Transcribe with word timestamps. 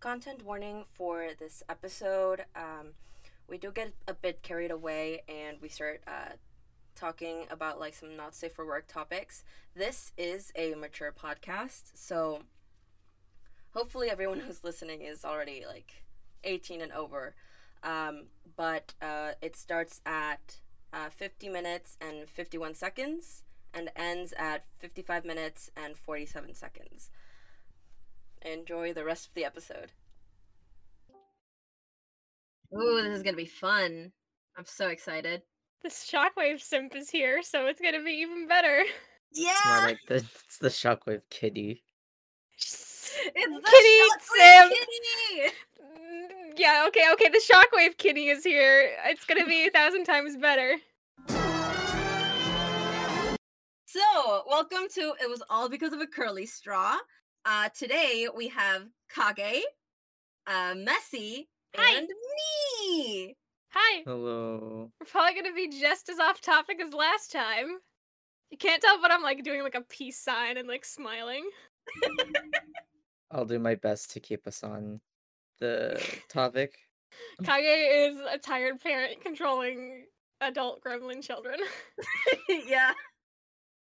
content 0.00 0.42
warning 0.44 0.84
for 0.94 1.28
this 1.38 1.62
episode. 1.68 2.44
Um, 2.56 2.94
we 3.48 3.58
do 3.58 3.70
get 3.70 3.92
a 4.08 4.14
bit 4.14 4.42
carried 4.42 4.70
away 4.70 5.22
and 5.28 5.58
we 5.60 5.68
start 5.68 6.00
uh, 6.06 6.32
talking 6.94 7.44
about 7.50 7.78
like 7.78 7.94
some 7.94 8.16
not 8.16 8.34
safe 8.34 8.52
for 8.52 8.66
work 8.66 8.86
topics. 8.88 9.44
This 9.74 10.12
is 10.16 10.52
a 10.56 10.74
mature 10.74 11.12
podcast, 11.12 11.82
so 11.94 12.40
hopefully 13.74 14.08
everyone 14.10 14.40
who's 14.46 14.64
listening 14.64 15.02
is 15.02 15.24
already 15.24 15.64
like 15.66 16.02
18 16.44 16.80
and 16.80 16.92
over. 16.92 17.34
Um, 17.82 18.24
but 18.56 18.94
uh, 19.02 19.32
it 19.42 19.54
starts 19.54 20.00
at 20.06 20.56
uh, 20.94 21.10
50 21.10 21.50
minutes 21.50 21.98
and 22.00 22.26
51 22.26 22.74
seconds 22.74 23.42
and 23.74 23.90
ends 23.94 24.32
at 24.38 24.64
55 24.78 25.26
minutes 25.26 25.70
and 25.76 25.96
47 25.96 26.54
seconds. 26.54 27.10
Enjoy 28.42 28.92
the 28.92 29.04
rest 29.04 29.28
of 29.28 29.34
the 29.34 29.44
episode. 29.44 29.92
Ooh, 32.74 33.02
this 33.02 33.16
is 33.16 33.22
gonna 33.22 33.36
be 33.36 33.44
fun. 33.46 34.12
I'm 34.56 34.64
so 34.64 34.88
excited. 34.88 35.42
The 35.82 35.88
shockwave 35.88 36.60
simp 36.60 36.94
is 36.94 37.10
here, 37.10 37.42
so 37.42 37.66
it's 37.66 37.80
gonna 37.80 38.02
be 38.02 38.12
even 38.12 38.46
better. 38.48 38.84
Yeah, 39.32 39.50
It's 39.52 39.64
more 39.66 39.86
like 39.86 39.98
the 40.08 40.14
it's 40.16 40.58
the 40.58 40.68
shockwave 40.68 41.22
kitty. 41.30 41.82
it's 42.56 43.06
the 43.24 43.70
Kitty 43.70 43.98
Shockwave 44.10 44.68
Simp. 44.68 44.72
Kitty! 44.72 45.54
Mm, 45.82 46.52
Yeah, 46.56 46.84
okay, 46.88 47.04
okay, 47.12 47.28
the 47.28 47.40
shockwave 47.52 47.96
kitty 47.98 48.28
is 48.28 48.44
here. 48.44 48.90
It's 49.06 49.24
gonna 49.24 49.46
be 49.46 49.66
a 49.66 49.70
thousand 49.74 50.04
times 50.04 50.36
better. 50.36 50.76
So, 53.86 54.44
welcome 54.48 54.86
to 54.94 55.14
It 55.20 55.28
Was 55.28 55.42
All 55.50 55.68
Because 55.68 55.92
of 55.92 56.00
a 56.00 56.06
Curly 56.06 56.46
Straw. 56.46 56.96
Uh, 57.44 57.68
today 57.70 58.28
we 58.34 58.48
have 58.48 58.82
Kage, 59.14 59.62
uh, 60.46 60.74
Messy, 60.76 61.48
Hi. 61.74 61.98
and 61.98 62.08
me. 62.08 63.36
Hi. 63.70 64.02
Hello. 64.04 64.90
We're 65.00 65.06
probably 65.06 65.40
gonna 65.40 65.54
be 65.54 65.68
just 65.68 66.08
as 66.10 66.18
off 66.18 66.40
topic 66.40 66.80
as 66.80 66.92
last 66.92 67.32
time. 67.32 67.78
You 68.50 68.58
can't 68.58 68.82
tell, 68.82 69.00
but 69.00 69.10
I'm 69.10 69.22
like 69.22 69.42
doing 69.42 69.62
like 69.62 69.74
a 69.74 69.80
peace 69.82 70.18
sign 70.18 70.58
and 70.58 70.68
like 70.68 70.84
smiling. 70.84 71.48
I'll 73.30 73.46
do 73.46 73.58
my 73.58 73.76
best 73.76 74.10
to 74.12 74.20
keep 74.20 74.46
us 74.46 74.62
on 74.62 75.00
the 75.60 76.02
topic. 76.28 76.76
Kage 77.42 77.64
is 77.64 78.18
a 78.30 78.38
tired 78.38 78.80
parent 78.80 79.22
controlling 79.22 80.04
adult 80.42 80.82
gremlin 80.84 81.22
children. 81.22 81.58
yeah. 82.48 82.92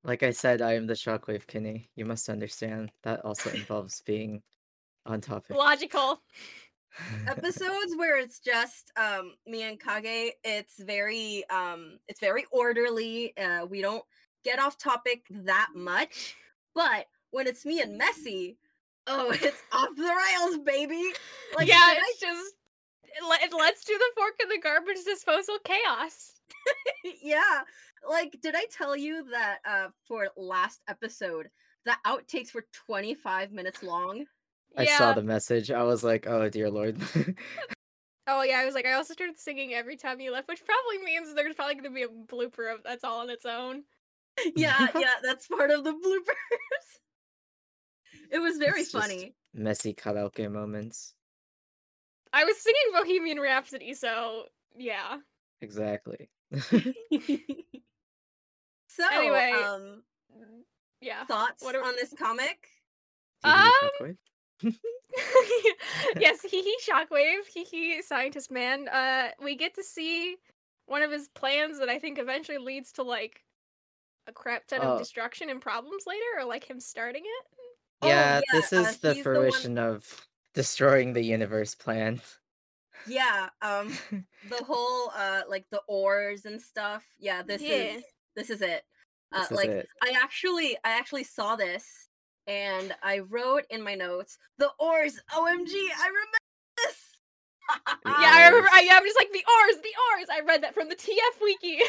Like 0.03 0.23
I 0.23 0.31
said, 0.31 0.61
I 0.61 0.73
am 0.73 0.87
the 0.87 0.93
shockwave 0.93 1.45
kitty. 1.45 1.89
You 1.95 2.05
must 2.05 2.29
understand 2.29 2.91
that 3.03 3.25
also 3.25 3.49
involves 3.51 4.01
being 4.01 4.41
on 5.05 5.21
topic. 5.21 5.57
Logical. 5.57 6.21
Episodes 7.27 7.95
where 7.97 8.17
it's 8.17 8.39
just 8.39 8.91
um 8.97 9.33
me 9.45 9.63
and 9.63 9.79
Kage, 9.79 10.33
it's 10.43 10.81
very 10.81 11.43
um 11.49 11.99
it's 12.07 12.19
very 12.19 12.45
orderly. 12.51 13.35
Uh 13.37 13.65
we 13.65 13.81
don't 13.81 14.03
get 14.43 14.59
off 14.59 14.77
topic 14.77 15.25
that 15.29 15.69
much. 15.75 16.35
But 16.73 17.05
when 17.31 17.47
it's 17.47 17.65
me 17.65 17.81
and 17.81 17.97
Messy, 17.97 18.57
oh, 19.07 19.31
it's 19.33 19.61
off 19.71 19.89
the 19.95 20.03
rails, 20.03 20.57
baby. 20.65 21.11
Like 21.55 21.67
yeah, 21.67 21.93
did 21.93 22.03
I 22.03 22.13
just 22.19 22.53
let's 23.53 23.83
do 23.83 23.97
the 23.97 24.11
fork 24.15 24.33
in 24.41 24.49
the 24.49 24.59
garbage 24.61 25.03
disposal 25.05 25.57
chaos. 25.63 26.33
yeah 27.23 27.61
like 28.07 28.37
did 28.41 28.55
i 28.55 28.65
tell 28.71 28.95
you 28.95 29.25
that 29.31 29.59
uh 29.65 29.87
for 30.07 30.27
last 30.37 30.81
episode 30.87 31.49
the 31.85 31.95
outtakes 32.05 32.53
were 32.53 32.65
25 32.85 33.51
minutes 33.51 33.83
long 33.83 34.25
I 34.77 34.83
yeah. 34.83 34.99
saw 34.99 35.13
the 35.13 35.23
message. 35.23 35.71
I 35.71 35.81
was 35.81 36.03
like, 36.03 36.27
oh 36.27 36.47
dear 36.47 36.69
lord. 36.69 37.01
Oh 38.31 38.43
yeah, 38.43 38.59
I 38.59 38.65
was 38.65 38.75
like, 38.75 38.85
I 38.85 38.93
also 38.93 39.13
started 39.13 39.39
singing 39.39 39.73
every 39.73 39.97
time 39.97 40.19
you 40.19 40.31
left, 40.31 40.47
which 40.47 40.61
probably 40.63 41.03
means 41.03 41.33
there's 41.33 41.55
probably 41.55 41.73
gonna 41.73 41.89
be 41.89 42.03
a 42.03 42.07
blooper 42.07 42.71
of 42.71 42.81
that's 42.85 43.03
all 43.03 43.21
on 43.21 43.29
its 43.31 43.43
own. 43.43 43.81
yeah 44.55 44.87
yeah 44.95 45.13
that's 45.23 45.47
part 45.47 45.71
of 45.71 45.83
the 45.83 45.91
bloopers 45.91 46.99
it 48.31 48.39
was 48.39 48.57
very 48.57 48.81
It's 48.81 48.91
funny 48.91 49.33
Messy 49.53 49.93
karaoke 49.95 50.49
moments. 50.51 51.15
I 52.31 52.43
was 52.43 52.57
singing 52.57 52.93
Bohemian 52.93 53.39
Rhapsody, 53.39 53.95
so 53.95 54.43
yeah. 54.77 55.17
Exactly. 55.61 56.29
So 58.99 59.05
Anyway, 59.11 59.51
um 59.51 60.03
Yeah. 61.01 61.25
thoughts 61.25 61.63
what 61.63 61.75
are- 61.75 61.83
on 61.83 61.95
this 61.95 62.13
comic 62.17 62.67
Um, 63.43 63.71
yes, 66.19 66.41
hee 66.43 66.61
hee 66.61 66.77
shockwave, 66.87 67.47
hee 67.53 67.63
hee 67.63 68.01
scientist 68.01 68.51
man. 68.51 68.87
Uh 68.87 69.29
we 69.41 69.55
get 69.55 69.73
to 69.75 69.83
see 69.83 70.35
one 70.85 71.01
of 71.01 71.11
his 71.11 71.27
plans 71.29 71.79
that 71.79 71.89
I 71.89 71.99
think 71.99 72.17
eventually 72.19 72.57
leads 72.57 72.91
to 72.93 73.03
like 73.03 73.41
a 74.27 74.31
crap 74.33 74.67
ton 74.67 74.79
Oh. 74.83 74.93
of 74.93 74.99
destruction 74.99 75.49
and 75.49 75.61
problems 75.61 76.03
later, 76.05 76.25
or 76.37 76.45
like 76.45 76.69
him 76.69 76.79
starting 76.79 77.23
it. 77.25 77.45
Oh, 78.01 78.07
yeah, 78.07 78.35
yeah, 78.37 78.59
this 78.59 78.71
uh, 78.73 78.77
is 78.77 78.97
the 78.97 79.13
he's 79.13 79.23
the 79.23 79.29
one- 79.31 79.41
fruition 79.51 79.77
of 79.77 80.27
destroying 80.53 81.13
the 81.13 81.23
universe 81.23 81.75
plan. 81.75 82.21
yeah 83.07 83.47
um 83.61 83.97
the 84.49 84.61
whole 84.65 85.09
uh 85.15 85.41
like 85.47 85.65
the 85.71 85.81
ores 85.87 86.43
and 86.45 86.61
stuff 86.61 87.05
yeah 87.17 87.41
this 87.41 87.61
Yeah. 87.61 87.95
is 87.95 88.03
this 88.39 88.49
is 88.49 88.61
it 88.61 88.83
uh 89.33 89.41
This 89.41 89.51
is 89.51 89.57
like 89.57 89.69
it. 89.69 89.87
I 90.01 90.13
actually 90.21 90.77
I 90.83 90.91
actually 90.97 91.23
saw 91.23 91.55
this 91.55 92.09
and 92.47 92.95
I 93.03 93.19
wrote 93.19 93.65
in 93.69 93.83
my 93.83 93.95
notes 93.95 94.37
the 94.57 94.71
ores 94.79 95.19
OMG 95.31 95.71
I 95.73 96.07
remember 96.07 96.37
this 96.77 97.05
yeah, 98.05 98.31
I 98.33 98.47
remember. 98.47 98.69
I, 98.71 98.81
yeah, 98.81 98.95
I'm 98.97 99.03
just 99.03 99.17
like 99.19 99.31
the 99.31 99.43
oars, 99.47 99.75
the 99.83 99.93
ours. 100.17 100.27
I 100.31 100.41
read 100.43 100.63
that 100.63 100.73
from 100.73 100.89
the 100.89 100.95
TF 100.95 101.39
wiki. 101.39 101.81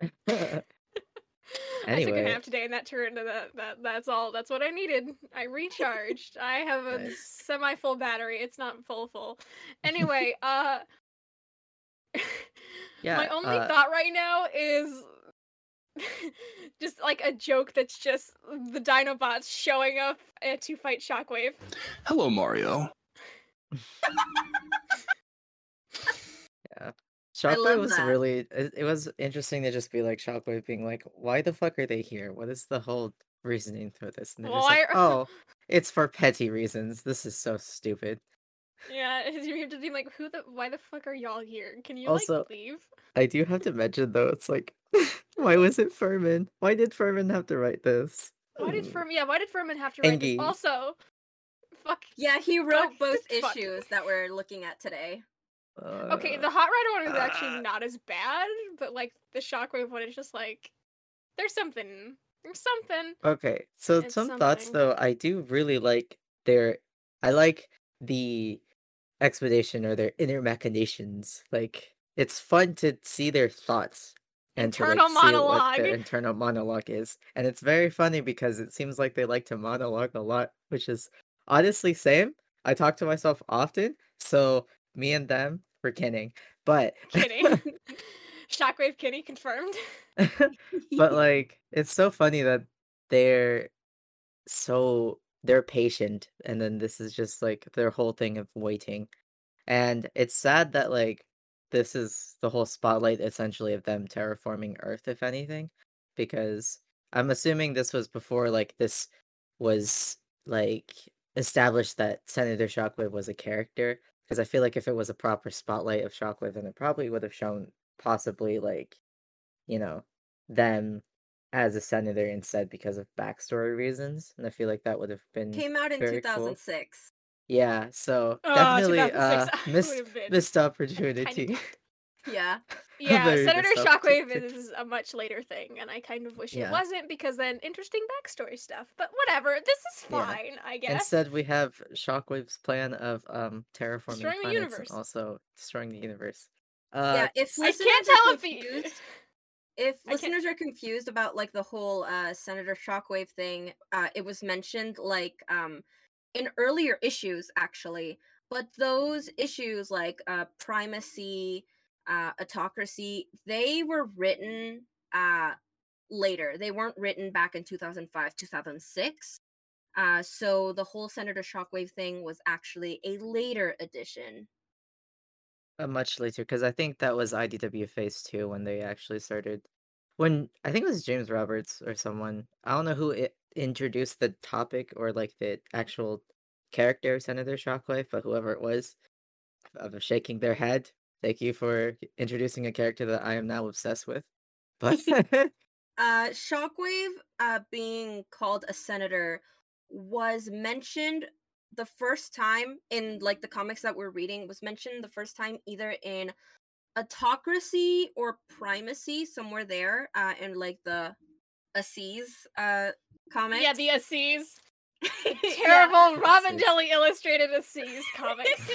I 0.28 0.62
took 0.62 1.88
a 1.88 1.90
Anyway. 1.90 2.24
nap 2.24 2.42
today, 2.42 2.64
and 2.64 2.72
that 2.72 2.86
turned 2.86 3.18
into 3.18 3.24
that. 3.24 3.50
That 3.56 3.82
that's 3.82 4.08
all. 4.08 4.32
That's 4.32 4.50
what 4.50 4.62
I 4.62 4.70
needed. 4.70 5.10
I 5.34 5.44
recharged. 5.44 6.36
I 6.40 6.58
have 6.58 6.86
a 6.86 6.98
Nice. 6.98 7.42
semi-full 7.44 7.96
battery. 7.96 8.38
It's 8.38 8.58
not 8.58 8.84
full 8.84 9.08
full. 9.08 9.38
Anyway, 9.84 10.34
uh, 10.42 10.78
yeah. 13.02 13.16
my 13.16 13.28
only 13.28 13.56
uh, 13.56 13.66
thought 13.68 13.90
right 13.90 14.12
now 14.12 14.46
is 14.54 15.02
just 16.80 17.00
like 17.02 17.20
a 17.24 17.32
joke 17.32 17.72
that's 17.72 17.98
just 17.98 18.32
the 18.72 18.80
Dinobots 18.80 19.48
showing 19.48 19.98
up 19.98 20.18
uh, 20.42 20.56
to 20.60 20.76
fight 20.76 21.00
Shockwave. 21.00 21.52
Hello, 22.04 22.30
Mario. 22.30 22.90
Yeah. 26.80 26.90
I 27.44 27.54
Shockwave 27.54 27.78
was 27.78 27.96
that. 27.96 28.06
really 28.06 28.46
it, 28.50 28.74
it 28.76 28.84
was 28.84 29.10
interesting 29.18 29.62
to 29.62 29.70
just 29.70 29.92
be 29.92 30.02
like 30.02 30.18
Shockwave 30.18 30.64
being 30.66 30.84
like, 30.84 31.02
why 31.14 31.42
the 31.42 31.52
fuck 31.52 31.78
are 31.78 31.86
they 31.86 32.00
here? 32.00 32.32
What 32.32 32.48
is 32.48 32.66
the 32.66 32.80
whole 32.80 33.12
reasoning 33.44 33.90
for 33.90 34.10
this? 34.10 34.34
And 34.36 34.46
they're 34.46 34.52
just 34.52 34.64
like, 34.66 34.94
Why 34.94 34.98
oh, 34.98 35.26
it's 35.68 35.90
for 35.90 36.08
petty 36.08 36.48
reasons. 36.48 37.02
This 37.02 37.26
is 37.26 37.36
so 37.36 37.56
stupid. 37.58 38.20
Yeah, 38.92 39.28
you're 39.28 39.66
just 39.68 39.80
being 39.80 39.92
like, 39.92 40.12
who 40.16 40.28
the? 40.28 40.42
Why 40.52 40.68
the 40.68 40.78
fuck 40.78 41.06
are 41.06 41.14
y'all 41.14 41.40
here? 41.40 41.74
Can 41.84 41.96
you 41.96 42.08
Also- 42.08 42.38
like 42.38 42.50
leave? 42.50 42.78
I 43.16 43.26
do 43.26 43.44
have 43.44 43.62
to 43.62 43.72
mention 43.72 44.12
though, 44.12 44.28
it's 44.28 44.48
like 44.48 44.74
why 45.36 45.56
was 45.56 45.78
it 45.78 45.92
Furman? 45.92 46.48
Why 46.60 46.74
did 46.74 46.92
Furman 46.94 47.30
have 47.30 47.46
to 47.46 47.56
write 47.58 47.82
this? 47.82 48.32
Why 48.58 48.70
did 48.70 48.84
Mm. 48.84 48.92
Furman? 48.92 49.14
Yeah, 49.16 49.24
why 49.24 49.38
did 49.38 49.48
Furman 49.48 49.78
have 49.78 49.94
to 49.94 50.02
write 50.02 50.18
Engie. 50.20 50.36
this? 50.38 50.46
Also, 50.46 50.96
fuck. 51.84 52.02
yeah 52.16 52.38
he 52.38 52.58
wrote 52.58 52.98
both 52.98 53.18
fuck. 53.40 53.56
issues 53.56 53.84
that 53.90 54.04
we're 54.04 54.28
looking 54.28 54.64
at 54.64 54.80
today 54.80 55.22
Okay, 55.82 56.36
Uh, 56.36 56.40
the 56.40 56.48
Hot 56.50 56.68
Rod 56.68 57.04
one 57.04 57.12
is 57.12 57.18
actually 57.20 57.58
uh, 57.58 57.60
not 57.60 57.82
as 57.82 57.98
bad, 58.06 58.46
but 58.78 58.94
like 58.94 59.12
the 59.34 59.40
Shockwave 59.40 59.90
one 59.90 60.02
is 60.02 60.14
just 60.14 60.32
like, 60.32 60.70
there's 61.36 61.52
something. 61.52 62.16
There's 62.42 62.60
something. 62.60 63.12
Okay, 63.22 63.66
so 63.76 63.98
It's 63.98 64.14
some 64.14 64.38
thoughts 64.38 64.70
though. 64.70 64.94
I 64.96 65.12
do 65.12 65.42
really 65.50 65.78
like 65.78 66.16
their. 66.46 66.78
I 67.22 67.30
like 67.32 67.68
the 68.00 68.58
explanation 69.20 69.84
or 69.84 69.94
their 69.94 70.12
inner 70.18 70.42
machinations. 70.42 71.42
Like 71.52 71.94
it's 72.16 72.38
fun 72.40 72.74
to 72.76 72.96
see 73.02 73.30
their 73.30 73.48
thoughts 73.48 74.14
and 74.56 74.72
to 74.72 74.82
Internal 74.82 75.04
like 75.04 75.10
see 75.10 75.14
what 75.14 75.24
monologue. 75.24 75.76
their 75.76 75.94
internal 75.94 76.34
monologue 76.34 76.90
is, 76.90 77.18
and 77.34 77.46
it's 77.46 77.60
very 77.60 77.90
funny 77.90 78.20
because 78.20 78.58
it 78.58 78.72
seems 78.72 78.98
like 78.98 79.14
they 79.14 79.24
like 79.24 79.44
to 79.46 79.56
monologue 79.56 80.14
a 80.14 80.20
lot, 80.20 80.52
which 80.70 80.88
is 80.88 81.10
honestly 81.46 81.94
same. 81.94 82.32
I 82.64 82.74
talk 82.74 82.96
to 82.98 83.06
myself 83.06 83.42
often, 83.48 83.96
so 84.18 84.66
me 84.94 85.12
and 85.12 85.28
them 85.28 85.60
we're 85.86 85.92
kidding, 85.92 86.32
but 86.64 86.94
Kidding. 87.12 87.46
Shockwave 88.50 88.98
Kitty 88.98 89.22
confirmed. 89.22 89.74
but 90.16 91.12
like 91.12 91.60
it's 91.70 91.92
so 91.92 92.10
funny 92.10 92.42
that 92.42 92.62
they're 93.10 93.68
so 94.48 95.20
they're 95.46 95.62
patient 95.62 96.28
and 96.44 96.60
then 96.60 96.78
this 96.78 97.00
is 97.00 97.14
just 97.14 97.42
like 97.42 97.66
their 97.74 97.90
whole 97.90 98.12
thing 98.12 98.38
of 98.38 98.48
waiting. 98.54 99.08
And 99.66 100.08
it's 100.14 100.34
sad 100.36 100.72
that 100.72 100.90
like 100.90 101.24
this 101.70 101.94
is 101.94 102.36
the 102.42 102.50
whole 102.50 102.66
spotlight 102.66 103.20
essentially 103.20 103.74
of 103.74 103.82
them 103.84 104.06
terraforming 104.06 104.76
earth 104.80 105.08
if 105.08 105.22
anything 105.22 105.68
because 106.16 106.78
i'm 107.12 107.30
assuming 107.30 107.72
this 107.72 107.92
was 107.92 108.06
before 108.06 108.48
like 108.48 108.74
this 108.78 109.08
was 109.58 110.16
like 110.46 110.92
established 111.36 111.98
that 111.98 112.20
Senator 112.26 112.66
Shockwave 112.66 113.10
was 113.10 113.28
a 113.28 113.34
character 113.34 114.00
because 114.24 114.38
I 114.38 114.44
feel 114.44 114.62
like 114.62 114.76
if 114.76 114.88
it 114.88 114.96
was 114.96 115.10
a 115.10 115.14
proper 115.14 115.50
spotlight 115.50 116.04
of 116.04 116.12
Shockwave, 116.12 116.54
then 116.54 116.66
it 116.66 116.74
probably 116.74 117.10
would 117.10 117.22
have 117.22 117.34
shown 117.34 117.68
possibly 118.02 118.58
like, 118.58 118.96
you 119.66 119.78
know, 119.78 120.02
them 120.48 121.02
as 121.56 121.74
a 121.74 121.80
senator 121.80 122.26
instead 122.26 122.68
because 122.68 122.98
of 122.98 123.06
backstory 123.18 123.74
reasons, 123.76 124.34
and 124.36 124.46
I 124.46 124.50
feel 124.50 124.68
like 124.68 124.82
that 124.84 124.98
would 124.98 125.08
have 125.08 125.22
been 125.32 125.52
Came 125.52 125.74
out 125.74 125.90
in 125.90 125.98
very 125.98 126.20
cool. 126.20 126.34
2006. 126.48 127.12
Yeah, 127.48 127.86
so 127.92 128.38
Oh, 128.44 128.54
definitely 128.54 129.00
uh 129.00 129.46
missed 129.66 130.02
missed 130.30 130.56
opportunity. 130.58 131.24
tiny- 131.24 131.58
Yeah. 132.30 132.58
Yeah, 132.98 133.24
Senator 133.36 133.68
missed 133.74 133.86
Shockwave 133.86 134.22
opportunity. 134.24 134.54
is 134.54 134.70
a 134.76 134.84
much 134.84 135.14
later 135.14 135.42
thing, 135.42 135.78
and 135.80 135.90
I 135.90 136.00
kind 136.00 136.26
of 136.26 136.36
wish 136.36 136.52
Yeah. 136.54 136.68
it 136.68 136.72
wasn't 136.72 137.08
because 137.08 137.36
then 137.38 137.58
interesting 137.62 138.00
backstory 138.12 138.58
stuff. 138.58 138.88
But 138.98 139.10
whatever, 139.14 139.56
this 139.64 139.78
is 139.78 140.06
Yeah. 140.10 140.26
fine, 140.26 140.58
I 140.64 140.76
guess. 140.78 140.92
Instead, 140.92 141.30
we 141.32 141.42
have 141.44 141.80
Shockwave's 141.94 142.58
plan 142.58 142.92
of 142.94 143.24
um 143.30 143.64
terraforming 143.72 144.14
Destroying 144.20 144.36
the 144.38 144.42
planets 144.50 144.54
universe. 144.74 144.90
and 144.90 144.98
also 144.98 145.38
destroying 145.56 145.90
the 145.90 145.98
universe. 145.98 146.48
Uh, 146.92 147.12
yeah, 147.34 147.42
if 147.42 147.52
I 147.60 147.72
can't 147.72 148.08
are 148.08 148.12
tell 148.14 148.34
if 148.34 148.42
he. 148.42 148.90
If 149.76 149.96
I 150.06 150.16
can't- 150.16 150.22
listeners 150.32 150.44
are 150.44 150.54
confused 150.54 151.08
about 151.08 151.36
like 151.36 151.52
the 151.52 151.62
whole 151.62 152.04
uh 152.04 152.34
Senator 152.34 152.74
Shockwave 152.76 153.30
thing, 153.30 153.72
uh 153.92 154.08
it 154.14 154.24
was 154.24 154.42
mentioned 154.42 154.98
like 154.98 155.42
um 155.48 155.82
in 156.34 156.50
earlier 156.58 156.98
issues 157.02 157.50
actually, 157.56 158.18
but 158.50 158.66
those 158.78 159.30
issues 159.38 159.90
like 159.90 160.20
uh 160.26 160.46
primacy, 160.58 161.66
uh 162.08 162.32
autocracy, 162.40 163.28
they 163.46 163.82
were 163.82 164.06
written 164.16 164.86
uh 165.14 165.52
later. 166.10 166.56
They 166.58 166.70
weren't 166.70 166.96
written 166.98 167.30
back 167.32 167.54
in 167.54 167.64
2005, 167.64 168.36
2006. 168.36 169.40
Uh 169.96 170.22
so 170.22 170.72
the 170.72 170.84
whole 170.84 171.08
Senator 171.08 171.42
Shockwave 171.42 171.90
thing 171.92 172.22
was 172.22 172.40
actually 172.46 173.00
a 173.04 173.18
later 173.18 173.76
addition. 173.80 174.48
Uh, 175.78 175.86
much 175.86 176.20
later 176.20 176.42
because 176.42 176.62
I 176.62 176.70
think 176.70 176.98
that 176.98 177.16
was 177.16 177.32
IDW 177.32 177.88
Phase 177.88 178.22
Two 178.22 178.48
when 178.48 178.64
they 178.64 178.80
actually 178.80 179.20
started. 179.20 179.62
When 180.16 180.48
I 180.64 180.72
think 180.72 180.84
it 180.84 180.88
was 180.88 181.04
James 181.04 181.30
Roberts 181.30 181.82
or 181.84 181.94
someone 181.94 182.46
I 182.64 182.72
don't 182.72 182.86
know 182.86 182.94
who 182.94 183.10
it 183.10 183.36
introduced 183.54 184.20
the 184.20 184.30
topic 184.42 184.92
or 184.96 185.12
like 185.12 185.32
the 185.40 185.60
actual 185.74 186.22
character 186.72 187.14
of 187.14 187.22
Senator 187.22 187.54
Shockwave, 187.54 188.06
but 188.10 188.22
whoever 188.22 188.52
it 188.52 188.60
was, 188.60 188.96
of 189.76 190.02
shaking 190.02 190.38
their 190.38 190.54
head. 190.54 190.90
Thank 191.22 191.40
you 191.40 191.52
for 191.52 191.96
introducing 192.18 192.66
a 192.66 192.72
character 192.72 193.06
that 193.06 193.24
I 193.24 193.34
am 193.34 193.46
now 193.46 193.66
obsessed 193.68 194.06
with. 194.06 194.24
But 194.78 194.98
uh 195.98 196.28
shockwave 196.28 197.14
uh 197.40 197.60
being 197.70 198.24
called 198.30 198.66
a 198.68 198.74
senator 198.74 199.40
was 199.88 200.50
mentioned 200.52 201.24
the 201.76 201.86
first 201.86 202.34
time 202.34 202.78
in 202.90 203.18
like 203.20 203.40
the 203.40 203.48
comics 203.48 203.82
that 203.82 203.96
we're 203.96 204.10
reading 204.10 204.48
was 204.48 204.62
mentioned 204.62 205.02
the 205.04 205.08
first 205.08 205.36
time 205.36 205.58
either 205.66 205.94
in 206.02 206.32
autocracy 206.98 208.10
or 208.16 208.38
primacy 208.48 209.24
somewhere 209.26 209.64
there 209.64 210.08
uh 210.14 210.32
in 210.40 210.54
like 210.58 210.78
the 210.84 211.14
Assis 211.74 212.46
uh 212.56 212.90
comics 213.32 213.62
Yeah, 213.62 213.74
the 213.74 213.90
Assis. 213.90 214.56
Yeah. 215.24 215.34
Terrible 215.42 216.20
Robin 216.20 216.54
Assis. 216.54 216.62
Jelly 216.62 216.90
illustrated 216.90 217.50
Assis 217.50 218.04
comics. 218.16 218.70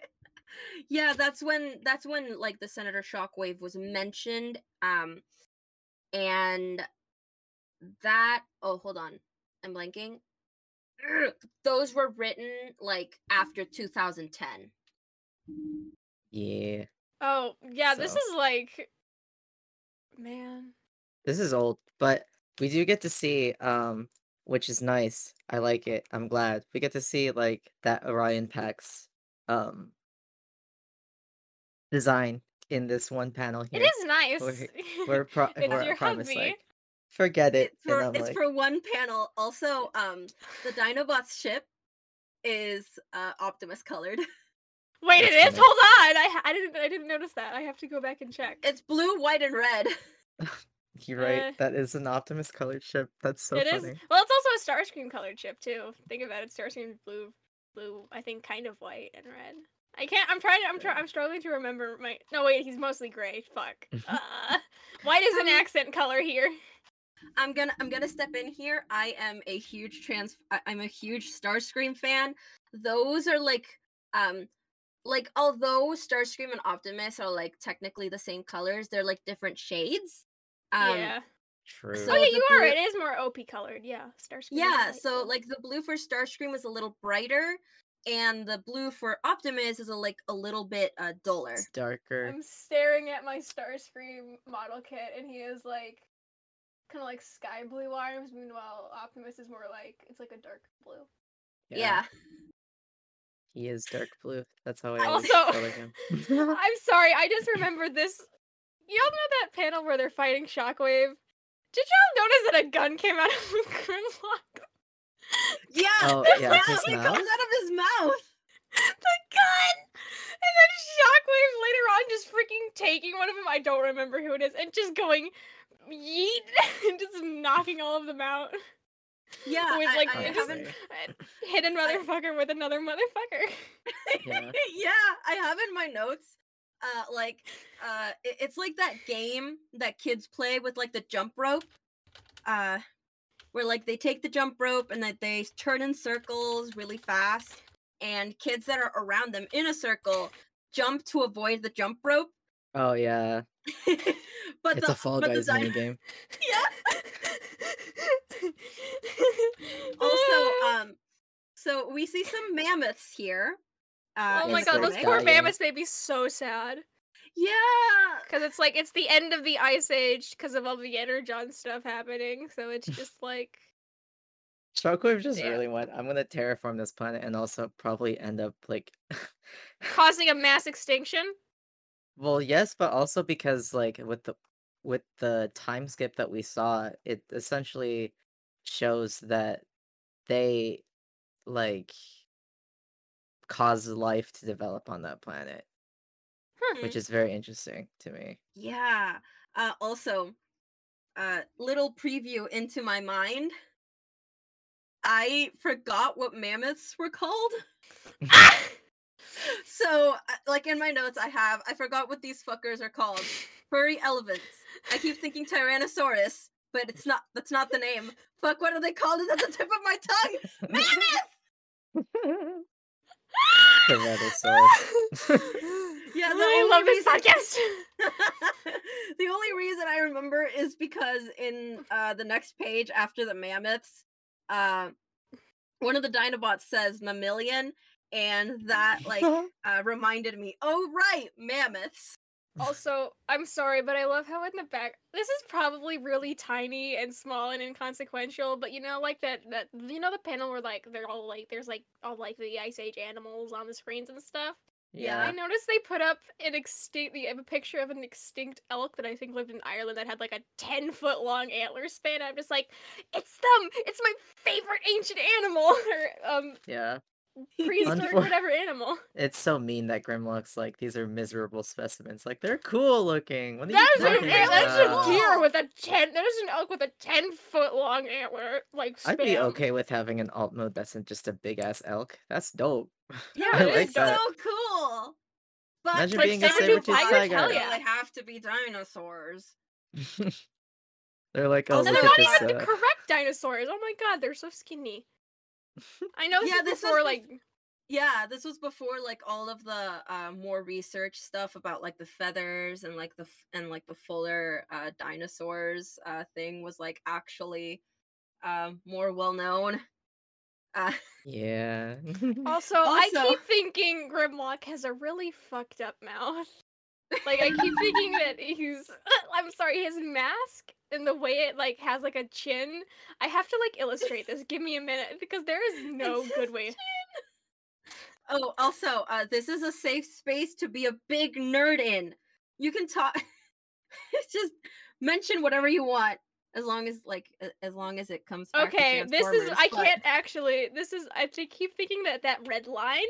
yeah 0.88 1.12
that's 1.16 1.42
when 1.42 1.76
that's 1.84 2.06
when 2.06 2.38
like 2.38 2.58
the 2.60 2.68
senator 2.68 3.02
shockwave 3.02 3.60
was 3.60 3.76
mentioned 3.76 4.58
um 4.82 5.22
and 6.12 6.82
that 8.02 8.42
oh 8.62 8.78
hold 8.78 8.96
on 8.96 9.18
i'm 9.64 9.74
blanking 9.74 10.18
those 11.64 11.94
were 11.94 12.10
written 12.16 12.50
like 12.80 13.18
after 13.30 13.64
2010 13.64 14.70
yeah, 16.32 16.84
Oh, 17.20 17.52
yeah, 17.72 17.94
this 17.94 18.12
is 18.12 18.34
like. 18.36 18.90
Man. 20.18 20.72
this 21.24 21.38
is 21.38 21.54
old, 21.54 21.78
but 21.98 22.24
we 22.60 22.68
do 22.68 22.84
get 22.84 23.00
to 23.02 23.10
see 23.10 23.52
um 23.60 24.08
which 24.44 24.68
is 24.68 24.80
nice. 24.82 25.34
I 25.50 25.58
like 25.58 25.86
it. 25.88 26.06
I'm 26.12 26.28
glad. 26.28 26.64
We 26.74 26.80
get 26.80 26.92
to 26.92 27.00
see 27.00 27.30
like 27.30 27.62
that 27.84 28.04
Orion 28.06 28.46
Pax 28.48 29.08
um 29.48 29.92
design 31.92 32.40
in 32.70 32.86
this 32.86 33.10
one 33.10 33.30
panel 33.30 33.62
It 33.62 33.68
here. 33.72 33.82
is 33.84 34.04
nice. 34.04 34.40
We're- 34.40 34.68
We're 35.08 35.24
pro- 35.24 35.48
it's 35.56 35.68
we're 35.68 35.82
your 35.84 35.96
promised 35.96 36.32
hubby. 36.32 36.46
like 36.48 36.58
forget 37.16 37.54
it. 37.54 37.72
it's 37.72 37.82
for 37.84 38.00
it's 38.14 38.20
like, 38.20 38.32
for 38.34 38.52
one 38.52 38.80
panel 38.94 39.32
also 39.36 39.90
um 39.94 40.26
the 40.64 40.72
dinobots 40.72 41.38
ship 41.40 41.64
is 42.44 42.86
uh 43.12 43.32
optimus 43.40 43.82
colored 43.82 44.18
Wait, 45.02 45.24
it 45.24 45.30
That's 45.32 45.52
is. 45.54 45.58
funny. 45.58 45.66
Hold 45.66 45.78
on. 45.78 46.16
I, 46.16 46.40
I 46.46 46.52
didn't. 46.54 46.76
I 46.76 46.88
didn't 46.88 47.06
notice 47.06 47.30
that. 47.36 47.54
I 47.54 47.60
have 47.62 47.76
to 47.78 47.86
go 47.86 48.00
back 48.00 48.22
and 48.22 48.32
check. 48.32 48.56
it's 48.64 48.80
blue 48.80 49.18
white 49.20 49.42
and 49.42 49.54
red 49.54 49.86
you're 51.06 51.20
right. 51.20 51.42
uh, 51.42 51.52
that 51.58 51.74
is 51.74 51.94
an 51.94 52.06
Optimus 52.06 52.50
colored 52.50 52.82
ship. 52.82 53.10
That's 53.22 53.42
so 53.42 53.56
It 53.58 53.66
is. 53.66 53.82
funny. 53.82 53.94
Well, 54.10 54.24
it's 54.24 54.32
also 54.66 54.72
a 54.72 54.80
Starscream 54.80 55.10
colored 55.10 55.36
chip 55.36 55.60
too. 55.60 55.92
Think 56.08 56.22
about 56.24 56.42
it. 56.42 56.50
Starscream 56.50 56.94
blue, 57.04 57.32
blue. 57.74 58.06
I 58.10 58.22
think 58.22 58.42
kind 58.42 58.66
of 58.66 58.76
white 58.80 59.10
and 59.14 59.26
red. 59.26 59.54
I 59.98 60.06
can't. 60.06 60.28
I'm 60.30 60.40
trying. 60.40 60.62
to 60.62 60.68
I'm 60.68 60.80
trying. 60.80 60.96
I'm 60.96 61.08
struggling 61.08 61.42
to 61.42 61.50
remember 61.50 61.98
my. 62.00 62.16
No, 62.32 62.44
wait. 62.44 62.64
He's 62.64 62.76
mostly 62.78 63.10
gray. 63.10 63.44
Fuck. 63.54 63.86
Uh, 64.08 64.56
white 65.04 65.22
is 65.22 65.34
an 65.34 65.48
Um, 65.48 65.60
accent 65.60 65.92
color 65.92 66.20
here. 66.20 66.48
I'm 67.36 67.52
gonna 67.52 67.72
I'm 67.80 67.88
gonna 67.88 68.08
step 68.08 68.34
in 68.34 68.48
here. 68.48 68.84
I 68.90 69.14
am 69.18 69.40
a 69.46 69.58
huge 69.58 70.04
trans 70.04 70.36
I- 70.50 70.60
I'm 70.66 70.80
a 70.80 70.86
huge 70.86 71.32
Starscream 71.32 71.96
fan. 71.96 72.34
Those 72.72 73.26
are 73.26 73.38
like 73.40 73.66
um 74.14 74.48
like 75.04 75.30
although 75.36 75.94
Starscream 75.94 76.50
and 76.52 76.60
Optimus 76.64 77.20
are 77.20 77.30
like 77.30 77.54
technically 77.60 78.08
the 78.08 78.18
same 78.18 78.42
colors, 78.42 78.88
they're 78.88 79.04
like 79.04 79.20
different 79.26 79.58
shades. 79.58 80.24
Um 80.72 80.96
yeah. 80.98 81.20
True. 81.66 81.96
so- 81.96 82.12
oh 82.12 82.14
yeah, 82.16 82.26
the 82.26 82.30
you 82.32 82.44
are. 82.50 82.64
It 82.64 82.78
is 82.78 82.94
more 82.98 83.18
OP 83.18 83.36
colored. 83.48 83.80
Yeah. 83.84 84.06
Starscream. 84.20 84.52
yeah, 84.52 84.92
so 84.92 85.24
like 85.26 85.46
the 85.48 85.58
blue 85.62 85.82
for 85.82 85.94
Starscream 85.94 86.54
is 86.54 86.64
a 86.64 86.68
little 86.68 86.96
brighter 87.02 87.56
and 88.08 88.46
the 88.46 88.62
blue 88.64 88.92
for 88.92 89.18
Optimus 89.24 89.80
is 89.80 89.88
a 89.88 89.94
like 89.94 90.18
a 90.28 90.34
little 90.34 90.64
bit 90.64 90.92
uh 90.98 91.12
duller. 91.24 91.54
it's 91.54 91.68
darker. 91.70 92.28
I'm 92.32 92.40
staring 92.42 93.10
at 93.10 93.24
my 93.24 93.38
Starscream 93.38 94.36
model 94.48 94.80
kit, 94.88 95.10
and 95.18 95.28
he 95.28 95.38
is 95.38 95.64
like 95.64 95.98
kind 96.92 97.02
of 97.02 97.06
like 97.06 97.20
sky 97.22 97.64
blue 97.68 97.90
arms. 97.92 98.30
Meanwhile, 98.34 98.90
Optimus 99.02 99.38
is 99.38 99.48
more 99.48 99.64
like 99.70 99.96
it's 100.08 100.20
like 100.20 100.32
a 100.32 100.40
dark 100.40 100.62
blue. 100.84 101.02
Yeah. 101.70 102.04
He 103.54 103.68
is 103.68 103.84
dark 103.86 104.08
blue. 104.22 104.44
That's 104.64 104.82
how 104.82 104.94
I 104.94 104.98
I- 104.98 105.06
Also- 105.06 105.52
him. 105.52 105.92
I'm 106.10 106.76
sorry, 106.84 107.12
I 107.16 107.26
just 107.28 107.48
remembered 107.54 107.94
this. 107.94 108.20
Y'all 108.88 108.98
know 109.10 109.28
that 109.42 109.52
panel 109.54 109.84
where 109.84 109.96
they're 109.96 110.10
fighting 110.10 110.44
Shockwave? 110.46 111.12
Did 111.72 111.84
y'all 111.90 112.24
notice 112.24 112.42
that 112.52 112.64
a 112.64 112.70
gun 112.70 112.96
came 112.96 113.16
out 113.16 113.28
of 113.28 113.32
Grimlock? 113.86 114.62
Yeah. 115.72 115.86
Oh, 116.04 116.22
the 116.22 116.40
yeah, 116.40 116.50
gun 116.50 116.60
his 116.66 116.80
comes 116.84 116.96
out 116.96 117.16
of 117.16 117.50
his 117.60 117.70
mouth. 117.72 118.12
the 119.00 119.16
gun! 119.32 119.76
And 120.42 120.52
then 120.58 120.70
Shockwave 120.96 121.54
later 121.62 121.84
on 121.94 122.02
just 122.10 122.28
freaking 122.28 122.74
taking 122.74 123.16
one 123.18 123.28
of 123.28 123.36
them, 123.36 123.44
I 123.48 123.58
don't 123.58 123.82
remember 123.82 124.20
who 124.22 124.34
it 124.34 124.42
is, 124.42 124.52
and 124.58 124.72
just 124.72 124.94
going 124.94 125.30
yeet 125.90 126.44
and 126.88 126.98
just 126.98 127.22
knocking 127.22 127.80
all 127.80 127.96
of 127.96 128.06
them 128.06 128.20
out. 128.20 128.50
Yeah, 129.46 129.76
With, 129.78 129.88
I- 129.88 129.96
like, 129.96 130.16
I, 130.16 130.28
just- 130.32 130.38
haven't 130.38 130.68
A 130.68 131.46
hidden 131.48 131.76
motherfucker 131.76 132.36
with 132.36 132.50
another 132.50 132.80
motherfucker. 132.80 133.50
Yeah. 134.26 134.50
yeah, 134.74 134.90
I 135.26 135.34
have 135.34 135.58
in 135.68 135.74
my 135.74 135.86
notes. 135.86 136.36
Uh, 136.82 137.12
like, 137.12 137.42
uh, 137.84 138.10
it- 138.24 138.36
it's 138.40 138.56
like 138.56 138.76
that 138.76 138.94
game 139.06 139.56
that 139.74 139.98
kids 139.98 140.26
play 140.28 140.58
with 140.58 140.76
like 140.76 140.92
the 140.92 141.04
jump 141.08 141.32
rope. 141.36 141.64
Uh, 142.46 142.78
where 143.52 143.64
like 143.64 143.86
they 143.86 143.96
take 143.96 144.20
the 144.20 144.28
jump 144.28 144.54
rope 144.58 144.90
and 144.90 145.02
that 145.02 145.18
they 145.20 145.44
turn 145.56 145.80
in 145.80 145.94
circles 145.94 146.76
really 146.76 146.98
fast, 146.98 147.62
and 148.00 148.38
kids 148.38 148.66
that 148.66 148.78
are 148.78 148.92
around 148.96 149.32
them 149.34 149.46
in 149.52 149.66
a 149.66 149.74
circle 149.74 150.30
jump 150.72 151.04
to 151.06 151.22
avoid 151.22 151.62
the 151.62 151.70
jump 151.70 151.98
rope. 152.04 152.30
Oh 152.74 152.92
yeah. 152.92 153.42
but 154.62 154.76
It's 154.78 154.86
the 154.86 154.92
a 154.92 154.94
Fall 154.94 155.20
but 155.20 155.32
the 155.32 155.36
Guys 155.36 155.46
dino- 155.46 155.70
minigame. 155.70 155.98
yeah. 156.48 156.64
also, 160.00 160.66
um, 160.68 160.96
so 161.54 161.88
we 161.90 162.06
see 162.06 162.24
some 162.24 162.54
mammoths 162.54 163.12
here. 163.16 163.56
Uh, 164.16 164.42
oh 164.44 164.48
my 164.48 164.62
god, 164.62 164.82
those 164.82 164.96
poor 164.96 165.22
mammoths 165.22 165.60
made 165.60 165.74
me 165.74 165.84
so 165.84 166.28
sad. 166.28 166.78
Yeah. 167.36 167.50
Because 168.24 168.42
it's 168.42 168.58
like 168.58 168.76
it's 168.76 168.92
the 168.92 169.08
end 169.08 169.32
of 169.32 169.44
the 169.44 169.58
ice 169.58 169.90
age 169.90 170.30
because 170.30 170.54
of 170.54 170.66
all 170.66 170.76
the 170.76 170.96
energon 170.98 171.52
stuff 171.52 171.84
happening. 171.84 172.48
So 172.54 172.70
it's 172.70 172.86
just 172.86 173.22
like 173.22 173.58
Shockwave 174.76 175.22
just 175.22 175.42
Yeah. 175.42 175.44
really 175.44 175.68
went. 175.68 175.90
I'm 175.90 176.06
gonna 176.06 176.24
terraform 176.24 176.76
this 176.78 176.92
planet 176.92 177.24
and 177.24 177.34
also 177.34 177.68
probably 177.78 178.18
end 178.18 178.40
up 178.40 178.54
like. 178.68 178.92
causing 179.80 180.28
a 180.28 180.34
mass 180.34 180.66
extinction. 180.66 181.34
well, 182.16 182.40
yes, 182.40 182.74
but 182.74 182.92
also 182.92 183.22
because 183.22 183.74
like 183.74 183.98
with 183.98 184.24
the 184.24 184.34
with 184.82 185.02
the 185.18 185.50
time 185.54 185.88
skip 185.88 186.16
that 186.16 186.30
we 186.30 186.42
saw, 186.42 186.90
it 187.04 187.24
essentially 187.32 188.14
shows 188.64 189.20
that 189.20 189.64
they 190.28 190.84
like 191.46 191.94
cause 193.48 193.88
life 193.88 194.30
to 194.32 194.46
develop 194.46 194.88
on 194.88 195.02
that 195.02 195.20
planet, 195.20 195.66
Hmm. 196.60 196.80
which 196.80 196.96
is 196.96 197.08
very 197.08 197.32
interesting 197.32 197.88
to 198.00 198.10
me. 198.12 198.40
Yeah. 198.54 199.20
Uh, 199.54 199.72
also, 199.80 200.34
uh, 201.16 201.42
little 201.58 201.94
preview 201.94 202.48
into 202.48 202.82
my 202.82 203.00
mind. 203.00 203.52
I 205.06 205.52
forgot 205.60 206.18
what 206.18 206.34
mammoths 206.34 206.96
were 206.98 207.10
called. 207.10 207.52
So, 209.66 210.14
uh, 210.14 210.32
like 210.48 210.66
in 210.66 210.78
my 210.78 210.90
notes, 210.90 211.18
I 211.18 211.28
have 211.28 211.62
I 211.68 211.74
forgot 211.74 212.08
what 212.08 212.22
these 212.22 212.42
fuckers 212.42 212.80
are 212.80 212.88
called. 212.88 213.20
Furry 213.68 214.00
elephants. 214.02 214.40
I 214.92 214.96
keep 214.98 215.18
thinking 215.20 215.44
Tyrannosaurus, 215.44 216.48
but 216.72 216.88
it's 216.88 217.04
not. 217.06 217.20
That's 217.34 217.50
not 217.50 217.70
the 217.70 217.78
name. 217.78 218.12
Fuck, 218.40 218.60
what 218.62 218.72
are 218.72 218.80
they 218.80 218.92
called? 218.92 219.20
It's 219.20 219.30
at 219.32 219.38
the 219.46 219.52
tip 219.56 219.66
of 219.68 219.84
my 219.84 219.96
tongue. 220.08 220.36
Mammoth. 220.70 221.28
Tyrannosaurus. 223.88 225.40
Yeah, 226.14 226.32
the 226.32 226.34
I 226.40 226.62
only 226.62 226.70
love 226.70 226.84
this 226.86 227.06
reason- 227.06 227.12
podcast. 227.12 227.56
the 229.18 229.28
only 229.28 229.52
reason 229.56 229.84
I 229.86 229.98
remember 229.98 230.48
is 230.56 230.74
because 230.76 231.22
in 231.38 231.84
uh, 231.90 232.14
the 232.14 232.24
next 232.24 232.56
page 232.58 232.90
after 232.94 233.24
the 233.26 233.34
mammoths, 233.34 234.04
uh, 234.48 234.90
one 235.80 235.96
of 235.96 236.02
the 236.02 236.08
Dinobots 236.08 236.62
says 236.62 237.02
mammalian, 237.02 237.72
and 238.12 238.68
that 238.68 239.00
like 239.06 239.22
uh, 239.64 239.82
reminded 239.84 240.38
me. 240.38 240.56
Oh 240.62 240.90
right, 240.94 241.28
mammoths. 241.36 242.18
Also, 242.58 243.10
I'm 243.28 243.44
sorry, 243.44 243.82
but 243.82 243.96
I 243.96 244.06
love 244.06 244.26
how 244.26 244.42
in 244.44 244.52
the 244.56 244.64
back 244.64 244.94
this 245.12 245.28
is 245.28 245.42
probably 245.48 245.98
really 245.98 246.34
tiny 246.34 246.96
and 246.96 247.14
small 247.14 247.50
and 247.50 247.62
inconsequential, 247.62 248.56
but 248.56 248.72
you 248.72 248.80
know, 248.80 248.98
like 249.00 249.20
that 249.20 249.40
that 249.50 249.68
you 249.74 250.00
know 250.00 250.10
the 250.10 250.18
panel 250.18 250.50
where 250.50 250.62
like 250.62 250.86
they're 250.90 251.08
all 251.08 251.28
like 251.28 251.48
there's 251.50 251.68
like 251.68 251.84
all 252.02 252.16
like 252.16 252.36
the 252.38 252.58
ice 252.58 252.78
age 252.78 252.96
animals 252.96 253.52
on 253.52 253.66
the 253.66 253.74
screens 253.74 254.08
and 254.08 254.22
stuff. 254.22 254.56
Yeah. 254.96 255.20
I 255.20 255.30
noticed 255.30 255.66
they 255.68 255.78
put 255.78 256.00
up 256.00 256.18
an 256.44 256.54
extinct 256.54 257.14
the 257.14 257.26
a 257.26 257.42
picture 257.42 257.78
of 257.78 257.90
an 257.90 258.02
extinct 258.02 258.62
elk 258.70 258.96
that 258.96 259.06
I 259.06 259.14
think 259.14 259.34
lived 259.34 259.50
in 259.50 259.60
Ireland 259.64 259.98
that 259.98 260.06
had 260.06 260.20
like 260.20 260.32
a 260.32 260.40
ten 260.56 260.90
foot 260.90 261.22
long 261.22 261.50
antler 261.50 261.88
span. 261.88 262.22
I'm 262.22 262.36
just 262.36 262.50
like, 262.50 262.68
it's 263.14 263.38
them! 263.38 263.68
It's 263.86 264.00
my 264.02 264.12
favorite 264.36 264.80
ancient 264.90 265.20
animal 265.38 265.62
or 265.64 266.30
um 266.30 266.54
yeah. 266.66 266.98
prehistoric 267.62 268.10
Unfor- 268.10 268.14
whatever 268.14 268.50
animal. 268.50 268.96
It's 269.14 269.38
so 269.38 269.58
mean 269.58 269.88
that 269.88 270.02
Grimlock's 270.02 270.56
like 270.56 270.78
these 270.78 270.96
are 270.96 271.06
miserable 271.06 271.62
specimens. 271.62 272.24
Like 272.24 272.40
they're 272.40 272.58
cool 272.58 273.04
looking. 273.04 273.58
What 273.58 273.68
That 273.68 273.96
you 273.98 274.06
an 274.06 274.28
that's 274.28 274.76
a 274.76 275.10
deer 275.12 275.40
with 275.40 275.54
a 275.54 275.68
ten. 275.80 276.12
That 276.14 276.24
is 276.24 276.42
an 276.42 276.48
elk 276.48 276.70
with 276.70 276.80
a 276.80 276.90
ten 277.00 277.32
foot 277.32 277.74
long 277.74 278.08
antler. 278.08 278.62
Like 278.72 278.96
I'd 279.04 279.18
be 279.18 279.36
okay 279.36 279.72
with 279.72 279.90
having 279.90 280.20
an 280.20 280.30
alt 280.30 280.54
mode 280.54 280.74
that's 280.74 280.96
just 281.04 281.28
a 281.28 281.34
big 281.34 281.58
ass 281.58 281.82
elk. 281.84 282.18
That's 282.30 282.50
dope. 282.50 282.90
Yeah, 283.34 283.46
I 283.52 283.64
it 283.66 283.66
like 283.66 283.88
is 283.88 283.94
it's 283.94 283.94
that. 283.94 284.22
so 284.24 284.32
cool. 284.34 285.16
But 285.84 285.94
Imagine 285.94 286.20
Like 286.20 286.32
being 286.32 286.44
a 286.44 286.50
saber-tooth 286.50 286.84
saber-tooth 286.88 287.00
tigers? 287.00 287.08
tiger. 287.08 287.28
Hell 287.28 287.52
yeah. 287.52 287.70
They 287.70 287.80
have 287.80 288.12
to 288.12 288.24
be 288.24 288.40
dinosaurs. 288.40 289.56
they're 291.34 291.48
like, 291.48 291.70
oh, 291.70 291.84
Also, 291.84 291.90
And 291.90 291.96
they're 291.96 292.02
not 292.02 292.18
this. 292.18 292.40
even 292.40 292.46
the 292.48 292.54
uh, 292.54 292.66
correct 292.66 293.06
dinosaurs. 293.06 293.68
Oh 293.70 293.78
my 293.78 293.94
god, 294.00 294.20
they're 294.20 294.34
so 294.34 294.50
skinny. 294.50 295.06
I 296.14 296.28
know 296.28 296.40
this 296.40 296.52
Yeah, 296.52 296.54
is 296.54 296.62
this 296.62 296.82
was 296.82 296.98
before 296.98 297.02
bef- 297.04 297.14
like 297.14 297.42
Yeah, 297.88 298.26
this 298.28 298.44
was 298.44 298.58
before 298.58 299.00
like 299.04 299.22
all 299.26 299.48
of 299.50 299.64
the 299.64 300.02
uh, 300.12 300.32
more 300.32 300.62
research 300.62 301.18
stuff 301.20 301.56
about 301.56 301.82
like 301.82 301.98
the 301.98 302.06
feathers 302.06 302.84
and 302.84 302.96
like 302.96 303.16
the 303.16 303.24
f- 303.24 303.48
and 303.52 303.70
like 303.70 303.86
the 303.86 303.94
fuller 303.94 304.66
uh, 304.70 304.92
dinosaurs 304.98 305.98
uh, 306.06 306.24
thing 306.34 306.62
was 306.62 306.80
like 306.80 307.02
actually 307.06 307.82
um, 308.44 308.82
more 308.86 309.12
well 309.12 309.34
known. 309.34 309.82
Uh, 310.76 310.92
Yeah. 311.24 311.96
Also, 312.46 312.76
I 312.76 313.10
keep 313.12 313.40
thinking 313.46 314.10
Grimlock 314.14 314.64
has 314.64 314.84
a 314.84 314.92
really 314.92 315.32
fucked 315.32 315.80
up 315.80 315.96
mouth. 316.02 316.46
Like 317.24 317.40
I 317.40 317.50
keep 317.50 317.72
thinking 317.78 318.12
that 318.12 318.34
he's 318.40 318.90
I'm 319.32 319.52
sorry, 319.52 319.84
his 319.84 319.94
mask 319.96 320.72
and 320.90 321.06
the 321.06 321.14
way 321.14 321.30
it 321.48 321.56
like 321.56 321.78
has 321.78 322.02
like 322.02 322.16
a 322.16 322.26
chin. 322.26 322.82
I 323.20 323.28
have 323.28 323.46
to 323.46 323.58
like 323.64 323.80
illustrate 323.80 324.26
this. 324.26 324.42
Give 324.48 324.60
me 324.60 324.76
a 324.76 324.80
minute 324.80 325.18
because 325.20 325.44
there 325.44 325.60
is 325.72 325.84
no 325.84 326.22
It's 326.22 326.34
good 326.34 326.40
his 326.46 326.50
way. 326.50 326.74
oh, 328.28 328.54
also, 328.58 329.04
uh, 329.08 329.24
this 329.30 329.48
is 329.48 329.62
a 329.62 329.70
safe 329.70 330.04
space 330.04 330.56
to 330.56 330.68
be 330.68 330.86
a 330.86 330.96
big 331.08 331.36
nerd 331.36 331.78
in. 331.78 332.12
You 332.58 332.72
can 332.72 332.88
talk. 332.88 333.14
just 334.32 334.52
mention 335.00 335.42
whatever 335.42 335.68
you 335.68 335.84
want, 335.84 336.18
as 336.56 336.64
long 336.64 336.88
as 336.88 337.02
like 337.04 337.30
as 337.62 337.74
long 337.74 338.00
as 338.00 338.10
it 338.10 338.26
comes. 338.26 338.50
Back 338.50 338.70
to 338.72 338.76
Okay, 338.76 339.02
this 339.04 339.20
is 339.20 339.48
Transformers, 339.48 339.58
I 339.58 339.68
but- 339.70 339.84
can't 339.84 340.02
actually. 340.04 340.68
This 340.74 340.92
is 340.92 341.06
I 341.14 341.26
keep 341.26 341.76
thinking 341.76 342.02
that 342.04 342.22
that 342.22 342.40
red 342.48 342.66
line 342.66 343.02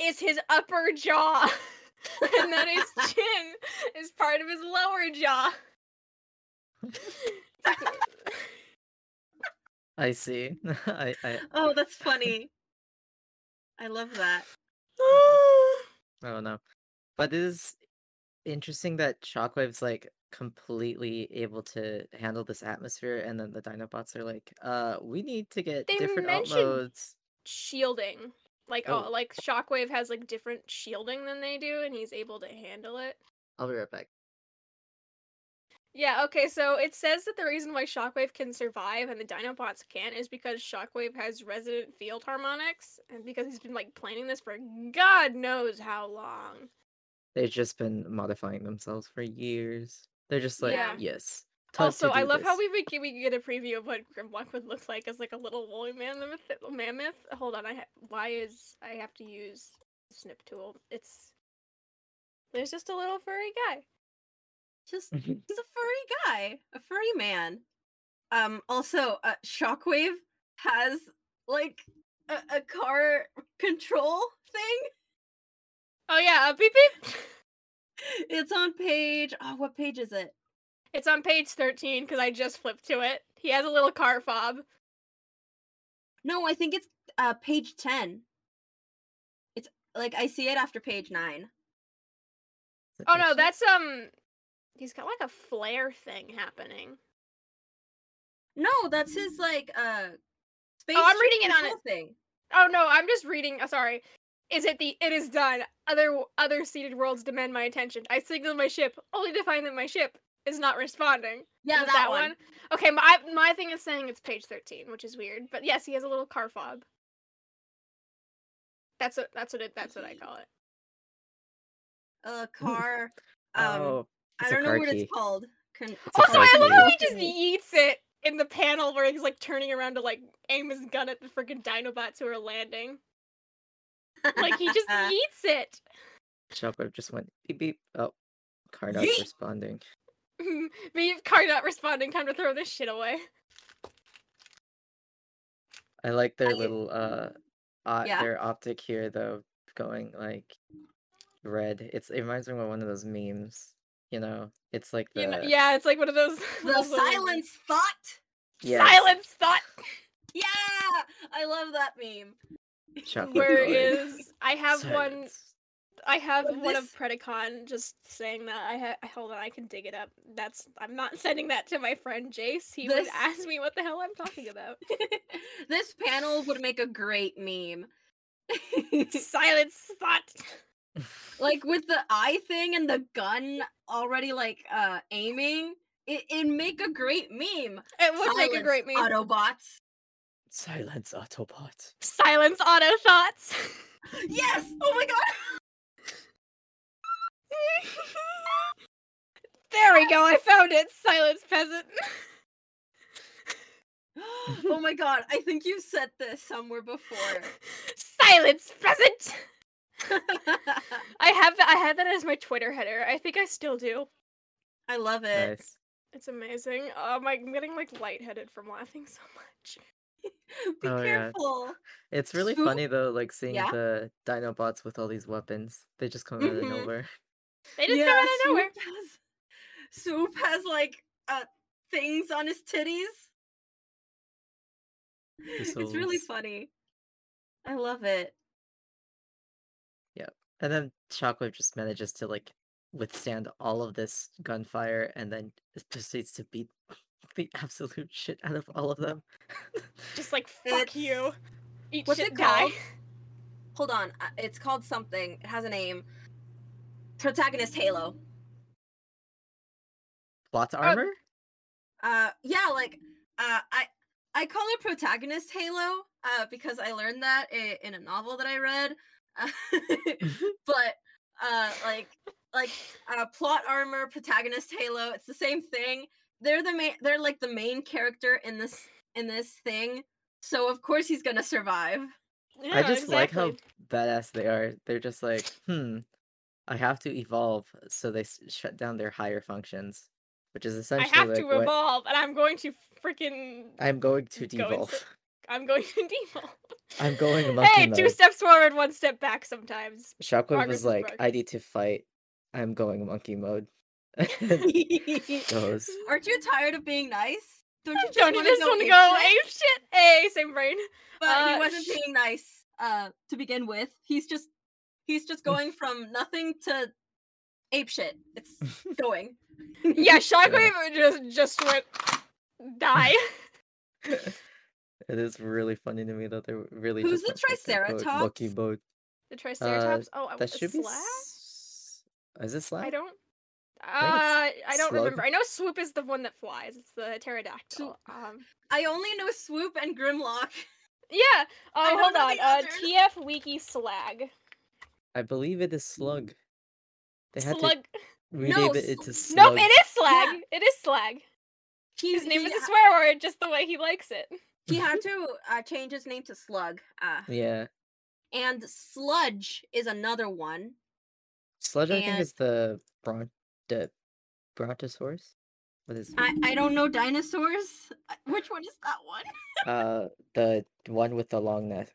is 0.00 0.18
his 0.18 0.38
upper 0.50 0.88
jaw, 0.94 1.42
and 2.40 2.52
that 2.52 2.68
his 2.68 2.84
chin 3.14 3.54
is 3.96 4.10
part 4.10 4.40
of 4.40 4.48
his 4.48 4.60
lower 4.60 5.08
jaw. 5.14 5.52
I 9.98 10.12
see. 10.12 10.56
I, 10.86 11.14
I 11.22 11.38
Oh, 11.54 11.72
that's 11.76 11.94
funny. 11.94 12.50
I 13.78 13.86
love 13.86 14.12
that. 14.14 14.42
oh 15.00 15.80
don't. 16.22 16.60
But 17.16 17.32
it 17.32 17.38
is 17.40 17.76
interesting 18.44 18.96
that 18.96 19.20
Shockwave's 19.20 19.82
like 19.82 20.08
completely 20.32 21.28
able 21.32 21.62
to 21.62 22.04
handle 22.18 22.42
this 22.42 22.62
atmosphere 22.62 23.18
and 23.18 23.38
then 23.38 23.52
the 23.52 23.62
Dinobots 23.62 24.16
are 24.16 24.24
like, 24.24 24.52
uh, 24.62 24.96
we 25.00 25.22
need 25.22 25.48
to 25.50 25.62
get 25.62 25.86
They 25.86 25.96
different 25.96 26.28
modes. 26.50 27.14
shielding. 27.44 28.32
Like 28.68 28.84
Oh. 28.88 29.04
oh. 29.06 29.10
like 29.10 29.34
Shockwave 29.36 29.90
has 29.90 30.10
like 30.10 30.26
different 30.26 30.62
shielding 30.68 31.24
than 31.24 31.40
they 31.40 31.58
do, 31.58 31.82
and 31.84 31.94
he's 31.94 32.12
able 32.12 32.40
to 32.40 32.48
handle 32.48 32.98
it. 32.98 33.16
I'll 33.58 33.68
be 33.68 33.74
right 33.74 33.90
back. 33.90 34.08
Yeah, 35.94 36.24
okay, 36.24 36.48
so 36.48 36.76
it 36.76 36.94
says 36.94 37.26
that 37.26 37.36
the 37.36 37.44
reason 37.44 37.74
why 37.74 37.84
Shockwave 37.84 38.32
can 38.32 38.54
survive 38.54 39.10
and 39.10 39.20
the 39.20 39.26
Dinobots 39.26 39.84
can't 39.92 40.14
is 40.16 40.26
because 40.26 40.62
Shockwave 40.62 41.14
has 41.14 41.44
resident 41.44 41.94
field 41.98 42.24
harmonics, 42.24 42.98
and 43.10 43.24
because 43.26 43.46
he's 43.46 43.58
been 43.58 43.74
like 43.74 43.94
planning 43.94 44.26
this 44.26 44.40
for 44.40 44.56
God 44.92 45.34
knows 45.34 45.78
how 45.78 46.06
long. 46.08 46.68
They've 47.34 47.50
just 47.50 47.76
been 47.78 48.06
modifying 48.08 48.64
themselves 48.64 49.06
for 49.06 49.22
years. 49.22 50.08
They're 50.32 50.40
just 50.40 50.62
like, 50.62 50.72
Yeah. 50.72 50.94
yes. 50.96 51.44
time 51.74 51.84
Also, 51.88 52.10
I 52.10 52.22
do 52.22 52.28
love 52.28 52.42
how 52.42 52.56
this." 52.56 52.58
we 52.60 52.68
would 52.70 52.86
get, 52.86 53.02
we 53.02 53.20
get 53.20 53.34
a 53.34 53.38
preview 53.38 53.76
of 53.76 53.84
what 53.84 54.00
Grimlock 54.16 54.50
would 54.54 54.66
look 54.66 54.88
like 54.88 55.06
as 55.06 55.18
like 55.20 55.32
a 55.32 55.36
little 55.36 55.68
woolly 55.68 55.92
mammoth. 55.92 56.40
Mammoth. 56.70 57.16
Hold 57.32 57.54
on, 57.54 57.66
I 57.66 57.74
ha- 57.74 57.84
why 58.08 58.28
is 58.28 58.74
I 58.82 58.94
have 58.94 59.12
to 59.16 59.24
use 59.24 59.68
snip 60.10 60.42
tool? 60.46 60.76
It's 60.90 61.32
there's 62.54 62.70
just 62.70 62.88
a 62.88 62.96
little 62.96 63.18
furry 63.18 63.52
guy. 63.68 63.82
Just 64.90 65.14
he's 65.14 65.58
a 65.58 65.68
furry 65.74 66.04
guy, 66.26 66.58
a 66.74 66.80
furry 66.80 67.12
man. 67.14 67.60
Um. 68.30 68.62
Also, 68.70 69.18
uh, 69.22 69.34
Shockwave 69.44 70.14
has 70.56 70.98
like 71.46 71.78
a, 72.30 72.56
a 72.56 72.60
car 72.62 73.26
control 73.58 74.22
thing. 74.50 74.88
Oh 76.08 76.18
yeah, 76.18 76.48
a 76.48 76.54
beep 76.54 76.72
beep. 76.72 77.12
It's 78.28 78.52
on 78.52 78.72
page. 78.74 79.34
Oh, 79.40 79.56
what 79.56 79.76
page 79.76 79.98
is 79.98 80.12
it? 80.12 80.34
It's 80.92 81.06
on 81.06 81.22
page 81.22 81.48
13 81.48 82.04
because 82.04 82.18
I 82.18 82.30
just 82.30 82.58
flipped 82.58 82.86
to 82.88 83.00
it. 83.00 83.20
He 83.34 83.50
has 83.50 83.64
a 83.64 83.70
little 83.70 83.90
car 83.92 84.20
fob. 84.20 84.56
No, 86.24 86.46
I 86.46 86.54
think 86.54 86.74
it's 86.74 86.86
uh 87.18 87.34
page 87.34 87.76
ten. 87.76 88.20
It's 89.56 89.68
like 89.96 90.14
I 90.16 90.26
see 90.26 90.48
it 90.48 90.56
after 90.56 90.80
page 90.80 91.10
nine. 91.10 91.48
Oh 93.08 93.16
no, 93.16 93.34
that's 93.34 93.60
um 93.62 94.08
he's 94.74 94.92
got 94.92 95.06
like 95.06 95.20
a 95.20 95.28
flare 95.28 95.90
thing 95.90 96.28
happening. 96.36 96.96
No, 98.54 98.70
that's 98.90 99.14
his 99.14 99.38
like 99.38 99.70
uh 99.76 100.08
space. 100.78 100.96
Oh, 100.98 101.04
I'm 101.04 101.16
ship 101.16 101.22
reading 101.22 101.40
it 101.42 101.50
on 101.50 101.60
control 101.60 101.80
thing. 101.84 102.14
Oh 102.54 102.68
no, 102.70 102.86
I'm 102.88 103.08
just 103.08 103.24
reading. 103.24 103.60
uh, 103.60 103.66
sorry. 103.66 104.02
Is 104.50 104.64
it 104.64 104.78
the 104.78 104.96
it 105.00 105.12
is 105.12 105.28
done. 105.28 105.62
Other 105.92 106.20
other 106.38 106.64
seeded 106.64 106.94
worlds 106.96 107.22
demand 107.22 107.52
my 107.52 107.64
attention. 107.64 108.04
I 108.10 108.20
signal 108.20 108.54
my 108.54 108.68
ship 108.68 108.98
only 109.14 109.32
to 109.32 109.44
find 109.44 109.66
that 109.66 109.74
my 109.74 109.86
ship 109.86 110.16
is 110.46 110.58
not 110.58 110.78
responding. 110.78 111.44
Yeah, 111.64 111.82
Is 111.82 111.88
it 111.88 111.92
that, 111.92 112.08
one. 112.10 112.34
Okay, 112.72 112.90
my 112.90 113.18
my 113.34 113.52
thing 113.54 113.70
is 113.72 113.82
saying 113.84 114.08
it's 114.08 114.20
page 114.20 114.46
13, 114.46 114.90
which 114.90 115.04
is 115.04 115.16
weird. 115.18 115.42
But 115.52 115.64
yes, 115.64 115.84
he 115.84 115.92
has 115.94 116.02
a 116.02 116.08
little 116.08 116.26
car 116.26 116.48
fob. 116.48 116.82
That's 118.98 119.16
what 119.16 119.28
that's 119.34 119.52
what 119.52 119.62
it 119.62 119.74
that's 119.76 119.94
what 119.94 120.04
I 120.04 120.14
call 120.14 120.36
it. 120.36 120.46
A 122.24 122.46
car. 122.48 123.10
Um, 123.54 123.82
Oh, 123.82 124.06
I 124.40 124.44
it's 124.44 124.52
a 124.52 124.54
don't 124.54 124.64
know 124.64 124.78
what 124.78 124.88
key. 124.88 125.02
it's 125.02 125.12
called. 125.12 125.44
Con- 125.78 125.90
It's 125.90 126.18
Also, 126.18 126.32
car 126.32 126.46
I 126.54 126.58
love 126.58 126.70
key. 126.70 126.74
how 126.74 126.88
he 126.88 126.96
just 126.98 127.16
eats 127.18 127.68
it 127.74 127.98
in 128.22 128.38
the 128.38 128.46
panel 128.46 128.94
where 128.94 129.12
he's 129.12 129.20
like 129.20 129.38
turning 129.40 129.70
around 129.70 129.96
to 129.96 130.00
like 130.00 130.22
aim 130.48 130.70
his 130.70 130.86
gun 130.86 131.10
at 131.10 131.20
the 131.20 131.28
freaking 131.28 131.62
Dinobots 131.62 132.18
who 132.18 132.26
are 132.28 132.38
landing. 132.38 132.96
Like 134.36 134.56
he 134.58 134.66
just 134.66 134.88
eats 135.12 135.40
it. 135.44 135.80
Shockwave 136.52 136.92
just 136.92 137.12
went 137.12 137.30
beep 137.46 137.58
beep. 137.58 137.78
Oh, 137.96 138.12
car 138.72 138.92
not 138.92 139.04
Yeet. 139.04 139.20
responding. 139.20 139.80
Me 140.94 141.14
car 141.24 141.46
not 141.46 141.64
responding. 141.64 142.10
Time 142.12 142.26
to 142.26 142.34
throw 142.34 142.52
this 142.54 142.68
shit 142.68 142.88
away. 142.88 143.16
I 146.04 146.10
like 146.10 146.36
their 146.36 146.50
I- 146.50 146.52
little 146.52 146.90
uh 146.90 147.28
uh, 147.84 148.04
Yeah. 148.06 148.22
their 148.22 148.42
optic 148.42 148.80
here 148.80 149.10
though, 149.10 149.42
going 149.74 150.12
like 150.18 150.44
red. 151.42 151.90
It's 151.92 152.10
it 152.10 152.20
reminds 152.20 152.48
me 152.48 152.54
of 152.58 152.68
one 152.68 152.82
of 152.82 152.88
those 152.88 153.04
memes. 153.04 153.74
You 154.10 154.20
know, 154.20 154.50
it's 154.72 154.92
like 154.92 155.08
the 155.14 155.22
You 155.22 155.26
know, 155.28 155.40
yeah, 155.42 155.74
it's 155.74 155.84
like 155.86 155.98
one 155.98 156.08
of 156.08 156.14
those. 156.14 156.38
The 156.64 156.82
silence 156.82 157.50
thought. 157.66 157.80
Yes. 158.62 158.86
Silence 158.86 159.26
thought. 159.40 159.60
Yeah, 160.34 160.44
I 161.32 161.44
love 161.46 161.72
that 161.72 161.92
meme. 162.00 162.34
Chocolate 163.04 163.34
Where 163.36 163.56
colored. 163.64 163.68
is 163.76 164.32
I 164.40 164.52
have 164.52 164.82
one 164.90 165.28
I 166.04 166.16
have 166.16 166.46
What 166.46 166.58
one 166.60 166.76
of 166.76 166.82
this- 166.84 166.94
Predacon 166.94 167.64
just 167.64 167.94
saying 168.10 168.46
that. 168.46 168.56
I 168.68 168.76
ha- 168.76 169.08
hold 169.14 169.30
on, 169.30 169.38
I 169.38 169.50
can 169.50 169.66
dig 169.68 169.86
it 169.86 169.94
up. 169.94 170.10
That's 170.34 170.66
I'm 170.78 170.96
not 170.96 171.16
sending 171.18 171.48
that 171.48 171.68
to 171.68 171.78
my 171.78 171.94
friend 171.94 172.32
Jace. 172.32 172.74
He 172.74 172.88
This- 172.88 173.06
would 173.06 173.08
ask 173.14 173.46
me 173.46 173.60
what 173.60 173.74
the 173.76 173.82
hell 173.82 174.00
I'm 174.02 174.14
talking 174.16 174.48
about. 174.48 174.78
this 175.68 175.94
panel 176.04 176.42
would 176.44 176.60
make 176.60 176.80
a 176.80 176.86
great 176.86 177.38
meme. 177.38 177.86
Silence 179.10 179.76
thought. 180.00 180.22
like 181.40 181.64
with 181.64 181.86
the 181.86 181.98
eye 182.10 182.40
thing 182.48 182.74
and 182.74 182.88
the 182.90 183.04
gun 183.14 183.60
already 183.88 184.32
like 184.32 184.64
uh 184.74 184.98
aiming, 185.12 185.74
it 186.08 186.24
it'd 186.30 186.48
make 186.52 186.80
a 186.80 186.90
great 186.90 187.30
meme. 187.30 187.80
It 188.00 188.18
would 188.18 188.36
make 188.36 188.54
a 188.54 188.62
great 188.62 188.86
meme. 188.88 188.96
Autobots. 188.96 189.80
Silence 190.54 191.14
Autobot. 191.16 191.94
Silence 192.02 192.60
auto 192.60 192.94
thoughts. 193.06 193.54
Yes! 194.28 194.66
Oh 194.82 194.94
my 194.94 195.06
god! 195.06 195.16
there 199.72 199.94
we 199.94 200.06
go. 200.10 200.26
I 200.26 200.36
found 200.36 200.72
it. 200.72 200.88
Silence 200.92 201.40
peasant. 201.48 201.86
oh 204.66 204.78
my 204.78 204.92
god, 204.92 205.22
I 205.30 205.40
think 205.40 205.64
you 205.64 205.80
said 205.80 206.10
this 206.18 206.42
somewhere 206.42 206.82
before. 206.82 207.42
Silence 207.96 208.70
peasant. 208.78 209.34
I 211.18 211.30
have 211.30 211.54
I 211.66 211.76
have 211.76 211.96
that 211.96 212.08
as 212.08 212.26
my 212.26 212.34
Twitter 212.34 212.72
header. 212.72 213.06
I 213.08 213.16
think 213.16 213.38
I 213.38 213.46
still 213.46 213.78
do. 213.78 214.04
I 214.86 214.98
love 214.98 215.24
it. 215.24 215.48
Nice. 215.48 215.78
It's 216.12 216.28
amazing. 216.28 216.90
Um, 217.02 217.26
I'm 217.26 217.54
getting 217.54 217.74
like 217.74 217.98
lightheaded 217.98 218.50
from 218.50 218.68
laughing 218.68 219.06
so 219.06 219.22
much. 219.34 219.78
Be 220.82 220.88
Oh, 220.88 221.02
yeah. 221.02 221.32
careful. 221.32 221.74
It's 222.10 222.34
really 222.34 222.54
Swoop? 222.54 222.66
funny 222.68 222.86
though, 222.86 223.10
like 223.10 223.32
seeing 223.32 223.54
Yeah? 223.54 223.70
the 223.70 224.10
Dinobots 224.26 224.84
with 224.84 224.98
all 224.98 225.08
these 225.08 225.26
weapons. 225.26 225.86
They 225.98 226.08
just 226.08 226.26
come 226.26 226.38
out 226.42 226.50
of 226.50 226.62
Mhm. 226.62 226.68
nowhere. 226.80 227.08
They 227.76 227.86
just 227.86 228.04
come 228.04 228.16
out 228.16 228.24
of 228.24 228.30
nowhere. 228.46 228.70
Swoop 228.72 228.84
has, 228.84 230.02
Swoop 230.02 230.36
has 230.36 230.64
like 230.64 231.04
uh 231.28 231.44
things 231.90 232.30
on 232.30 232.46
his 232.46 232.62
titties. 232.62 233.06
It's 235.58 235.76
really 235.76 236.18
funny. 236.18 236.70
I 237.64 237.74
love 237.74 238.04
it. 238.04 238.34
Yeah. 240.14 240.28
And 240.60 240.72
then 240.72 240.92
Shockwave 241.10 241.52
just 241.52 241.76
manages 241.76 242.12
to 242.14 242.26
like 242.26 242.52
withstand 242.92 243.48
all 243.58 243.82
of 243.82 243.94
this 243.94 244.30
gunfire 244.42 245.12
and 245.16 245.32
then 245.32 245.52
proceeds 245.90 246.32
to 246.32 246.44
beat 246.44 246.68
the 247.34 247.50
absolute 247.54 248.08
shit 248.10 248.38
out 248.44 248.56
of 248.56 248.68
all 248.74 248.90
of 248.90 248.98
them. 248.98 249.22
Just 250.14 250.32
like 250.32 250.48
fuck 250.68 250.94
you. 250.94 251.32
Eat 251.90 252.06
What's 252.06 252.20
shit, 252.20 252.32
it 252.32 252.36
die. 252.36 252.60
called? 252.60 252.72
Hold 253.74 253.90
on, 253.90 254.12
uh, 254.20 254.26
it's 254.36 254.58
called 254.58 254.84
something. 254.84 255.38
It 255.42 255.46
has 255.46 255.64
a 255.64 255.68
name. 255.68 256.04
Protagonist 257.18 257.74
Halo. 257.74 258.14
Plot 260.50 260.74
armor? 260.74 261.08
Uh, 262.02 262.30
yeah, 262.42 262.68
like 262.74 262.98
uh, 263.38 263.60
I 263.70 263.86
I 264.34 264.46
call 264.46 264.62
it 264.74 264.80
Protagonist 264.80 265.50
Halo 265.52 266.02
uh, 266.24 266.46
because 266.50 266.78
I 266.78 266.92
learned 266.92 267.22
that 267.22 267.46
i- 267.52 267.78
in 267.82 267.94
a 267.94 267.98
novel 267.98 268.36
that 268.36 268.46
I 268.46 268.58
read. 268.58 268.94
Uh, 269.40 269.48
but 270.66 270.94
uh, 271.42 271.70
like 271.84 272.08
like 272.52 272.70
uh, 273.08 273.24
plot 273.26 273.62
armor, 273.68 274.06
protagonist 274.08 274.74
Halo, 274.78 275.12
it's 275.12 275.26
the 275.26 275.32
same 275.34 275.62
thing. 275.62 276.06
They're 276.42 276.62
the 276.62 276.72
main. 276.74 276.92
They're 277.00 277.20
like 277.20 277.40
the 277.40 277.52
main 277.52 277.82
character 277.82 278.40
in 278.44 278.58
this 278.58 278.86
in 279.14 279.26
this 279.26 279.50
thing. 279.64 280.02
So 280.40 280.68
of 280.70 280.82
course 280.82 281.06
he's 281.06 281.22
gonna 281.22 281.42
survive. 281.42 282.00
Yeah, 282.62 282.76
I 282.76 282.82
just 282.82 283.08
like 283.08 283.30
how 283.30 283.52
badass 283.88 284.32
they 284.32 284.46
are. 284.46 284.74
They're 284.86 285.00
just 285.00 285.22
like, 285.22 285.50
hmm, 285.66 285.98
I 286.68 286.76
have 286.76 287.00
to 287.00 287.16
evolve, 287.16 287.66
so 287.88 288.10
they 288.10 288.20
s- 288.20 288.40
shut 288.48 288.76
down 288.76 288.96
their 288.96 289.10
higher 289.10 289.40
functions, 289.40 290.08
which 290.54 290.66
is 290.66 290.74
essentially 290.74 291.12
I 291.14 291.18
have 291.18 291.28
like 291.28 291.38
to 291.38 291.44
what 291.44 291.62
evolve, 291.62 292.04
and 292.06 292.16
I'm 292.16 292.34
going 292.34 292.56
to 292.58 292.72
freaking. 293.04 293.64
I'm 293.80 294.00
going 294.00 294.26
to 294.26 294.40
go 294.40 294.46
devolve. 294.46 294.92
into- 294.92 295.04
I'm 295.48 295.66
going 295.66 295.82
to 295.82 296.08
devolve. 296.08 296.50
I'm 297.00 297.14
going 297.16 297.46
monkey 297.54 297.86
mode. 297.86 297.96
Hey, 297.96 298.02
two 298.02 298.08
steps 298.10 298.36
forward, 298.36 298.74
one 298.74 298.92
step 298.92 299.18
back. 299.18 299.44
Sometimes. 299.44 300.14
Shockwave 300.22 300.46
progress 300.48 300.68
was 300.68 300.84
like, 300.84 301.04
progress. 301.06 301.26
I 301.26 301.30
need 301.30 301.48
to 301.48 301.58
fight. 301.58 302.04
I'm 302.54 302.74
going 302.74 303.04
monkey 303.06 303.34
mode. 303.34 303.66
Goes. 305.48 305.88
Aren't 306.08 306.26
you 306.26 306.40
tired 306.40 306.74
of 306.74 306.84
being 306.84 307.08
nice? 307.08 307.62
Don't 307.84 307.96
you 307.96 308.06
just 308.06 308.18
Don't 308.18 308.34
you 308.34 308.44
just 308.44 308.60
want 308.62 308.80
to 308.80 308.86
go 308.88 309.16
ape 309.18 309.48
shit? 309.50 309.82
Hey, 309.90 310.28
same 310.32 310.52
brain. 310.52 310.76
But 311.20 311.28
Uh, 311.30 311.48
he 311.54 311.58
wasn't 311.58 311.84
sh- 311.84 311.88
being 311.88 312.12
nice 312.12 312.64
uh, 312.78 313.08
to 313.30 313.36
begin 313.36 313.66
with. 313.66 313.88
He's 314.02 314.26
just 314.26 314.48
he's 315.06 315.24
just 315.24 315.44
going 315.50 315.72
from 315.72 316.12
nothing 316.12 316.54
to 316.64 316.92
ape 317.72 317.88
shit. 317.88 318.16
It's 318.36 318.56
going. 319.00 319.36
Yeah, 319.84 320.18
Shockwave 320.18 320.94
just 320.94 321.34
just 321.34 321.64
went 321.64 321.84
die. 322.78 323.14
it 324.04 324.18
is 325.08 325.40
really 325.40 325.74
funny 325.74 326.04
to 326.04 326.12
me 326.12 326.26
that 326.28 326.44
they're 326.46 326.64
really 326.70 327.02
Who's 327.02 327.22
just 327.22 327.42
the 327.66 327.72
went, 327.72 327.88
like, 327.96 328.04
going 328.04 328.18
monkey 328.20 328.44
Triceratops? 328.46 328.56
mode. 328.56 328.78
The 329.30 329.36
Triceratops. 329.36 330.08
oh, 330.12 330.26
Uh, 330.26 330.36
That 330.36 330.54
a 330.54 330.58
should 330.58 330.72
be. 330.72 330.78
S- 330.80 332.02
Is 332.40 332.54
it 332.54 332.62
Slag? 332.62 332.84
I 332.84 332.90
don't. 332.90 333.12
Uh, 333.84 334.48
I 334.68 334.76
don't 334.76 334.90
Slug. 334.90 335.04
remember. 335.04 335.24
I 335.24 335.30
know 335.30 335.40
Swoop 335.44 335.78
is 335.78 335.92
the 335.92 336.04
one 336.04 336.22
that 336.22 336.34
flies. 336.40 336.76
It's 336.76 336.92
the 336.96 337.18
pterodactyl. 337.20 337.98
Um, 338.08 338.38
I 338.70 338.84
only 338.84 339.14
know 339.16 339.26
Swoop 339.34 339.76
and 339.80 339.98
Grimlock. 339.98 340.50
yeah. 341.10 341.44
Oh, 341.74 341.88
don't 341.90 342.00
hold 342.00 342.16
on. 342.16 342.36
the 342.36 342.42
Uh. 342.42 342.62
TF 342.62 343.24
Wiki 343.24 343.58
Slag. 343.58 344.30
I 345.14 345.22
believe 345.22 345.60
it 345.60 345.72
is 345.72 345.84
Slug. 345.84 346.32
They 347.32 347.40
had 347.42 347.58
Slug. 347.58 347.72
to 347.82 348.00
rename 348.30 348.56
No, 348.66 348.72
it 348.72 348.84
into 348.84 349.12
Sl- 349.12 349.34
Slug. 349.34 349.54
Nope, 349.54 349.60
it 349.60 349.70
is 349.72 349.86
Slag. 349.88 350.40
It 350.52 350.62
is 350.62 350.74
Slag. 350.82 351.16
He, 352.00 352.12
His 352.14 352.24
name 352.26 352.40
he, 352.40 352.46
is 352.46 352.62
a 352.62 352.64
swear 352.66 352.90
word, 352.92 353.20
just 353.20 353.38
the 353.40 353.50
way 353.50 353.66
he 353.66 353.76
likes 353.78 354.10
it. 354.10 354.26
he 354.66 354.76
had 354.76 355.00
to 355.02 355.26
uh, 355.50 355.62
change 355.62 355.92
his 355.92 356.06
name 356.06 356.22
to 356.24 356.34
Slug. 356.34 356.80
Uh, 357.02 357.20
Yeah, 357.28 357.66
and 358.32 358.62
Sludge 358.66 359.64
is 359.72 359.86
another 359.86 360.28
one. 360.28 360.72
Sludge. 361.60 361.90
I 361.90 362.00
think 362.00 362.20
is 362.20 362.32
the 362.34 362.80
Bron- 363.04 363.30
the 363.68 363.90
Brontosaurus. 364.56 365.34
What 365.86 365.98
is 365.98 366.14
I, 366.16 366.34
I 366.44 366.54
don't 366.54 366.74
know 366.74 366.88
dinosaurs. 367.02 367.90
Uh, 368.08 368.14
Which 368.26 368.50
one 368.50 368.62
is 368.62 368.74
that 368.84 368.96
one? 369.04 369.24
uh 369.66 370.08
the 370.34 370.64
one 370.88 371.14
with 371.14 371.28
the 371.28 371.40
long 371.40 371.68
neck? 371.68 371.94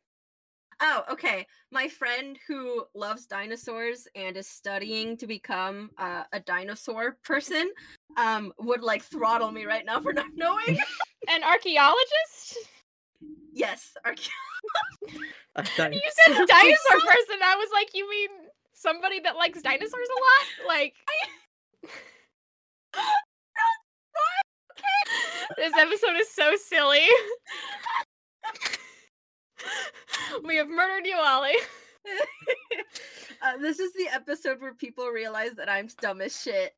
Oh, 0.79 1.03
okay. 1.11 1.47
My 1.71 1.87
friend 1.87 2.37
who 2.47 2.85
loves 2.93 3.25
dinosaurs 3.25 4.07
and 4.15 4.37
is 4.37 4.47
studying 4.47 5.17
to 5.17 5.25
become 5.25 5.89
uh, 5.97 6.23
a 6.33 6.39
dinosaur 6.39 7.17
person 7.23 7.71
um 8.17 8.53
would 8.59 8.83
like 8.83 9.01
throttle 9.03 9.51
me 9.51 9.65
right 9.65 9.85
now 9.85 9.99
for 10.01 10.13
not 10.13 10.27
knowing. 10.35 10.77
An 11.29 11.43
archaeologist? 11.43 12.57
yes, 13.53 13.93
archaeologist. 14.05 14.31
You 15.57 15.63
you 15.91 16.11
said 16.11 16.35
said- 16.35 16.47
dinosaur 16.47 16.99
person. 17.01 17.37
I 17.43 17.55
was 17.57 17.69
like, 17.73 17.89
you 17.95 18.07
mean 18.07 18.29
somebody 18.73 19.19
that 19.21 19.35
likes 19.37 19.59
dinosaurs 19.63 19.91
a 19.93 20.19
lot? 20.21 20.67
Like. 20.75 20.93
this 25.57 25.73
episode 25.77 26.15
is 26.19 26.31
so 26.31 26.55
silly. 26.55 27.05
we 30.45 30.57
have 30.57 30.69
murdered 30.69 31.05
you, 31.05 31.17
Ollie. 31.17 31.51
uh, 33.41 33.57
this 33.57 33.79
is 33.79 33.91
the 33.93 34.07
episode 34.13 34.61
where 34.61 34.73
people 34.73 35.07
realize 35.07 35.51
that 35.57 35.69
I'm 35.69 35.89
dumb 36.01 36.21
as 36.21 36.39
shit. 36.39 36.73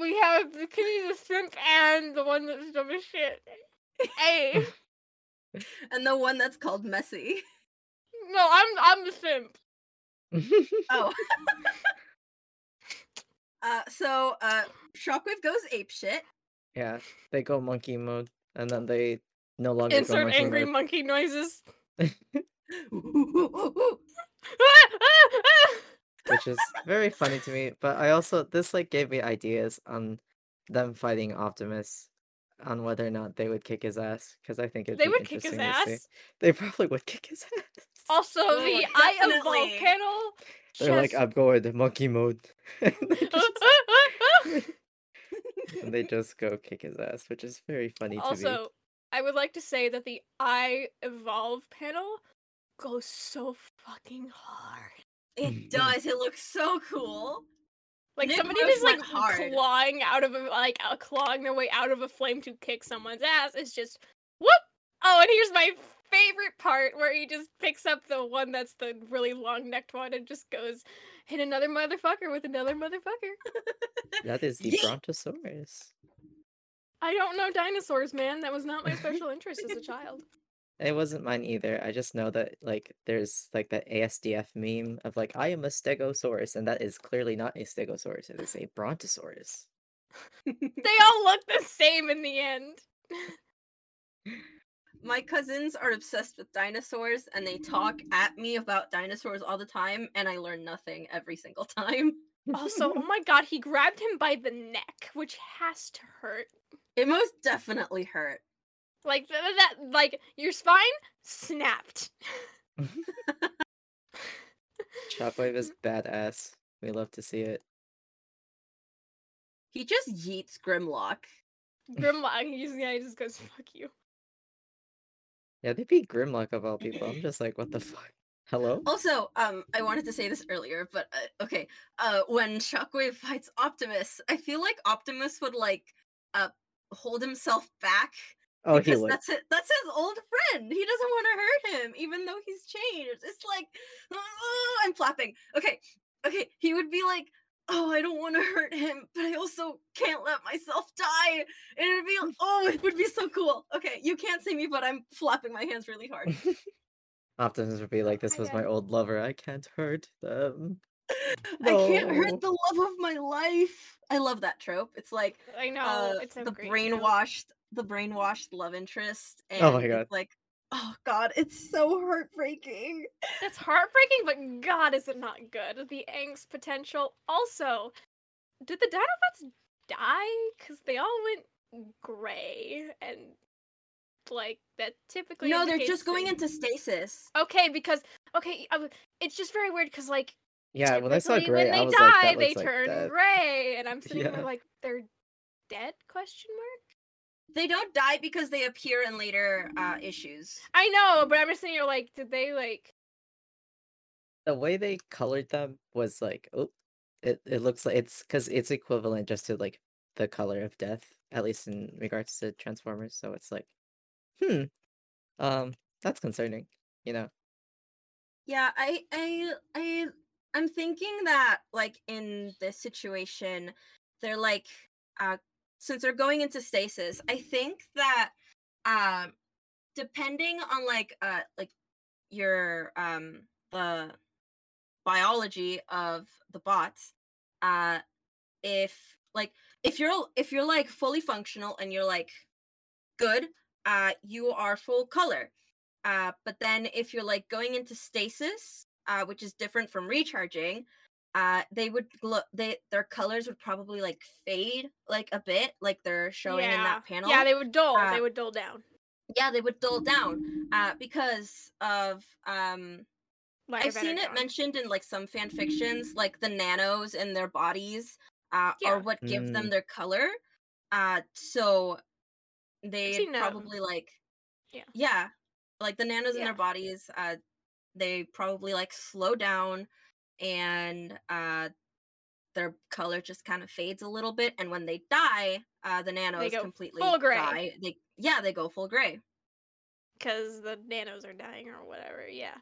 We 0.00 0.16
have 0.18 0.52
the 0.52 0.66
kitty, 0.66 1.08
the 1.08 1.16
shrimp, 1.26 1.54
and 1.66 2.14
the 2.14 2.24
one 2.24 2.46
that's 2.46 2.70
dumb 2.70 2.90
as 2.90 3.02
shit. 3.02 3.42
Hey, 4.16 4.64
and 5.90 6.06
the 6.06 6.16
one 6.16 6.38
that's 6.38 6.56
called 6.56 6.84
messy. 6.84 7.42
no, 8.30 8.48
I'm 8.50 8.66
I'm 8.80 9.04
the 9.04 9.12
shrimp. 9.12 9.58
Oh. 10.90 11.12
uh, 13.62 13.80
so 13.88 14.34
uh, 14.40 14.62
Shockwave 14.96 15.42
goes 15.42 15.60
ape 15.72 15.90
shit. 15.90 16.22
yeah, 16.74 16.98
they 17.32 17.42
go 17.42 17.60
monkey 17.60 17.96
mode, 17.96 18.28
and 18.54 18.68
then 18.68 18.86
they 18.86 19.20
no 19.58 19.72
longer 19.72 19.94
go 19.94 19.98
Insert 19.98 20.24
monkey 20.24 20.38
angry 20.38 20.64
mode. 20.64 20.72
monkey 20.72 21.02
noises. 21.02 21.62
which 26.28 26.46
is 26.46 26.58
very 26.86 27.10
funny 27.10 27.38
to 27.40 27.50
me. 27.50 27.72
But 27.80 27.96
I 27.96 28.10
also 28.10 28.44
this 28.44 28.74
like 28.74 28.90
gave 28.90 29.10
me 29.10 29.22
ideas 29.22 29.80
on 29.86 30.18
them 30.68 30.94
fighting 30.94 31.34
Optimus. 31.34 32.08
On 32.64 32.82
whether 32.84 33.06
or 33.06 33.10
not 33.10 33.36
they 33.36 33.48
would 33.48 33.64
kick 33.64 33.82
his 33.82 33.98
ass 33.98 34.36
because 34.42 34.58
I 34.58 34.68
think 34.68 34.88
it'd 34.88 34.98
They 34.98 35.04
be 35.04 35.10
would 35.10 35.24
kick 35.24 35.42
his 35.42 35.52
interesting 35.52 35.86
see. 35.86 35.92
ass. 35.94 36.08
They 36.40 36.52
probably 36.52 36.86
would 36.86 37.06
kick 37.06 37.26
his 37.26 37.44
ass. 37.58 37.84
Also, 38.10 38.40
Oh, 38.42 38.64
the 38.64 38.86
I 38.94 39.18
evolve 39.22 39.42
definitely. 39.42 39.78
panel. 39.78 40.20
They're 40.80 40.96
like, 40.96 41.14
I'm 41.14 41.30
going 41.30 41.62
to 41.64 41.72
monkey 41.72 42.08
mode. 42.08 42.40
and, 42.80 42.94
they 43.10 43.26
just, 43.26 43.52
and 45.82 45.92
they 45.94 46.02
just 46.04 46.38
go 46.38 46.56
kick 46.56 46.82
his 46.82 46.96
ass, 46.98 47.24
which 47.28 47.44
is 47.44 47.60
very 47.66 47.90
funny 47.98 48.16
to 48.16 48.22
me. 48.22 48.28
also, 48.28 48.68
I 49.12 49.22
would 49.22 49.34
like 49.34 49.52
to 49.54 49.60
say 49.60 49.88
that 49.90 50.04
the 50.04 50.22
I 50.40 50.88
evolve 51.02 51.68
panel 51.70 52.16
goes 52.80 53.04
so 53.04 53.56
fucking 53.84 54.30
hard. 54.32 55.04
It 55.36 55.70
does. 55.70 56.06
It 56.06 56.16
looks 56.16 56.42
so 56.42 56.80
cool. 56.90 57.42
Like 58.18 58.28
Nick 58.28 58.36
somebody 58.36 58.60
Rose 58.62 58.72
just 58.72 58.84
like 58.84 59.00
hard. 59.00 59.52
clawing 59.52 60.02
out 60.04 60.24
of 60.24 60.34
a 60.34 60.48
like 60.50 60.76
uh, 60.84 60.96
clawing 60.96 61.44
their 61.44 61.54
way 61.54 61.70
out 61.72 61.92
of 61.92 62.02
a 62.02 62.08
flame 62.08 62.42
to 62.42 62.52
kick 62.54 62.82
someone's 62.82 63.22
ass 63.22 63.54
is 63.54 63.72
just 63.72 64.00
whoop. 64.40 64.50
Oh, 65.04 65.20
and 65.20 65.28
here's 65.32 65.52
my 65.52 65.70
favorite 66.10 66.58
part 66.58 66.96
where 66.96 67.14
he 67.14 67.26
just 67.26 67.48
picks 67.60 67.86
up 67.86 68.06
the 68.08 68.24
one 68.26 68.50
that's 68.50 68.74
the 68.80 68.94
really 69.08 69.34
long 69.34 69.70
necked 69.70 69.94
one 69.94 70.14
and 70.14 70.26
just 70.26 70.50
goes 70.50 70.82
hit 71.26 71.38
another 71.38 71.68
motherfucker 71.68 72.30
with 72.32 72.44
another 72.44 72.74
motherfucker. 72.74 73.34
That 74.24 74.42
is 74.42 74.58
the 74.58 74.76
Brontosaurus. 74.82 75.92
I 77.00 77.14
don't 77.14 77.36
know 77.36 77.52
dinosaurs, 77.52 78.12
man. 78.12 78.40
That 78.40 78.52
was 78.52 78.64
not 78.64 78.84
my 78.84 78.94
special 78.96 79.28
interest 79.28 79.62
as 79.64 79.76
a 79.76 79.80
child. 79.80 80.22
It 80.80 80.94
wasn't 80.94 81.24
mine 81.24 81.44
either. 81.44 81.82
I 81.82 81.90
just 81.90 82.14
know 82.14 82.30
that 82.30 82.54
like 82.62 82.94
there's 83.06 83.48
like 83.52 83.70
that 83.70 83.90
ASDF 83.90 84.46
meme 84.54 85.00
of 85.04 85.16
like 85.16 85.32
I 85.34 85.48
am 85.48 85.64
a 85.64 85.68
Stegosaurus, 85.68 86.54
and 86.54 86.68
that 86.68 86.82
is 86.82 86.98
clearly 86.98 87.34
not 87.34 87.56
a 87.56 87.64
Stegosaurus. 87.64 88.30
It 88.30 88.40
is 88.40 88.54
a 88.54 88.68
Brontosaurus. 88.76 89.66
They 90.46 90.98
all 91.02 91.24
look 91.24 91.40
the 91.46 91.64
same 91.64 92.10
in 92.10 92.22
the 92.22 92.38
end. 92.38 92.78
My 95.02 95.20
cousins 95.20 95.74
are 95.76 95.92
obsessed 95.92 96.36
with 96.38 96.52
dinosaurs 96.52 97.28
and 97.34 97.46
they 97.46 97.58
talk 97.58 98.00
at 98.10 98.36
me 98.36 98.56
about 98.56 98.90
dinosaurs 98.90 99.42
all 99.42 99.58
the 99.58 99.64
time, 99.64 100.08
and 100.14 100.28
I 100.28 100.38
learn 100.38 100.64
nothing 100.64 101.06
every 101.12 101.36
single 101.36 101.64
time. 101.64 102.12
Also, 102.54 102.92
oh 102.94 103.02
my 103.06 103.20
god, 103.26 103.44
he 103.44 103.58
grabbed 103.58 104.00
him 104.00 104.16
by 104.18 104.36
the 104.36 104.50
neck, 104.50 105.10
which 105.14 105.36
has 105.58 105.90
to 105.90 106.00
hurt. 106.20 106.46
It 106.96 107.06
most 107.06 107.32
definitely 107.42 108.04
hurt. 108.04 108.40
Like 109.04 109.28
th- 109.28 109.40
th- 109.40 109.56
that, 109.56 109.74
like 109.92 110.20
your 110.36 110.52
spine 110.52 110.82
snapped. 111.22 112.10
Shockwave 115.18 115.54
is 115.54 115.72
badass. 115.82 116.52
We 116.82 116.90
love 116.90 117.10
to 117.12 117.22
see 117.22 117.40
it. 117.40 117.62
He 119.70 119.84
just 119.84 120.08
yeets 120.08 120.58
Grimlock. 120.60 121.18
Grimlock, 121.98 122.42
he 122.44 122.64
just, 122.64 122.78
yeah, 122.78 122.92
he 122.92 122.98
just 122.98 123.16
goes, 123.16 123.36
fuck 123.36 123.66
you. 123.72 123.88
Yeah, 125.62 125.72
they 125.72 125.84
beat 125.84 126.08
Grimlock 126.08 126.52
of 126.52 126.64
all 126.64 126.78
people. 126.78 127.08
I'm 127.08 127.20
just 127.20 127.40
like, 127.40 127.58
what 127.58 127.70
the 127.70 127.80
fuck? 127.80 128.12
Hello? 128.50 128.80
Also, 128.86 129.30
um, 129.36 129.64
I 129.74 129.82
wanted 129.82 130.06
to 130.06 130.12
say 130.12 130.28
this 130.28 130.46
earlier, 130.48 130.88
but 130.90 131.06
uh, 131.12 131.44
okay. 131.44 131.68
Uh, 131.98 132.20
when 132.28 132.58
Shockwave 132.58 133.14
fights 133.14 133.50
Optimus, 133.58 134.22
I 134.28 134.38
feel 134.38 134.60
like 134.62 134.78
Optimus 134.86 135.40
would 135.42 135.54
like 135.54 135.82
uh 136.32 136.48
hold 136.90 137.20
himself 137.20 137.68
back 137.82 138.14
Oh, 138.68 138.76
he 138.76 138.82
because 138.82 139.00
would. 139.00 139.10
that's 139.10 139.28
it. 139.30 139.44
That's 139.50 139.68
his 139.68 139.92
old 139.96 140.18
friend. 140.28 140.70
He 140.70 140.84
doesn't 140.84 141.08
want 141.08 141.26
to 141.26 141.40
hurt 141.40 141.82
him, 141.82 141.94
even 141.96 142.26
though 142.26 142.38
he's 142.44 142.64
changed. 142.66 143.22
It's 143.24 143.44
like 143.44 143.66
"Ah," 144.12 144.84
I'm 144.84 144.92
flapping. 144.92 145.34
Okay, 145.56 145.80
okay. 146.26 146.50
He 146.58 146.74
would 146.74 146.90
be 146.90 147.02
like, 147.02 147.28
"Oh, 147.68 147.90
I 147.90 148.02
don't 148.02 148.20
want 148.20 148.36
to 148.36 148.42
hurt 148.42 148.74
him, 148.74 149.06
but 149.14 149.24
I 149.24 149.34
also 149.34 149.80
can't 149.94 150.22
let 150.22 150.44
myself 150.44 150.84
die." 150.96 151.46
And 151.78 151.86
it'd 151.86 152.06
be, 152.06 152.18
oh, 152.40 152.70
it 152.72 152.82
would 152.82 152.96
be 152.96 153.06
so 153.06 153.28
cool. 153.30 153.64
Okay, 153.74 154.00
you 154.02 154.16
can't 154.16 154.42
see 154.42 154.54
me, 154.54 154.66
but 154.66 154.84
I'm 154.84 155.06
flapping 155.14 155.54
my 155.54 155.64
hands 155.64 155.88
really 155.88 156.08
hard. 156.08 156.36
Optimus 157.38 157.80
would 157.80 157.90
be 157.90 158.02
like, 158.02 158.20
this 158.20 158.36
was 158.36 158.52
my 158.52 158.64
old 158.64 158.90
lover. 158.90 159.20
I 159.20 159.32
can't 159.32 159.66
hurt 159.76 160.08
them. 160.22 160.80
I 161.62 161.74
can't 161.74 162.10
hurt 162.10 162.40
the 162.40 162.48
love 162.50 162.88
of 162.88 162.98
my 162.98 163.12
life. 163.12 163.96
I 164.10 164.18
love 164.18 164.40
that 164.40 164.58
trope. 164.58 164.92
It's 164.96 165.12
like 165.12 165.38
I 165.56 165.70
know 165.70 165.84
uh, 165.84 166.14
it's 166.20 166.36
a 166.36 166.44
the 166.44 166.50
great 166.50 166.70
brainwashed, 166.70 167.46
the 167.72 167.84
brainwashed 167.84 168.48
love 168.52 168.74
interest. 168.74 169.42
And 169.50 169.62
Oh 169.62 169.72
my 169.72 169.86
God. 169.86 170.00
It's 170.02 170.10
like, 170.12 170.30
oh 170.72 170.94
god, 171.04 171.32
it's 171.36 171.70
so 171.70 172.00
heartbreaking. 172.00 173.06
It's 173.42 173.56
heartbreaking, 173.56 174.24
but 174.24 174.66
God, 174.66 174.94
is 174.94 175.08
it 175.08 175.18
not 175.18 175.36
good? 175.50 175.88
The 175.88 176.04
angst 176.08 176.48
potential. 176.50 177.14
Also, 177.28 177.92
did 178.64 178.78
the 178.80 178.88
Dinobots 178.92 179.48
die? 179.88 180.50
Because 180.58 180.78
they 180.86 180.96
all 180.98 181.18
went 181.24 181.86
gray 182.02 182.86
and 183.02 183.18
like 184.30 184.58
that 184.78 184.92
typically. 185.08 185.48
no, 185.48 185.64
they're 185.64 185.74
indicates 185.74 185.88
just 185.90 186.04
going 186.06 186.24
they- 186.24 186.30
into 186.30 186.48
stasis. 186.48 187.30
Okay, 187.38 187.68
because 187.70 188.00
okay, 188.36 188.66
I 188.70 188.74
w- 188.74 188.90
it's 189.20 189.36
just 189.36 189.52
very 189.54 189.70
weird 189.70 189.90
because 189.90 190.08
like 190.10 190.34
Yeah, 190.74 190.98
when 190.98 191.12
I 191.12 191.18
saw 191.18 191.34
typically 191.36 191.52
Gray, 191.52 191.64
when 191.64 191.72
they 191.72 191.78
I 191.78 191.84
was 191.84 191.94
die, 191.94 192.10
like, 192.28 192.38
they 192.38 192.44
looks 192.48 192.56
like 192.56 192.64
turn 192.66 193.08
gray, 193.08 193.76
and 193.78 193.88
I'm 193.88 194.02
sitting 194.02 194.18
Yeah. 194.24 194.30
there 194.32 194.44
like 194.44 194.60
they're 194.82 195.02
dead? 195.70 195.94
Question 196.12 196.50
mark. 196.56 196.87
They 197.54 197.66
don't 197.66 197.94
die 197.94 198.18
because 198.20 198.50
they 198.50 198.66
appear 198.66 199.02
in 199.06 199.18
later 199.18 199.70
uh, 199.76 199.96
issues. 200.00 200.60
I 200.74 200.88
know, 200.88 201.26
but 201.28 201.38
I'm 201.38 201.48
just 201.48 201.60
saying, 201.60 201.74
you're 201.74 201.86
like, 201.86 202.10
did 202.14 202.30
they 202.30 202.52
like? 202.52 202.92
The 204.44 204.54
way 204.54 204.76
they 204.76 204.98
colored 205.10 205.48
them 205.48 205.78
was 205.94 206.22
like, 206.22 206.48
oh, 206.52 206.70
it, 207.22 207.40
it 207.44 207.62
looks 207.62 207.84
like 207.84 207.96
it's 207.96 208.22
because 208.22 208.48
it's 208.48 208.70
equivalent 208.70 209.28
just 209.28 209.46
to 209.46 209.56
like 209.56 209.80
the 210.16 210.28
color 210.28 210.62
of 210.62 210.76
death, 210.78 211.04
at 211.32 211.44
least 211.44 211.68
in 211.68 211.92
regards 211.98 212.38
to 212.38 212.52
Transformers. 212.52 213.14
So 213.14 213.32
it's 213.32 213.50
like, 213.50 213.66
hmm, 214.40 214.64
um, 215.38 215.74
that's 216.02 216.20
concerning, 216.20 216.66
you 217.04 217.12
know. 217.12 217.28
Yeah, 218.46 218.70
I, 218.76 219.00
I, 219.12 219.52
I, 219.74 220.06
I'm 220.54 220.68
thinking 220.68 221.24
that 221.24 221.60
like 221.72 222.00
in 222.06 222.52
this 222.60 222.78
situation, 222.78 223.72
they're 224.22 224.36
like, 224.36 224.66
uh, 225.20 225.36
since 225.78 226.02
they're 226.02 226.12
going 226.12 226.40
into 226.40 226.60
stasis, 226.60 227.20
I 227.28 227.38
think 227.38 227.82
that, 227.94 228.30
um, 228.84 229.32
depending 229.94 230.60
on 230.60 230.86
like, 230.86 231.16
uh, 231.22 231.40
like 231.56 231.70
your 232.30 232.92
um 232.96 233.42
the 233.72 234.10
biology 235.04 235.80
of 235.88 236.26
the 236.52 236.58
bots, 236.58 237.14
uh, 237.62 237.98
if 238.62 239.16
like 239.34 239.52
if 239.82 239.98
you're 239.98 240.26
if 240.36 240.52
you're 240.52 240.66
like 240.66 240.88
fully 240.88 241.20
functional 241.20 241.76
and 241.80 241.92
you're 241.92 242.04
like 242.04 242.30
good, 243.18 243.46
uh, 243.86 244.12
you 244.22 244.48
are 244.50 244.76
full 244.76 245.06
color. 245.06 245.50
Uh, 246.04 246.32
but 246.44 246.56
then 246.60 246.88
if 246.94 247.12
you're 247.12 247.24
like 247.24 247.48
going 247.48 247.74
into 247.74 247.94
stasis, 247.94 248.86
uh, 249.06 249.24
which 249.24 249.42
is 249.42 249.52
different 249.54 249.90
from 249.90 250.06
recharging, 250.06 250.84
uh, 251.34 251.62
they 251.72 251.90
would 251.90 252.06
glow. 252.20 252.40
They 252.52 252.76
their 252.90 253.04
colors 253.04 253.46
would 253.46 253.58
probably 253.58 254.00
like 254.00 254.22
fade 254.46 254.90
like 255.08 255.28
a 255.32 255.40
bit, 255.40 255.72
like 255.80 256.02
they're 256.02 256.32
showing 256.32 256.64
in 256.64 256.70
that 256.70 257.04
panel. 257.06 257.30
Yeah, 257.30 257.44
they 257.44 257.54
would 257.54 257.72
dull. 257.72 257.96
Uh, 257.96 258.12
they 258.14 258.20
would 258.20 258.34
dull 258.34 258.50
down. 258.50 258.82
yeah, 259.36 259.50
they 259.50 259.60
would 259.60 259.78
dull 259.80 260.00
down 260.00 260.42
uh, 260.72 260.92
because 260.98 261.70
of 261.80 262.24
um. 262.46 263.06
Light 263.70 263.84
I've 263.84 263.92
seen 263.92 264.16
it 264.16 264.20
Energon. 264.20 264.34
mentioned 264.34 264.76
in 264.76 264.88
like 264.88 265.04
some 265.04 265.26
fan 265.26 265.50
fictions, 265.50 266.12
like 266.14 266.40
the 266.40 266.48
nanos 266.48 267.12
in 267.12 267.34
their 267.34 267.48
bodies 267.48 268.16
uh, 268.50 268.72
Yeah. 268.80 268.92
are 268.92 268.98
what 269.00 269.20
give 269.26 269.52
them 269.52 269.66
Mm. 269.66 269.70
their 269.70 269.82
color. 269.82 270.26
Uh, 270.90 271.20
so 271.34 271.98
they 272.82 273.12
seen, 273.12 273.34
probably 273.34 273.78
like 273.78 274.08
yeah. 274.72 274.84
yeah, 274.94 275.28
like 275.80 275.98
the 275.98 276.04
nanos 276.06 276.34
in 276.36 276.44
their 276.44 276.54
bodies. 276.54 277.10
Uh, 277.14 277.36
they 277.94 278.24
probably 278.24 278.72
like 278.72 278.90
slow 278.92 279.34
down, 279.34 279.86
and 280.40 281.18
uh, 281.28 281.68
their 282.54 282.74
color 282.90 283.20
just 283.20 283.44
kind 283.44 283.62
of 283.62 283.70
fades 283.70 284.02
a 284.02 284.08
little 284.08 284.32
bit. 284.32 284.54
And 284.58 284.70
when 284.70 284.86
they 284.86 285.02
die, 285.10 285.60
uh, 285.84 286.02
the 286.02 286.12
nanos 286.12 286.52
completely 286.60 287.00
full 287.02 287.18
gray. 287.18 287.36
die. 287.36 287.72
They 287.82 287.96
yeah, 288.16 288.40
they 288.40 288.52
go 288.52 288.68
full 288.68 288.88
gray. 288.88 289.20
because 290.18 290.60
the 290.62 290.78
nanos 290.86 291.24
are 291.24 291.32
dying 291.32 291.68
or 291.68 291.86
whatever. 291.86 292.26
Yeah. 292.28 292.54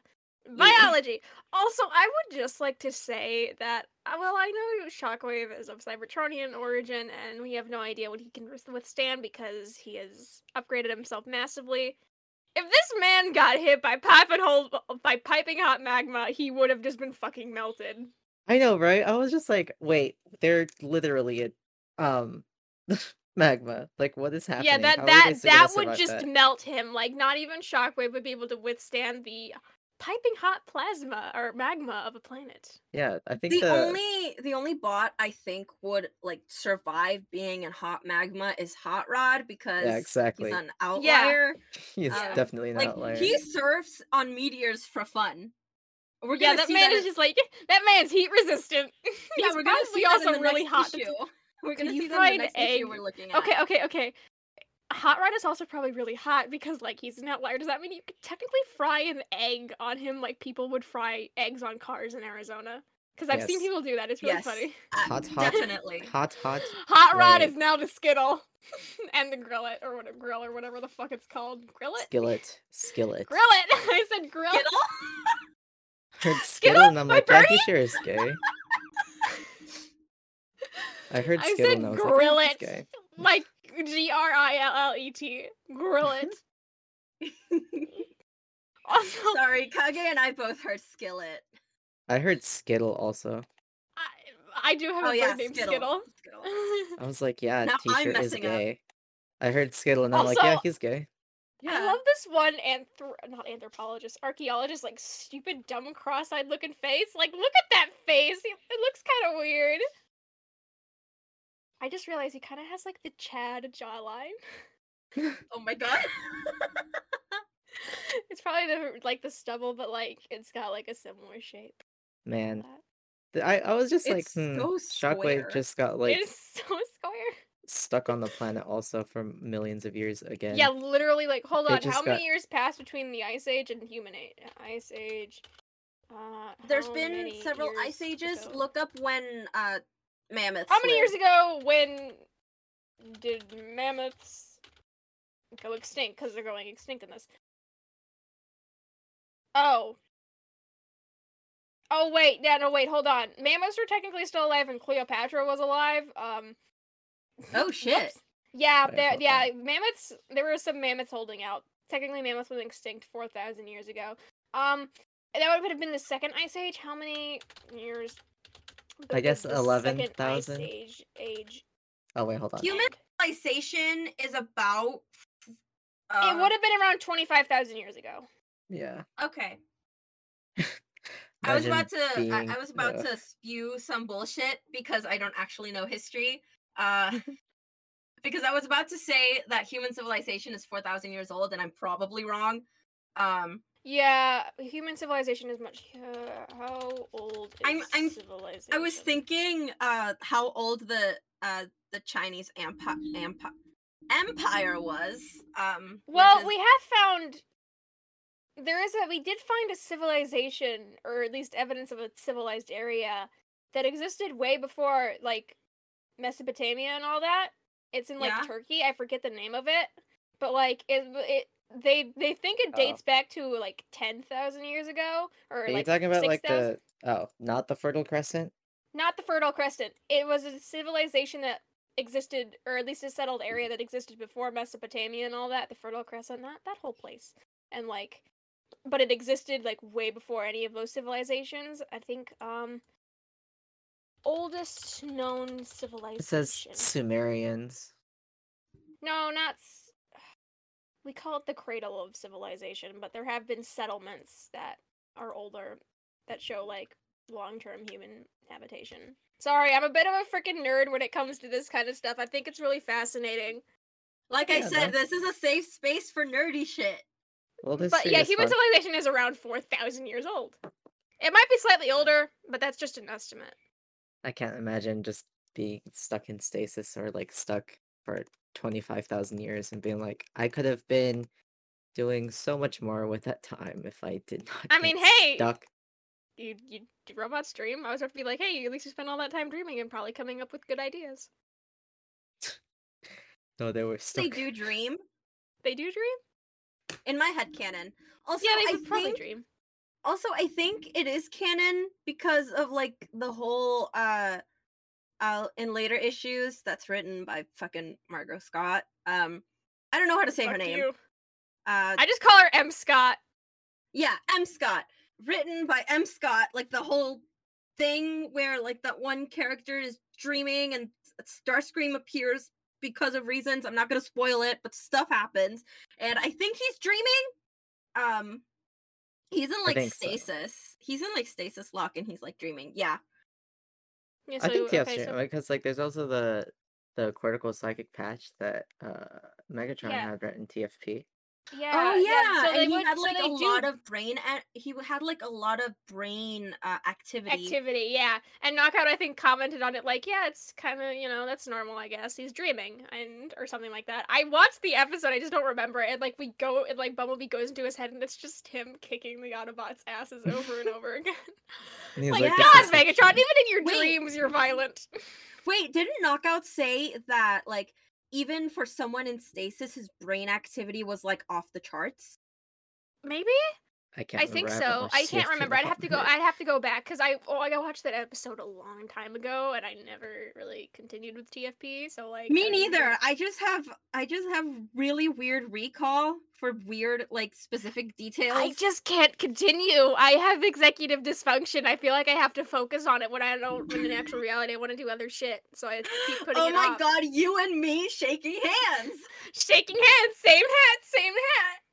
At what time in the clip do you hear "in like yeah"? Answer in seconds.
218.09-218.41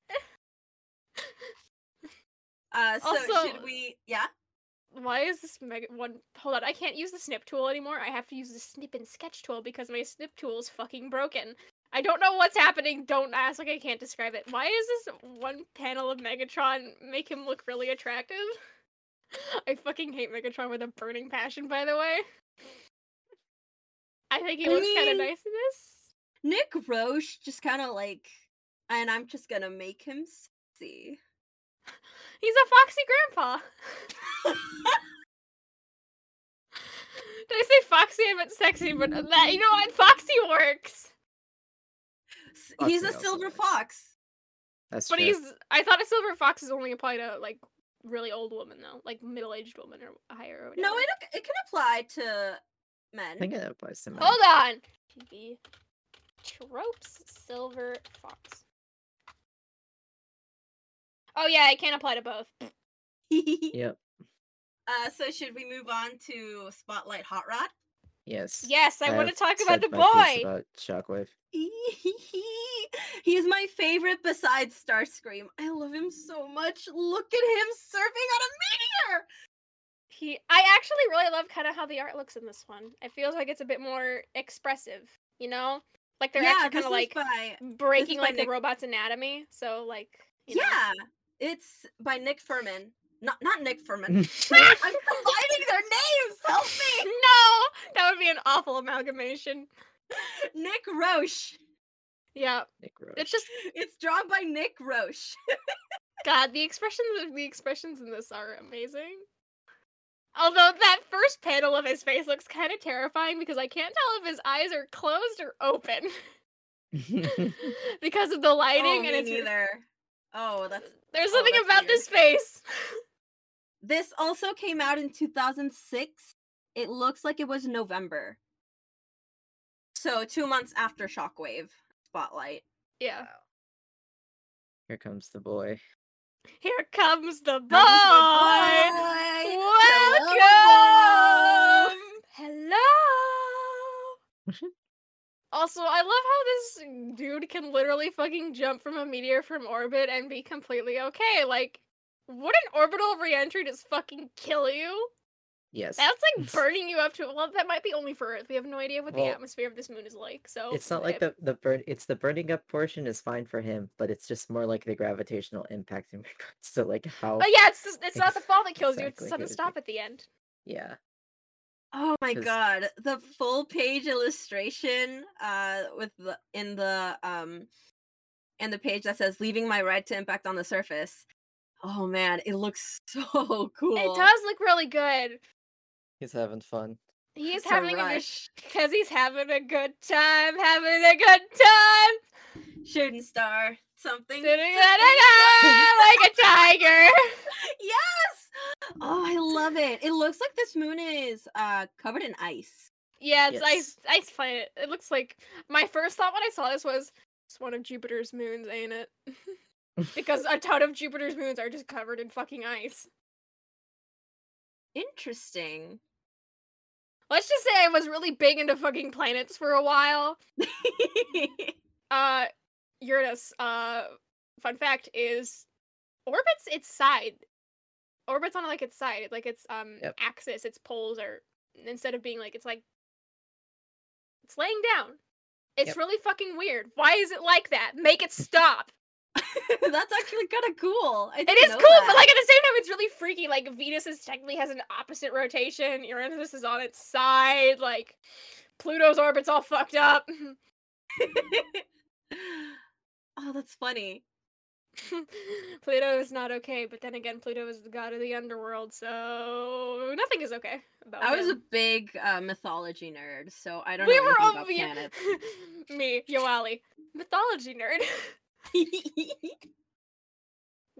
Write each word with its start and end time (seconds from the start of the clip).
Uh, 2.74 2.98
so 2.98 3.08
Also- 3.08 3.46
should 3.46 3.62
we? 3.62 3.96
Yeah. 4.06 4.26
Why 4.90 5.20
is 5.20 5.40
this 5.40 5.58
mega 5.60 5.86
one? 5.90 6.20
Hold 6.38 6.54
on, 6.54 6.62
I 6.64 6.72
can't 6.72 6.94
use 6.96 7.10
the 7.10 7.18
snip 7.18 7.44
tool 7.44 7.68
anymore. 7.68 7.98
I 7.98 8.10
have 8.10 8.28
to 8.28 8.36
use 8.36 8.52
the 8.52 8.60
snip 8.60 8.94
and 8.94 9.06
sketch 9.06 9.42
tool 9.42 9.60
because 9.60 9.90
my 9.90 10.04
snip 10.04 10.36
tool 10.36 10.60
is 10.60 10.68
fucking 10.68 11.10
broken. 11.10 11.56
I 11.92 12.00
don't 12.00 12.20
know 12.20 12.34
what's 12.34 12.56
happening. 12.56 13.04
Don't 13.04 13.34
ask. 13.34 13.58
Like 13.58 13.68
I 13.68 13.78
can't 13.78 13.98
describe 13.98 14.34
it. 14.34 14.44
Why 14.50 14.66
is 14.66 14.86
this 14.86 15.14
one 15.40 15.64
panel 15.74 16.10
of 16.10 16.18
Megatron 16.18 16.90
make 17.02 17.28
him 17.28 17.44
look 17.44 17.64
really 17.66 17.90
attractive? 17.90 18.36
I 19.68 19.74
fucking 19.74 20.12
hate 20.12 20.32
Megatron 20.32 20.70
with 20.70 20.82
a 20.82 20.88
burning 20.88 21.28
passion. 21.28 21.66
By 21.66 21.84
the 21.84 21.96
way, 21.96 22.18
I 24.30 24.40
think 24.40 24.60
he 24.60 24.66
I 24.66 24.70
looks 24.70 24.94
kind 24.94 25.10
of 25.10 25.18
nice 25.18 25.42
in 25.44 25.52
this. 25.52 25.90
Nick 26.42 26.88
Roche 26.88 27.38
just 27.44 27.62
kind 27.62 27.80
of 27.82 27.94
like, 27.94 28.28
and 28.90 29.10
I'm 29.10 29.26
just 29.26 29.48
gonna 29.48 29.70
make 29.70 30.02
him 30.02 30.24
sexy. 30.26 31.18
He's 32.40 32.54
a 32.54 32.68
foxy 32.68 33.00
grandpa. 33.34 33.58
Did 37.48 37.56
I 37.58 37.62
say 37.62 37.86
foxy? 37.86 38.22
I 38.28 38.34
meant 38.34 38.52
sexy, 38.52 38.92
but 38.92 39.10
that 39.30 39.52
you 39.52 39.58
know 39.58 39.70
what? 39.72 39.92
Foxy 39.92 40.34
works. 40.48 41.10
S- 42.52 42.72
He's 42.86 43.02
a 43.02 43.12
silver 43.12 43.46
works. 43.46 43.56
fox. 43.56 44.04
That's 44.90 45.08
But 45.08 45.16
true. 45.16 45.26
he's. 45.26 45.52
I 45.70 45.82
thought 45.82 46.02
a 46.02 46.06
silver 46.06 46.34
fox 46.36 46.62
is 46.62 46.70
only 46.70 46.92
applied 46.92 47.18
to 47.18 47.38
like 47.40 47.58
really 48.02 48.32
old 48.32 48.52
women 48.54 48.78
though, 48.80 49.00
like 49.04 49.22
middle 49.22 49.54
aged 49.54 49.76
women 49.78 50.00
or 50.02 50.12
higher. 50.34 50.68
Or 50.70 50.74
No, 50.76 50.96
it 50.96 51.06
it 51.32 51.44
can 51.44 51.54
apply 51.66 52.06
to 52.14 52.58
men. 53.12 53.36
I 53.36 53.38
think 53.38 53.54
it 53.54 53.70
applies 53.70 54.00
to 54.02 54.10
men. 54.10 54.20
Hold 54.22 54.40
on. 54.46 54.74
TV 55.32 55.56
tropes 56.44 57.20
silver 57.26 57.94
fox. 58.20 58.63
Oh 61.36 61.46
yeah, 61.46 61.70
it 61.70 61.80
can't 61.80 61.96
apply 61.96 62.16
to 62.16 62.22
both. 62.22 62.46
Yep. 63.30 63.96
Uh, 64.86 65.10
so 65.10 65.30
should 65.30 65.54
we 65.54 65.64
move 65.64 65.88
on 65.90 66.10
to 66.26 66.68
Spotlight 66.70 67.24
Hot 67.24 67.42
Rod? 67.48 67.68
Yes. 68.26 68.64
Yes, 68.68 69.02
I, 69.02 69.16
want 69.16 69.28
to 69.28 69.34
talk 69.34 69.56
about 69.62 69.82
said 69.82 69.90
the 69.90 69.96
my 69.96 70.34
piece 70.34 70.44
boy. 70.44 70.48
About 70.48 70.64
Shockwave. 70.78 71.28
He's 73.24 73.46
my 73.46 73.66
favorite 73.76 74.18
besides 74.22 74.76
Starscream. 74.76 75.46
I 75.58 75.70
love 75.70 75.92
him 75.92 76.10
so 76.10 76.48
much. 76.48 76.88
Look 76.94 77.26
at 77.32 77.58
him 77.58 77.68
surfing 77.90 78.30
on 78.34 78.40
a 78.40 78.50
meteor. 78.62 79.26
He, 80.08 80.38
I 80.48 80.62
actually 80.76 81.10
really 81.10 81.30
love 81.32 81.48
kind 81.48 81.66
of 81.66 81.74
how 81.74 81.86
the 81.86 82.00
art 82.00 82.16
looks 82.16 82.36
in 82.36 82.46
this 82.46 82.64
one. 82.66 82.92
It 83.02 83.12
feels 83.12 83.34
like 83.34 83.48
it's 83.48 83.60
a 83.60 83.66
bit 83.66 83.80
more 83.80 84.22
expressive, 84.34 85.10
you 85.38 85.48
know, 85.48 85.80
like 86.20 86.32
they're 86.32 86.42
yeah, 86.42 86.54
actually 86.62 86.70
kind 86.70 86.84
of 86.86 86.90
like 86.92 87.14
by 87.14 87.56
breaking 87.76 88.20
like 88.20 88.36
Nick- 88.36 88.46
the 88.46 88.50
robot's 88.50 88.82
anatomy. 88.82 89.46
So 89.50 89.84
like, 89.88 90.08
you 90.46 90.56
know. 90.56 90.62
Yeah, 91.40 91.48
it's 91.50 91.86
by 92.00 92.18
Nick 92.18 92.40
Furman. 92.40 92.92
Not 93.22 93.36
not 93.42 93.62
Nick 93.62 93.80
Furman. 93.80 94.16
I'm 94.16 94.22
combining 94.22 95.64
their 95.68 95.80
names. 95.80 96.38
Help 96.46 96.64
me, 96.64 97.04
no, 97.04 97.92
that 97.94 98.10
would 98.10 98.18
be 98.18 98.28
an 98.28 98.38
awful 98.44 98.78
amalgamation. 98.78 99.66
Nick 100.54 100.84
Roche. 100.92 101.56
Yeah, 102.34 102.62
Nick 102.82 102.92
Roche. 103.00 103.14
it's 103.16 103.30
just 103.30 103.46
It's 103.74 103.96
drawn 103.96 104.28
by 104.28 104.40
Nick 104.40 104.76
Roche. 104.80 105.34
God. 106.24 106.52
The 106.52 106.62
expressions, 106.62 107.08
the 107.34 107.44
expressions 107.44 108.00
in 108.00 108.10
this 108.10 108.32
are 108.32 108.54
amazing. 108.54 109.16
Although 110.38 110.72
that 110.80 111.00
first 111.08 111.42
panel 111.42 111.76
of 111.76 111.84
his 111.84 112.02
face 112.02 112.26
looks 112.26 112.48
kind 112.48 112.72
of 112.72 112.80
terrifying 112.80 113.38
because 113.38 113.56
I 113.56 113.68
can't 113.68 113.94
tell 113.94 114.22
if 114.22 114.28
his 114.28 114.40
eyes 114.44 114.72
are 114.72 114.88
closed 114.90 115.40
or 115.40 115.54
open 115.60 116.10
because 118.00 118.32
of 118.32 118.42
the 118.42 118.52
lighting 118.52 119.04
oh, 119.04 119.06
and 119.06 119.16
it's 119.16 119.30
neither. 119.30 119.68
Oh, 120.34 120.66
that's 120.68 120.90
there's 121.12 121.30
Oh, 121.30 121.34
something 121.34 121.52
that's 121.54 121.64
about 121.64 121.82
weird. 121.84 121.90
this 121.90 122.08
face. 122.08 122.62
This 123.86 124.14
also 124.16 124.54
came 124.54 124.80
out 124.80 124.96
in 124.96 125.10
2006. 125.12 126.34
It 126.74 126.88
looks 126.88 127.22
like 127.22 127.38
it 127.38 127.46
was 127.46 127.66
November. 127.66 128.38
So, 129.94 130.24
two 130.24 130.46
months 130.46 130.72
after 130.74 131.06
Shockwave 131.06 131.68
Spotlight. 132.06 132.62
Yeah. 132.98 133.26
Here 134.88 134.96
comes 134.96 135.28
the 135.28 135.40
boy. 135.40 135.78
Here 136.60 136.86
comes 136.92 137.42
the 137.42 137.60
boy. 137.60 137.76
Comes 137.76 138.02
the 138.08 138.20
boy. 138.40 138.88
Hello, 139.44 140.34
Welcome. 141.84 142.00
Hello. 144.48 144.68
also, 145.54 145.80
I 145.82 146.02
love 146.02 146.06
how 146.06 146.44
this 146.44 147.16
dude 147.16 147.48
can 147.48 147.72
literally 147.72 148.10
fucking 148.10 148.54
jump 148.54 148.82
from 148.82 148.98
a 148.98 149.06
meteor 149.06 149.42
from 149.42 149.66
orbit 149.66 150.08
and 150.10 150.28
be 150.28 150.42
completely 150.42 151.00
okay. 151.00 151.44
Like, 151.46 151.78
would 152.28 152.54
an 152.54 152.80
orbital 152.80 153.16
reentry 153.22 153.64
just 153.64 153.88
fucking 153.88 154.30
kill 154.36 154.68
you? 154.68 155.08
Yes. 155.70 155.96
That's 155.96 156.20
like 156.36 156.52
burning 156.52 156.88
you 156.88 156.98
up 156.98 157.12
to. 157.14 157.26
Well, 157.34 157.50
that 157.54 157.66
might 157.66 157.82
be 157.82 157.92
only 157.94 158.14
for 158.14 158.28
Earth. 158.28 158.46
We 158.48 158.54
have 158.54 158.64
no 158.64 158.78
idea 158.78 159.02
what 159.02 159.14
the 159.14 159.26
atmosphere 159.26 159.68
of 159.68 159.76
this 159.76 159.88
moon 159.88 160.06
is 160.06 160.14
like. 160.14 160.48
So 160.48 160.74
It's 160.74 160.90
not 160.90 161.02
like 161.02 161.18
the 161.18 161.34
the 161.40 161.54
burn. 161.54 161.82
It's 161.86 162.06
the 162.06 162.16
burning 162.16 162.50
up 162.50 162.66
portion 162.68 163.06
is 163.06 163.20
fine 163.20 163.44
for 163.44 163.60
him, 163.60 163.90
but 163.98 164.10
it's 164.10 164.26
just 164.26 164.50
more 164.50 164.66
like 164.66 164.84
the 164.84 164.94
gravitational 164.94 165.66
impact 165.70 166.14
in 166.14 166.20
regards 166.38 166.72
to 166.74 166.84
like 166.84 167.06
how. 167.20 167.38
But 167.38 167.48
yeah, 167.52 167.68
it's 167.68 167.82
just, 167.82 167.98
it's 168.02 168.16
not 168.16 168.34
the 168.34 168.40
fall 168.40 168.62
that 168.64 168.74
kills 168.74 168.98
you. 168.98 169.06
It's 169.06 169.18
the 169.18 169.26
exactly, 169.26 169.46
sudden 169.46 169.52
stop 169.52 169.76
at 169.76 169.86
the 169.86 169.98
end. 169.98 170.24
Yeah. 170.64 170.94
Oh 171.96 172.16
my 172.20 172.34
'Cause- 172.34 172.44
god, 172.44 172.88
the 172.98 173.18
full 173.38 173.64
page 173.64 174.06
illustration 174.06 175.24
uh 175.40 175.82
with 175.96 176.10
the 176.18 176.36
in 176.52 176.74
the 176.76 177.16
um 177.22 177.68
in 178.58 178.70
the 178.70 178.78
page 178.78 179.04
that 179.04 179.16
says 179.16 179.40
leaving 179.40 179.68
my 179.68 179.80
ride 179.82 180.06
to 180.06 180.16
impact 180.16 180.46
on 180.46 180.56
the 180.56 180.64
surface. 180.64 181.24
Oh 181.82 182.06
man, 182.06 182.40
it 182.46 182.54
looks 182.54 183.00
so 183.06 183.70
cool. 183.78 183.96
It 183.96 184.16
does 184.16 184.40
look 184.44 184.60
really 184.60 184.86
good. 184.86 185.38
He's 186.18 186.32
having 186.32 186.60
fun. 186.60 186.96
He's 187.34 187.56
It's 187.56 187.68
having 187.70 187.94
a 187.94 187.98
good 187.98 188.02
rush. 188.02 188.48
because 188.56 188.90
he's 188.92 189.08
having 189.08 189.50
a 189.50 189.60
good 189.60 189.92
time, 190.08 190.58
having 190.58 191.04
a 191.04 191.16
good 191.16 191.40
time, 191.64 192.84
Shooting 192.86 193.22
star. 193.22 193.76
Something. 193.96 194.42
sitting 194.42 194.74
something, 194.74 195.16
like 195.98 196.30
a 196.30 196.42
tiger. 196.42 197.10
yes! 197.80 198.43
Oh, 199.00 199.24
I 199.26 199.36
love 199.38 199.76
it. 199.76 200.02
It 200.04 200.12
looks 200.12 200.38
like 200.40 200.54
this 200.56 200.76
moon 200.76 200.98
is 200.98 201.48
uh 201.54 201.86
covered 201.98 202.22
in 202.22 202.34
ice. 202.40 202.90
Yeah, 203.20 203.48
it's 203.48 203.60
Yes. 203.60 203.62
ice 203.64 203.96
ice 204.08 204.30
planet. 204.30 204.70
It 204.76 204.88
looks 204.88 205.10
like 205.10 205.36
my 205.68 205.86
first 205.86 206.16
thought 206.16 206.32
when 206.32 206.42
I 206.42 206.50
saw 206.52 206.70
this 206.70 206.84
was 206.84 207.10
it's 207.46 207.60
one 207.60 207.74
of 207.74 207.82
Jupiter's 207.82 208.32
moons, 208.32 208.68
ain't 208.68 208.92
it? 208.92 209.10
because 210.14 210.44
a 210.48 210.58
ton 210.58 210.82
of 210.82 210.92
Jupiter's 210.92 211.36
moons 211.36 211.58
are 211.58 211.68
just 211.70 211.86
covered 211.86 212.20
in 212.20 212.28
fucking 212.30 212.64
ice. 212.64 213.08
Interesting. 214.94 215.98
Let's 217.30 217.48
just 217.48 217.64
say 217.64 217.70
I 217.84 217.88
was 217.88 218.06
really 218.06 218.30
big 218.30 218.58
into 218.58 218.76
fucking 218.76 219.10
planets 219.10 219.56
for 219.56 219.72
a 219.72 219.82
while. 219.82 220.38
Uh 222.10 222.44
Uranus, 223.00 223.52
uh 223.58 224.04
fun 224.60 224.76
fact 224.76 225.08
is 225.14 225.66
orbits 226.26 226.68
its 226.70 226.86
side. 226.94 227.32
Orbits 228.26 228.56
on 228.56 228.66
like 228.66 228.82
its 228.82 228.96
side, 228.96 229.28
like 229.30 229.46
its 229.46 229.66
um 229.68 229.96
Yep. 230.02 230.14
axis, 230.18 230.64
its 230.64 230.78
poles 230.78 231.18
are 231.18 231.42
instead 231.86 232.14
of 232.14 232.22
being 232.22 232.38
like 232.38 232.54
it's 232.54 232.64
like 232.64 232.82
it's 234.44 234.56
laying 234.58 234.80
down. 234.96 235.18
It's 235.76 235.88
Yep. 235.88 235.96
really 235.96 236.18
fucking 236.22 236.56
weird. 236.56 236.90
Why 236.94 237.14
is 237.14 237.30
it 237.32 237.42
like 237.42 237.70
that? 237.70 237.92
Make 237.96 238.22
it 238.22 238.32
stop. 238.32 238.92
That's 239.34 240.12
actually 240.12 240.46
kind 240.46 240.64
of 240.70 240.76
cool. 240.80 241.32
It 241.36 241.48
is 241.48 241.70
cool, 241.70 241.80
that. 241.80 242.04
but 242.06 242.14
like 242.14 242.28
at 242.28 242.36
the 242.36 242.46
same 242.48 242.62
time, 242.62 242.72
it's 242.76 242.88
really 242.88 243.08
freaky. 243.18 243.48
Like 243.48 243.72
Venus 243.76 244.06
is 244.06 244.20
technically 244.20 244.56
has 244.56 244.70
an 244.70 244.80
opposite 244.96 245.32
rotation. 245.32 246.04
Uranus 246.04 246.54
is 246.54 246.62
on 246.64 246.80
its 246.80 247.04
side. 247.04 247.80
Like 247.80 248.16
Pluto's 248.78 249.18
orbit's 249.18 249.48
all 249.48 249.62
fucked 249.62 249.96
up. 249.96 250.28
oh, 253.38 253.52
that's 253.52 253.74
funny. 253.74 254.22
Pluto 255.82 256.18
is 256.18 256.32
not 256.32 256.50
okay, 256.50 256.86
but 256.86 257.00
then 257.00 257.14
again, 257.14 257.40
Pluto 257.40 257.66
is 257.68 257.80
the 257.80 257.90
god 257.90 258.12
of 258.12 258.20
the 258.20 258.34
underworld, 258.34 258.92
so 258.92 260.14
nothing 260.16 260.40
is 260.42 260.52
okay 260.52 260.80
about 261.06 261.22
I 261.22 261.36
was 261.36 261.48
a 261.48 261.56
big 261.70 262.10
uh, 262.22 262.40
mythology 262.40 263.12
nerd, 263.12 263.52
so 263.52 263.82
I 263.86 263.96
don't 263.96 264.06
we 264.06 264.16
know 264.16 264.22
were 264.24 264.40
all 264.40 264.52
about 264.52 264.66
planets. 264.68 265.18
me, 265.90 266.22
Yoali, 266.28 266.80
mythology 267.14 267.74
nerd. 267.74 268.02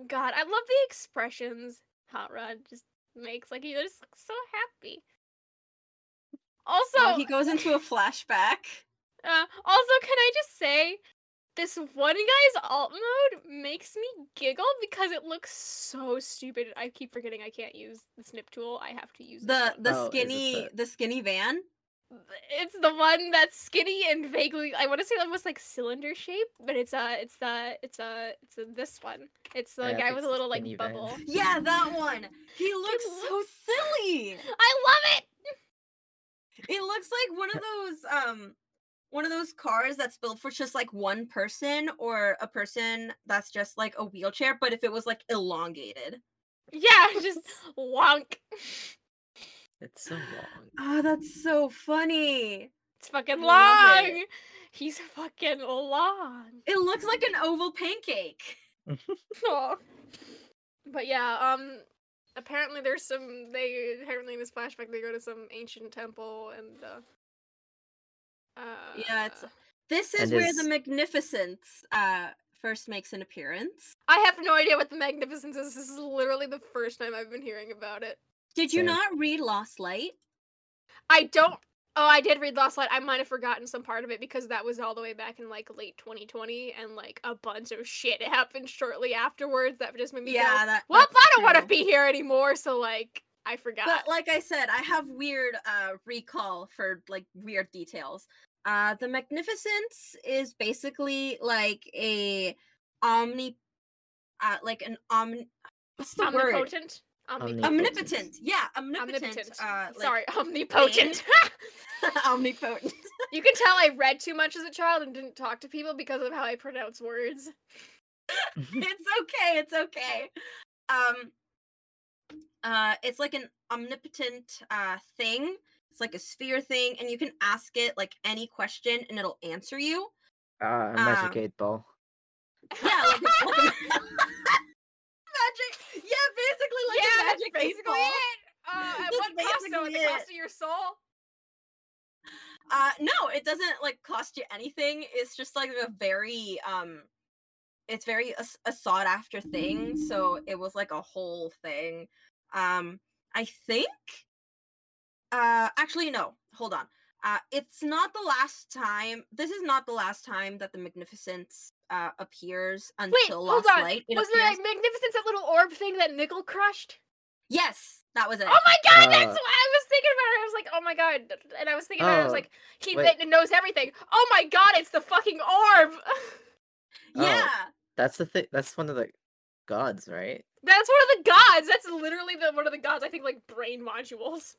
God, 0.08 0.32
I 0.34 0.42
love 0.42 0.66
the 0.66 0.84
expressions 0.86 1.80
Hot 2.14 2.32
Rod 2.32 2.58
just 2.70 2.84
makes. 3.16 3.50
Like 3.50 3.64
he 3.64 3.72
just 3.72 4.00
looks 4.00 4.24
so 4.26 4.34
happy. 4.52 5.02
Also, 6.66 6.98
oh, 6.98 7.14
he 7.16 7.24
goes 7.24 7.48
into 7.48 7.74
a 7.74 7.78
flashback. 7.78 8.64
Uh, 9.22 9.46
also, 9.64 9.92
can 10.02 10.16
I 10.18 10.30
just 10.34 10.58
say, 10.58 10.98
this 11.56 11.76
one 11.94 12.14
guy's 12.16 12.62
alt 12.68 12.92
mode 12.92 13.42
makes 13.48 13.96
me 13.96 14.24
giggle 14.34 14.64
because 14.80 15.10
it 15.12 15.24
looks 15.24 15.52
so 15.54 16.18
stupid. 16.18 16.68
I 16.76 16.88
keep 16.88 17.12
forgetting 17.12 17.42
I 17.42 17.50
can't 17.50 17.74
use 17.74 18.00
the 18.16 18.24
snip 18.24 18.50
tool. 18.50 18.80
I 18.82 18.90
have 18.90 19.12
to 19.14 19.24
use 19.24 19.42
The 19.42 19.74
the 19.78 19.94
Oh, 19.94 20.06
skinny 20.08 20.52
the- 20.52 20.70
the 20.74 20.86
skinny 20.86 21.20
van. 21.20 21.60
It's 22.50 22.78
the 22.78 22.94
one 22.94 23.30
that's 23.32 23.58
skinny 23.58 24.04
and 24.08 24.30
vaguely. 24.30 24.72
I 24.74 24.86
want 24.86 25.00
to 25.00 25.06
say 25.06 25.16
almost 25.20 25.44
like 25.44 25.58
cylinder 25.58 26.14
shape, 26.14 26.46
but 26.64 26.76
it's 26.76 26.94
uh, 26.94 27.16
it's 27.18 27.36
the, 27.38 27.76
it's 27.82 27.98
uh, 27.98 28.32
it's 28.42 28.58
uh, 28.58 28.64
this 28.74 28.98
one. 29.02 29.28
It's 29.54 29.74
the 29.74 29.88
Yeah, 29.90 29.98
guy 29.98 30.06
it's 30.08 30.16
with 30.16 30.24
a 30.24 30.28
the 30.28 30.32
little 30.32 30.48
like 30.48 30.60
skinny 30.62 30.76
van. 30.76 30.92
bubble. 30.92 31.16
Yeah, 31.26 31.58
that 31.60 31.92
one. 31.96 32.26
He 32.56 32.72
looks 32.74 33.04
so 33.04 33.42
silly. 33.66 34.36
I 34.38 34.70
love 34.86 35.04
it. 35.18 35.24
It 36.68 36.82
looks 36.82 37.08
like 37.10 37.38
one 37.38 37.50
of 37.50 37.60
those 37.60 38.04
um 38.12 38.54
one 39.14 39.24
of 39.24 39.30
those 39.30 39.52
cars 39.52 39.96
that's 39.96 40.18
built 40.18 40.40
for 40.40 40.50
just 40.50 40.74
like 40.74 40.92
one 40.92 41.24
person 41.28 41.88
or 41.98 42.36
a 42.40 42.48
person 42.48 43.12
that's 43.26 43.48
just 43.48 43.78
like 43.78 43.94
a 43.96 44.04
wheelchair, 44.04 44.58
but 44.60 44.72
if 44.72 44.82
it 44.82 44.90
was 44.90 45.06
like 45.06 45.20
elongated. 45.30 46.20
Yeah, 46.72 47.06
just 47.22 47.38
wonk. 47.78 48.38
It's 49.80 50.06
so 50.06 50.16
long. 50.16 50.70
Oh, 50.80 51.02
that's 51.02 51.44
so 51.44 51.68
funny. 51.68 52.72
It's 52.98 53.08
fucking 53.08 53.38
I 53.40 53.46
love 53.46 54.04
it. 54.04 54.14
long. 54.14 54.24
He's 54.72 54.98
fucking 54.98 55.60
long. 55.60 56.46
It 56.66 56.78
looks 56.78 57.04
like 57.04 57.22
an 57.22 57.36
oval 57.40 57.70
pancake. 57.70 58.56
Aw. 59.48 59.76
But 60.92 61.06
yeah, 61.06 61.36
um 61.40 61.78
apparently 62.34 62.80
there's 62.80 63.04
some 63.04 63.52
they 63.52 63.96
apparently 64.02 64.34
in 64.34 64.40
this 64.40 64.50
flashback 64.50 64.90
they 64.90 65.00
go 65.00 65.12
to 65.12 65.20
some 65.20 65.46
ancient 65.52 65.92
temple 65.92 66.50
and 66.58 66.82
uh 66.82 67.00
uh 68.56 68.60
Yeah, 68.96 69.26
it's- 69.26 69.44
This 69.88 70.14
is 70.14 70.20
And 70.22 70.32
where 70.32 70.46
is- 70.48 70.56
the 70.56 70.64
Magnificence 70.68 71.84
uh 71.92 72.28
first 72.62 72.88
makes 72.88 73.12
an 73.12 73.20
appearance. 73.22 73.94
I 74.08 74.18
have 74.20 74.36
no 74.40 74.54
idea 74.54 74.76
what 74.76 74.88
the 74.88 74.96
magnificence 74.96 75.54
is. 75.56 75.74
This 75.74 75.90
is 75.90 75.98
literally 75.98 76.46
the 76.46 76.58
first 76.72 76.98
time 76.98 77.14
I've 77.14 77.30
been 77.30 77.42
hearing 77.42 77.72
about 77.72 78.02
it. 78.02 78.18
Did 78.54 78.72
you 78.72 78.78
Same. 78.80 78.86
not 78.86 79.18
read 79.18 79.40
Lost 79.40 79.78
Light? 79.80 80.12
I 81.10 81.24
don't 81.24 81.58
Oh, 81.96 82.08
I 82.08 82.20
did 82.20 82.40
read 82.40 82.56
Lost 82.56 82.76
Light. 82.76 82.88
I 82.90 82.98
might 82.98 83.18
have 83.18 83.28
forgotten 83.28 83.68
some 83.68 83.84
part 83.84 84.02
of 84.02 84.10
it 84.10 84.18
because 84.18 84.48
that 84.48 84.64
was 84.64 84.80
all 84.80 84.96
the 84.96 85.00
way 85.02 85.12
back 85.12 85.38
in 85.38 85.48
like 85.48 85.68
late 85.76 85.96
2020 85.98 86.72
and 86.72 86.96
like 86.96 87.20
a 87.22 87.36
bunch 87.36 87.70
of 87.70 87.86
shit 87.86 88.20
happened 88.20 88.68
shortly 88.68 89.14
afterwards 89.14 89.78
that 89.78 89.96
just 89.96 90.12
made 90.12 90.24
me 90.24 90.32
go, 90.32 90.38
Yeah, 90.40 90.66
that. 90.66 90.82
Well, 90.88 91.00
that's 91.02 91.14
I 91.16 91.28
don't 91.36 91.44
want 91.44 91.56
to 91.58 91.66
be 91.66 91.84
here 91.84 92.04
anymore, 92.04 92.56
so 92.56 92.80
like 92.80 93.22
I 93.46 93.56
forgot. 93.56 93.86
But 93.86 94.08
like 94.08 94.28
I 94.28 94.40
said, 94.40 94.66
I 94.70 94.82
have 94.82 95.08
weird 95.08 95.54
uh 95.66 95.92
recall 96.06 96.68
for 96.74 97.02
like 97.08 97.26
weird 97.34 97.70
details. 97.72 98.26
Uh 98.64 98.94
the 98.94 99.08
Magnificence 99.08 100.16
is 100.26 100.54
basically 100.54 101.38
like 101.40 101.88
a 101.94 102.56
omni 103.02 103.56
uh 104.42 104.56
like 104.62 104.82
an 104.82 104.96
omni 105.10 105.48
what's 105.96 106.14
the 106.14 106.24
word? 106.32 106.54
Omnipotent. 106.54 107.02
Omnipotent. 107.30 107.64
Omnipotent. 107.64 108.34
Yeah, 108.40 108.64
omnipotent. 108.76 109.22
Omnipotent. 109.22 109.50
Uh 109.62 109.86
like, 109.94 110.02
Sorry, 110.02 110.24
omnipotent. 110.36 111.24
omnipotent. 112.26 112.92
you 113.32 113.42
can 113.42 113.54
tell 113.54 113.74
I 113.74 113.90
read 113.96 114.20
too 114.20 114.34
much 114.34 114.56
as 114.56 114.62
a 114.64 114.70
child 114.70 115.02
and 115.02 115.14
didn't 115.14 115.36
talk 115.36 115.60
to 115.60 115.68
people 115.68 115.94
because 115.94 116.22
of 116.22 116.32
how 116.32 116.42
I 116.42 116.56
pronounce 116.56 117.00
words. 117.00 117.50
it's 118.56 119.06
okay, 119.20 119.58
it's 119.58 119.72
okay. 119.72 120.30
Um 120.88 121.30
uh 122.62 122.94
it's 123.02 123.18
like 123.18 123.34
an 123.34 123.48
omnipotent 123.70 124.60
uh 124.70 124.96
thing. 125.16 125.56
It's 125.90 126.00
like 126.00 126.14
a 126.14 126.18
sphere 126.18 126.60
thing 126.60 126.96
and 126.98 127.08
you 127.10 127.18
can 127.18 127.30
ask 127.40 127.76
it 127.76 127.96
like 127.96 128.14
any 128.24 128.46
question 128.46 129.00
and 129.08 129.18
it'll 129.18 129.38
answer 129.42 129.78
you. 129.78 130.08
Ah, 130.60 130.88
a 130.90 130.98
Um, 130.98 131.04
magic 131.04 131.36
eight 131.36 131.56
ball. 131.56 131.84
Yeah, 132.82 133.02
like 133.06 133.20
a, 133.20 133.46
like 133.46 133.58
a 133.58 133.70
magic. 135.38 135.72
Yeah, 135.94 136.26
basically 136.34 136.84
like 136.88 136.98
yeah, 136.98 137.14
a 137.14 137.24
that's 137.24 137.40
magic 137.40 137.52
eight 137.56 137.60
basically 137.68 137.84
ball. 137.84 138.10
it. 138.10 138.38
Uh, 138.66 139.04
at 139.04 139.12
what 139.18 139.36
cost 139.36 139.66
though? 139.70 139.84
At 139.86 139.92
the 139.92 140.04
cost 140.08 140.28
of 140.30 140.34
your 140.34 140.48
soul? 140.48 140.98
Uh 142.70 142.90
no, 143.00 143.28
it 143.34 143.44
doesn't 143.44 143.74
like 143.82 143.98
cost 144.02 144.36
you 144.36 144.44
anything. 144.52 145.04
It's 145.12 145.36
just 145.36 145.54
like 145.54 145.70
a 145.70 145.90
very 145.90 146.58
um 146.66 147.02
it's 147.88 148.04
very 148.04 148.34
a 148.66 148.72
sought 148.72 149.06
after 149.06 149.40
thing, 149.40 149.96
so 149.96 150.40
it 150.46 150.58
was 150.58 150.74
like 150.74 150.90
a 150.90 151.00
whole 151.00 151.52
thing. 151.62 152.08
Um 152.54 153.00
I 153.34 153.44
think 153.66 153.88
uh 155.32 155.68
actually 155.78 156.10
no, 156.10 156.34
hold 156.54 156.74
on. 156.74 156.86
Uh 157.24 157.38
it's 157.50 157.82
not 157.82 158.12
the 158.12 158.22
last 158.26 158.70
time. 158.72 159.24
This 159.32 159.50
is 159.50 159.62
not 159.62 159.86
the 159.86 159.92
last 159.92 160.24
time 160.24 160.58
that 160.58 160.72
the 160.72 160.78
Magnificence 160.78 161.72
uh 161.90 162.10
appears 162.18 162.92
until 162.98 163.18
Wait, 163.28 163.32
hold 163.32 163.46
Lost 163.64 163.70
on. 163.76 163.82
Light. 163.82 164.04
It 164.08 164.16
Was 164.16 164.28
the 164.28 164.38
appears- 164.40 164.58
magnificence 164.58 165.14
that 165.14 165.22
little 165.26 165.44
orb 165.44 165.70
thing 165.72 165.96
that 165.98 166.14
Nickel 166.14 166.42
crushed? 166.42 166.98
Yes, 167.50 168.00
that 168.14 168.28
was 168.28 168.40
it. 168.40 168.46
Oh 168.48 168.58
my 168.64 168.76
god, 168.88 169.12
that's 169.12 169.26
Uh, 169.26 169.38
what 169.42 169.54
I 169.62 169.66
was 169.74 169.84
thinking 169.90 170.10
about 170.16 170.30
it. 170.32 170.40
I 170.40 170.44
was 170.44 170.54
like, 170.54 170.68
oh 170.72 170.80
my 170.80 170.94
god. 170.94 171.20
And 171.60 171.68
I 171.68 171.74
was 171.74 171.86
thinking 171.86 172.06
about 172.06 172.18
it, 172.18 172.20
I 172.20 172.24
was 172.24 172.32
Oh, 172.32 172.36
like, 172.36 172.50
he 172.78 173.26
knows 173.26 173.50
everything. 173.52 173.90
Oh 174.12 174.26
my 174.32 174.44
god, 174.44 174.72
it's 174.76 174.88
the 174.90 175.02
fucking 175.02 175.40
orb! 175.40 175.92
Oh, 177.16 177.22
yeah. 177.22 177.48
That's 177.96 178.16
the 178.16 178.26
thing. 178.26 178.46
That's 178.52 178.76
one 178.76 178.88
of 178.88 178.96
the 178.96 179.08
gods, 179.66 180.08
right? 180.08 180.44
That's 180.62 180.88
one 180.88 181.18
of 181.18 181.24
the 181.24 181.30
gods. 181.30 181.68
That's 181.68 181.86
literally 181.90 182.36
the 182.36 182.52
one 182.54 182.66
of 182.66 182.72
the 182.72 182.78
gods. 182.78 183.04
I 183.04 183.08
think 183.08 183.24
like 183.24 183.46
brain 183.46 183.84
modules. 183.84 184.54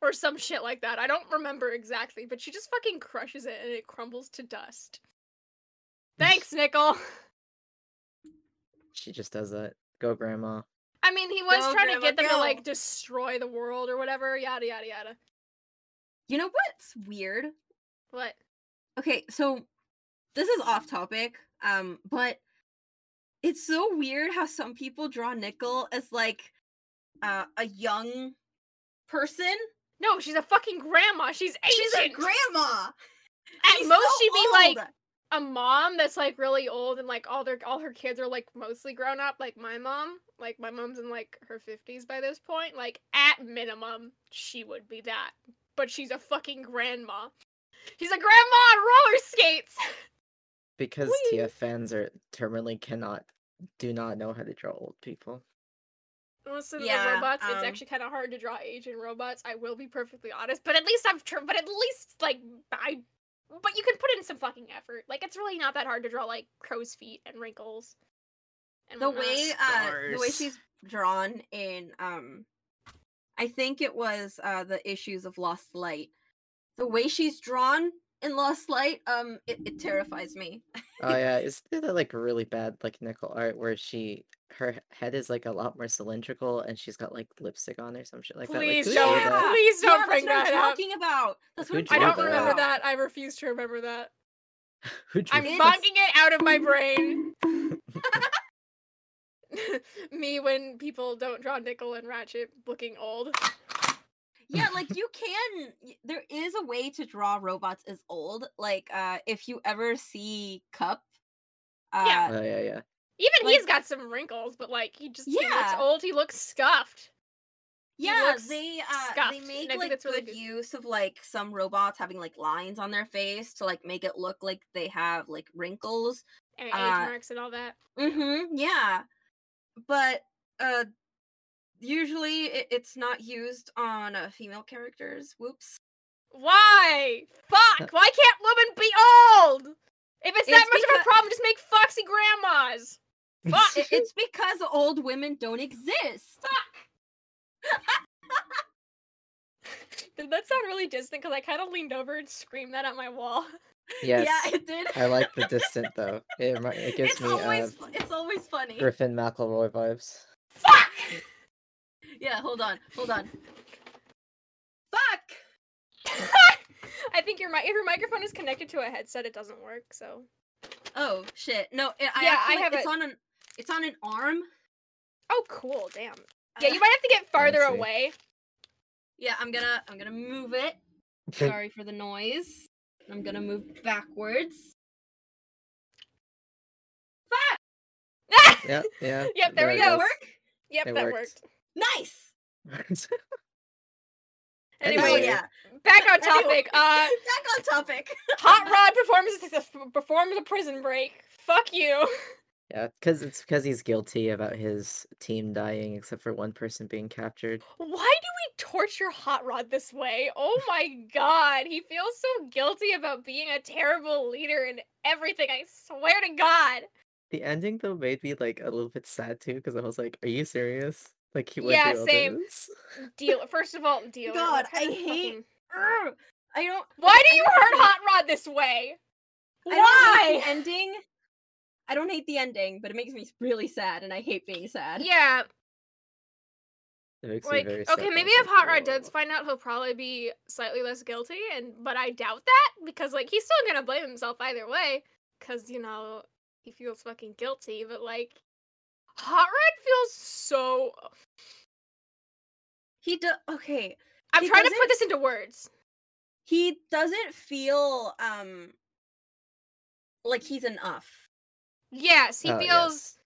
Or 0.00 0.12
some 0.12 0.36
shit 0.38 0.62
like 0.62 0.82
that. 0.82 1.00
I 1.00 1.08
don't 1.08 1.30
remember 1.32 1.70
exactly, 1.70 2.24
but 2.24 2.40
she 2.40 2.52
just 2.52 2.70
fucking 2.70 3.00
crushes 3.00 3.46
it 3.46 3.58
and 3.64 3.72
it 3.72 3.88
crumbles 3.88 4.28
to 4.30 4.44
dust. 4.44 5.00
Thanks, 6.18 6.52
Nickel. 6.52 6.96
She 8.92 9.12
just 9.12 9.32
does 9.32 9.52
that. 9.52 9.74
Go, 10.00 10.16
grandma. 10.16 10.62
I 11.04 11.12
mean, 11.12 11.30
he 11.30 11.40
was 11.42 11.64
Go, 11.64 11.72
trying 11.72 11.94
to 11.94 12.00
get 12.00 12.16
them 12.16 12.28
to 12.28 12.36
like 12.36 12.64
destroy 12.64 13.38
the 13.38 13.46
world 13.46 13.88
or 13.88 13.96
whatever. 13.96 14.36
Yada 14.36 14.66
yada 14.66 14.86
yada. 14.88 15.16
You 16.26 16.38
know 16.38 16.50
what's 16.50 16.94
weird? 17.06 17.46
What? 18.10 18.34
Okay, 18.98 19.24
so 19.30 19.60
this 20.38 20.48
is 20.48 20.60
off 20.64 20.88
topic, 20.88 21.34
um, 21.64 21.98
but 22.08 22.38
it's 23.42 23.66
so 23.66 23.96
weird 23.96 24.30
how 24.32 24.46
some 24.46 24.74
people 24.74 25.08
draw 25.08 25.34
Nickel 25.34 25.88
as 25.90 26.12
like 26.12 26.42
uh, 27.22 27.44
a 27.56 27.66
young 27.66 28.34
person. 29.08 29.54
No, 30.00 30.20
she's 30.20 30.36
a 30.36 30.42
fucking 30.42 30.78
grandma. 30.78 31.32
She's 31.32 31.56
ancient. 31.64 31.86
She's 31.92 31.94
a 31.94 32.08
grandma. 32.08 32.90
At 33.64 33.78
She's 33.78 33.88
most, 33.88 34.00
so 34.00 34.10
she'd 34.20 34.32
be 34.32 34.46
like 34.52 34.88
a 35.32 35.40
mom 35.40 35.96
that's 35.96 36.16
like 36.16 36.38
really 36.38 36.68
old 36.68 37.00
and 37.00 37.08
like 37.08 37.26
all 37.28 37.42
their 37.42 37.58
all 37.66 37.80
her 37.80 37.92
kids 37.92 38.20
are 38.20 38.28
like 38.28 38.46
mostly 38.54 38.92
grown 38.92 39.18
up 39.20 39.36
like 39.40 39.56
my 39.56 39.76
mom 39.76 40.18
like 40.38 40.56
my 40.58 40.70
mom's 40.70 40.98
in 40.98 41.10
like 41.10 41.36
her 41.46 41.60
50s 41.68 42.06
by 42.06 42.20
this 42.20 42.38
point 42.38 42.76
like 42.76 43.00
at 43.12 43.44
minimum 43.44 44.12
she 44.30 44.64
would 44.64 44.88
be 44.88 45.02
that 45.02 45.32
but 45.76 45.90
she's 45.90 46.10
a 46.10 46.18
fucking 46.18 46.62
grandma 46.62 47.28
she's 47.98 48.10
a 48.10 48.18
grandma 48.18 48.56
on 48.72 48.78
roller 48.78 48.88
skates 48.88 48.97
Because 50.78 51.10
Whee! 51.10 51.38
TF 51.38 51.50
fans 51.50 51.92
are 51.92 52.10
terminally 52.32 52.80
cannot, 52.80 53.24
do 53.78 53.92
not 53.92 54.16
know 54.16 54.32
how 54.32 54.42
to 54.44 54.54
draw 54.54 54.70
old 54.72 54.94
people. 55.02 55.42
listen 56.50 56.80
Yeah, 56.84 57.04
to 57.04 57.14
robots 57.16 57.42
it's 57.44 57.62
um, 57.62 57.64
actually 57.66 57.88
kind 57.88 58.02
of 58.02 58.10
hard 58.10 58.30
to 58.30 58.38
draw 58.38 58.56
age 58.62 58.86
in 58.86 58.96
robots 58.96 59.42
i 59.44 59.54
will 59.54 59.76
be 59.76 59.86
perfectly 59.86 60.30
honest 60.32 60.62
but 60.64 60.76
at 60.76 60.86
least 60.86 61.06
i've 61.06 61.22
tr- 61.24 61.44
but 61.46 61.56
at 61.56 61.66
least 61.66 62.14
like 62.22 62.40
i 62.72 62.98
but 63.62 63.76
you 63.76 63.82
can 63.82 63.96
put 63.98 64.10
in 64.16 64.24
some 64.24 64.38
fucking 64.38 64.66
effort 64.76 65.04
like 65.08 65.22
it's 65.22 65.36
really 65.36 65.58
not 65.58 65.74
that 65.74 65.86
hard 65.86 66.04
to 66.04 66.08
draw 66.08 66.24
like 66.24 66.46
crow's 66.58 66.94
feet 66.94 67.20
and 67.26 67.38
wrinkles 67.38 67.96
And 68.90 69.00
the 69.00 69.08
whatnot. 69.08 69.24
way 69.24 69.52
uh 69.60 69.90
the 70.12 70.18
way 70.20 70.30
she's 70.30 70.58
drawn 70.86 71.42
in 71.52 71.92
um 71.98 72.44
I 73.36 73.48
think 73.48 73.80
it 73.80 73.94
was 73.94 74.40
uh 74.42 74.64
the 74.64 74.80
issues 74.90 75.24
of 75.26 75.38
Lost 75.38 75.74
Light. 75.74 76.08
The 76.76 76.86
way 76.86 77.08
she's 77.08 77.40
drawn 77.40 77.90
in 78.22 78.34
Lost 78.36 78.68
Light, 78.68 79.00
um, 79.06 79.38
it, 79.46 79.60
it 79.64 79.78
terrifies 79.80 80.34
me. 80.34 80.62
Oh 81.02 81.16
yeah, 81.16 81.38
is 81.40 81.62
there 81.70 81.80
that 81.80 81.94
like 81.94 82.12
really 82.12 82.44
bad 82.44 82.76
like 82.82 82.96
nickel 83.00 83.32
art 83.36 83.56
where 83.56 83.76
she 83.76 84.24
her 84.52 84.76
head 84.90 85.14
is 85.14 85.28
like 85.30 85.44
a 85.46 85.52
lot 85.52 85.76
more 85.76 85.88
cylindrical 85.88 86.60
and 86.62 86.78
she's 86.78 86.96
got 86.96 87.12
like 87.14 87.28
lipstick 87.38 87.78
on 87.80 87.96
or 87.96 88.04
some 88.04 88.22
shit 88.22 88.36
like 88.36 88.48
Please 88.48 88.86
that? 88.86 88.94
Like, 88.94 89.04
don't, 89.04 89.20
drew 89.20 89.30
that? 89.30 89.50
please 89.52 89.80
don't 89.82 89.98
that's 89.98 90.08
bring 90.08 90.24
what 90.24 90.36
I'm 90.36 90.44
that 90.44 90.54
up. 90.54 90.62
talking 90.70 90.92
about. 90.96 91.36
That's 91.56 91.70
what 91.70 91.78
I'm 91.78 91.84
I 91.90 91.98
don't 91.98 92.08
talking 92.10 92.24
remember 92.24 92.50
about. 92.52 92.56
that. 92.56 92.84
I 92.84 92.92
refuse 92.94 93.36
to 93.36 93.46
remember 93.48 93.80
that. 93.82 94.08
Who 95.12 95.22
drew 95.22 95.38
I'm 95.38 95.44
It's- 95.44 95.58
knocking 95.58 95.92
it 95.94 96.16
out 96.16 96.32
of 96.32 96.40
my 96.42 96.58
brain. 96.58 97.34
Me 100.12 100.40
when 100.40 100.76
people 100.78 101.16
don't 101.16 101.40
draw 101.42 101.58
Nickel 101.58 101.94
and 101.94 102.06
Ratchet 102.06 102.50
looking 102.66 102.96
old. 102.98 103.34
Yeah 104.48 104.68
like 104.74 104.94
you 104.96 105.08
can 105.12 105.72
there 106.04 106.22
is 106.30 106.54
a 106.54 106.64
way 106.64 106.90
to 106.90 107.04
draw 107.04 107.38
robots 107.40 107.84
as 107.86 108.02
old 108.08 108.48
like 108.58 108.88
uh 108.94 109.18
if 109.26 109.48
you 109.48 109.60
ever 109.64 109.96
see 109.96 110.62
cup 110.72 111.02
uh 111.92 112.04
Yeah. 112.06 112.28
Oh 112.32 112.42
yeah, 112.42 112.60
yeah. 112.60 112.80
Even 113.20 113.30
Like- 113.44 113.54
he's 113.56 113.66
got 113.66 113.84
some 113.86 114.10
wrinkles, 114.12 114.56
but 114.56 114.70
like 114.70 114.94
he 114.96 115.08
just 115.10 115.28
he 115.28 115.36
looks 115.36 115.74
old. 115.78 116.02
He 116.02 116.12
looks 116.12 116.40
scuffed. 116.40 117.10
Yeah 118.00 118.28
looks 118.28 118.46
they 118.46 118.78
uh 118.80 119.06
they 119.28 119.38
scuffed, 119.40 119.46
make 119.48 119.64
I 119.64 119.66
think 119.72 119.80
like 119.80 119.90
that's 119.90 120.04
really 120.04 120.20
good 120.20 120.26
good. 120.26 120.36
use 120.36 120.72
of 120.74 120.84
like 120.84 121.18
some 121.22 121.52
robots 121.52 121.98
having 121.98 122.18
like 122.18 122.36
lines 122.38 122.78
on 122.78 122.92
their 122.92 123.06
face 123.06 123.54
to 123.54 123.64
like 123.64 123.84
make 123.84 124.04
it 124.04 124.16
look 124.16 124.36
like 124.42 124.62
they 124.72 124.86
have 124.88 125.28
like 125.28 125.48
wrinkles 125.52 126.22
And 126.58 126.68
age 126.68 126.74
Uh, 126.74 127.06
marks 127.06 127.30
and 127.30 127.40
all 127.40 127.50
that. 127.50 127.74
mm-hmm 127.98 128.54
yeah 128.56 129.02
but 129.88 130.22
uh 130.60 130.84
usually 131.80 132.44
it, 132.46 132.66
it's 132.70 132.96
not 132.96 133.20
used 133.20 133.70
on 133.76 134.14
uh, 134.16 134.30
female 134.30 134.62
characters 134.62 135.34
whoops 135.38 135.78
Why? 136.30 137.22
Fuck! 137.48 137.90
Why 137.92 138.08
can't 138.10 138.40
women 138.42 138.74
be 138.76 138.90
old? 139.40 139.62
If 140.22 140.34
it's 140.36 140.46
that 140.48 140.64
It's 140.66 140.74
much 140.74 140.82
of 140.96 141.00
a 141.00 141.04
problem, 141.04 141.30
just 141.30 141.42
make 141.44 141.58
foxy 141.58 142.02
grandmas. 142.04 142.98
Fuck! 143.48 143.76
It- 143.76 143.88
it's 143.92 144.12
because 144.12 144.58
old 144.72 145.02
women 145.04 145.36
don't 145.40 145.60
exist 145.60 146.38
Fuck! 146.42 146.74
Did 150.16 150.30
that 150.30 150.46
sound 150.48 150.62
really 150.66 150.88
distant? 150.88 151.22
Because 151.22 151.34
I 151.34 151.40
kind 151.40 151.60
of 151.60 151.68
leaned 151.72 151.92
over 151.92 152.16
and 152.16 152.28
screamed 152.28 152.74
that 152.74 152.84
at 152.84 152.96
my 152.96 153.08
wall. 153.08 153.44
Yes. 154.02 154.28
yeah 154.28 154.54
it 154.54 154.66
did 154.66 154.86
I 154.96 155.06
like 155.06 155.32
the 155.34 155.46
distant 155.50 155.86
though. 155.96 156.20
It, 156.38 156.62
it 156.62 156.96
gives 156.96 157.12
it's 157.12 157.20
me 157.22 157.28
always 157.30 157.74
uh, 157.80 157.86
it's 157.94 158.12
always 158.12 158.46
funny 158.46 158.78
Griffin 158.78 159.14
McElroy 159.14 159.70
vibes. 159.70 160.12
Fuck! 160.50 160.90
Yeah 162.20 162.40
hold 162.40 162.60
on 162.60 162.78
hold 162.96 163.10
on 163.10 163.28
fuck 164.92 165.20
I 167.14 167.22
think 167.22 167.40
your 167.40 167.50
mi- 167.50 167.58
if 167.64 167.72
your 167.72 167.84
microphone 167.84 168.22
is 168.22 168.32
connected 168.32 168.68
to 168.70 168.80
a 168.80 168.84
headset, 168.84 169.24
it 169.24 169.32
doesn't 169.32 169.60
work. 169.62 169.82
So 169.92 170.22
oh 170.96 171.24
shit 171.34 171.68
no 171.72 171.88
it, 171.98 172.10
I 172.14 172.22
Yeah, 172.22 172.30
I 172.30 172.32
actually, 172.34 172.62
have 172.62 172.72
it's 172.74 172.86
a- 172.86 172.88
on 172.88 173.02
an 173.02 173.16
it's 173.58 173.70
on 173.70 173.84
an 173.84 173.94
arm 174.02 174.38
oh, 175.30 175.44
cool, 175.48 175.90
damn. 175.94 176.14
Yeah, 176.62 176.68
Uh, 176.68 176.72
you 176.72 176.80
might 176.80 176.90
have 176.90 177.02
to 177.02 177.08
get 177.10 177.26
farther 177.30 177.62
away. 177.62 178.12
yeah 179.18 179.34
i'm 179.40 179.50
gonna 179.52 179.82
i'm 179.88 179.98
gonna 179.98 180.10
move 180.10 180.52
it 180.54 180.74
sorry 181.32 181.68
for 181.70 181.84
the 181.84 181.92
noise 181.92 182.66
i'm 183.10 183.22
gonna 183.22 183.40
move 183.40 183.62
backwards 183.84 184.74
Fuck! 187.30 188.58
yeah, 188.68 188.82
yeah. 189.00 189.26
Yep, 189.34 189.54
there 189.54 189.68
we 189.68 189.78
go. 189.78 189.98
work 189.98 190.28
Yep, 190.70 190.86
It 190.86 190.94
that 190.94 191.04
worked. 191.04 191.14
worked. 191.14 191.40
Nice 191.78 192.32
Anyway, 194.80 195.02
oh 195.04 195.16
yeah 195.16 195.42
back 195.84 196.02
on 196.10 196.18
Anyway, 196.22 196.62
topic. 196.62 196.68
Uh, 196.74 197.06
back 197.06 197.44
on 197.56 197.64
topic 197.64 198.16
Hot 198.38 198.70
Rod 198.70 198.92
performs 198.94 199.92
performs 199.92 200.36
a 200.38 200.42
prison 200.42 200.82
break. 200.82 201.12
Fuck 201.38 201.72
you. 201.72 202.06
Yeah, 202.70 202.88
because 203.00 203.22
it's 203.22 203.40
because 203.40 203.64
he's 203.64 203.82
guilty 203.82 204.28
about 204.28 204.54
his 204.54 205.06
team 205.20 205.54
dying, 205.54 205.94
except 205.94 206.20
for 206.20 206.34
one 206.34 206.52
person 206.52 206.86
being 206.86 207.08
captured. 207.08 207.62
Why 207.78 207.86
do 207.86 207.92
we 207.96 208.52
torture 208.58 209.10
Hot 209.10 209.46
Rod 209.46 209.70
this 209.70 209.90
way? 209.92 210.30
Oh 210.36 210.60
my 210.68 210.88
god, 211.14 211.66
he 211.66 211.80
feels 211.80 212.12
so 212.20 212.46
guilty 212.50 212.92
about 212.92 213.24
being 213.24 213.48
a 213.48 213.60
terrible 213.60 214.28
leader 214.28 214.66
and 214.68 214.82
everything. 215.04 215.48
I 215.50 215.64
swear 215.86 216.20
to 216.20 216.34
God. 216.34 216.82
The 217.30 217.42
ending 217.42 217.78
though 217.78 217.94
made 217.94 218.22
me 218.22 218.34
like 218.38 218.60
a 218.60 218.70
little 218.70 218.90
bit 218.90 219.06
sad 219.06 219.40
too, 219.40 219.54
because 219.54 219.76
I 219.76 219.80
was 219.80 219.98
like, 219.98 220.18
"Are 220.22 220.28
you 220.28 220.44
serious?" 220.44 221.08
Like 221.38 221.50
he 221.50 221.60
went 221.60 221.72
Yeah, 221.76 221.92
through 221.92 222.06
same. 222.06 222.38
this? 222.38 222.68
Deal. 223.16 223.46
First 223.46 223.76
of 223.76 223.84
all, 223.84 224.02
deal. 224.10 224.34
God, 224.34 224.64
I 224.74 224.84
hate- 224.86 225.44
Urgh, 225.76 226.12
i 226.56 226.64
don't 226.64 226.84
Why 226.96 227.22
do 227.30 227.36
you 227.36 227.44
hurt 227.46 227.74
hate- 227.74 227.80
Hot 227.80 227.98
Rod 228.06 228.26
this 228.26 228.48
way? 228.48 228.96
I 229.64 229.70
don't 229.70 229.76
hate 229.76 230.32
Why? 230.34 230.40
the 230.40 230.48
ending. 230.48 230.94
I 231.88 231.94
don't 231.94 232.10
hate 232.10 232.26
the 232.26 232.38
ending, 232.38 232.80
but 232.82 232.90
it 232.90 232.96
makes 232.96 233.12
me 233.12 233.24
really 233.40 233.68
sad, 233.68 234.02
and 234.02 234.12
I 234.12 234.20
hate 234.20 234.46
being 234.48 234.66
sad. 234.66 235.02
Yeah, 235.04 235.42
It 237.22 237.28
makes 237.28 237.46
like 237.46 237.66
me 237.66 237.72
very 237.72 237.84
okay, 237.88 238.08
maybe 238.10 238.30
if 238.30 238.46
Hot 238.48 238.66
Rod 238.66 238.82
does 238.84 239.08
find 239.08 239.30
out, 239.30 239.44
he'll 239.44 239.56
probably 239.56 239.94
be 239.94 240.32
slightly 240.48 240.82
less 240.82 241.02
guilty, 241.04 241.38
and 241.54 241.72
but 241.82 241.96
I 241.96 242.10
doubt 242.10 242.42
that 242.44 242.70
because 242.84 243.12
like 243.12 243.30
he's 243.30 243.44
still 243.44 243.56
gonna 243.72 243.86
blame 243.86 244.02
himself 244.02 244.38
either 244.40 244.68
way, 244.68 245.04
because 245.38 245.70
you 245.70 245.80
know 245.80 246.22
he 246.62 246.72
feels 246.72 247.02
fucking 247.02 247.34
guilty. 247.38 247.84
But 247.88 248.02
like, 248.02 248.32
Hot 249.18 249.46
Rod 249.46 249.84
feels 249.84 250.14
so. 250.14 250.92
He 253.00 253.16
does. 253.16 253.36
Okay, 253.48 253.96
I'm 254.32 254.42
He 254.42 254.48
trying 254.48 254.64
to 254.64 254.70
put 254.70 254.88
this 254.88 255.02
into 255.02 255.18
words. 255.18 255.70
he 256.44 256.80
doesn't 256.90 257.34
feel 257.34 258.14
um 258.18 258.72
like 260.24 260.42
he's 260.44 260.64
enough. 260.64 261.28
Yes, 261.90 262.40
he 262.40 262.50
Oh, 262.50 262.58
feels. 262.58 262.92
yes. 262.92 263.18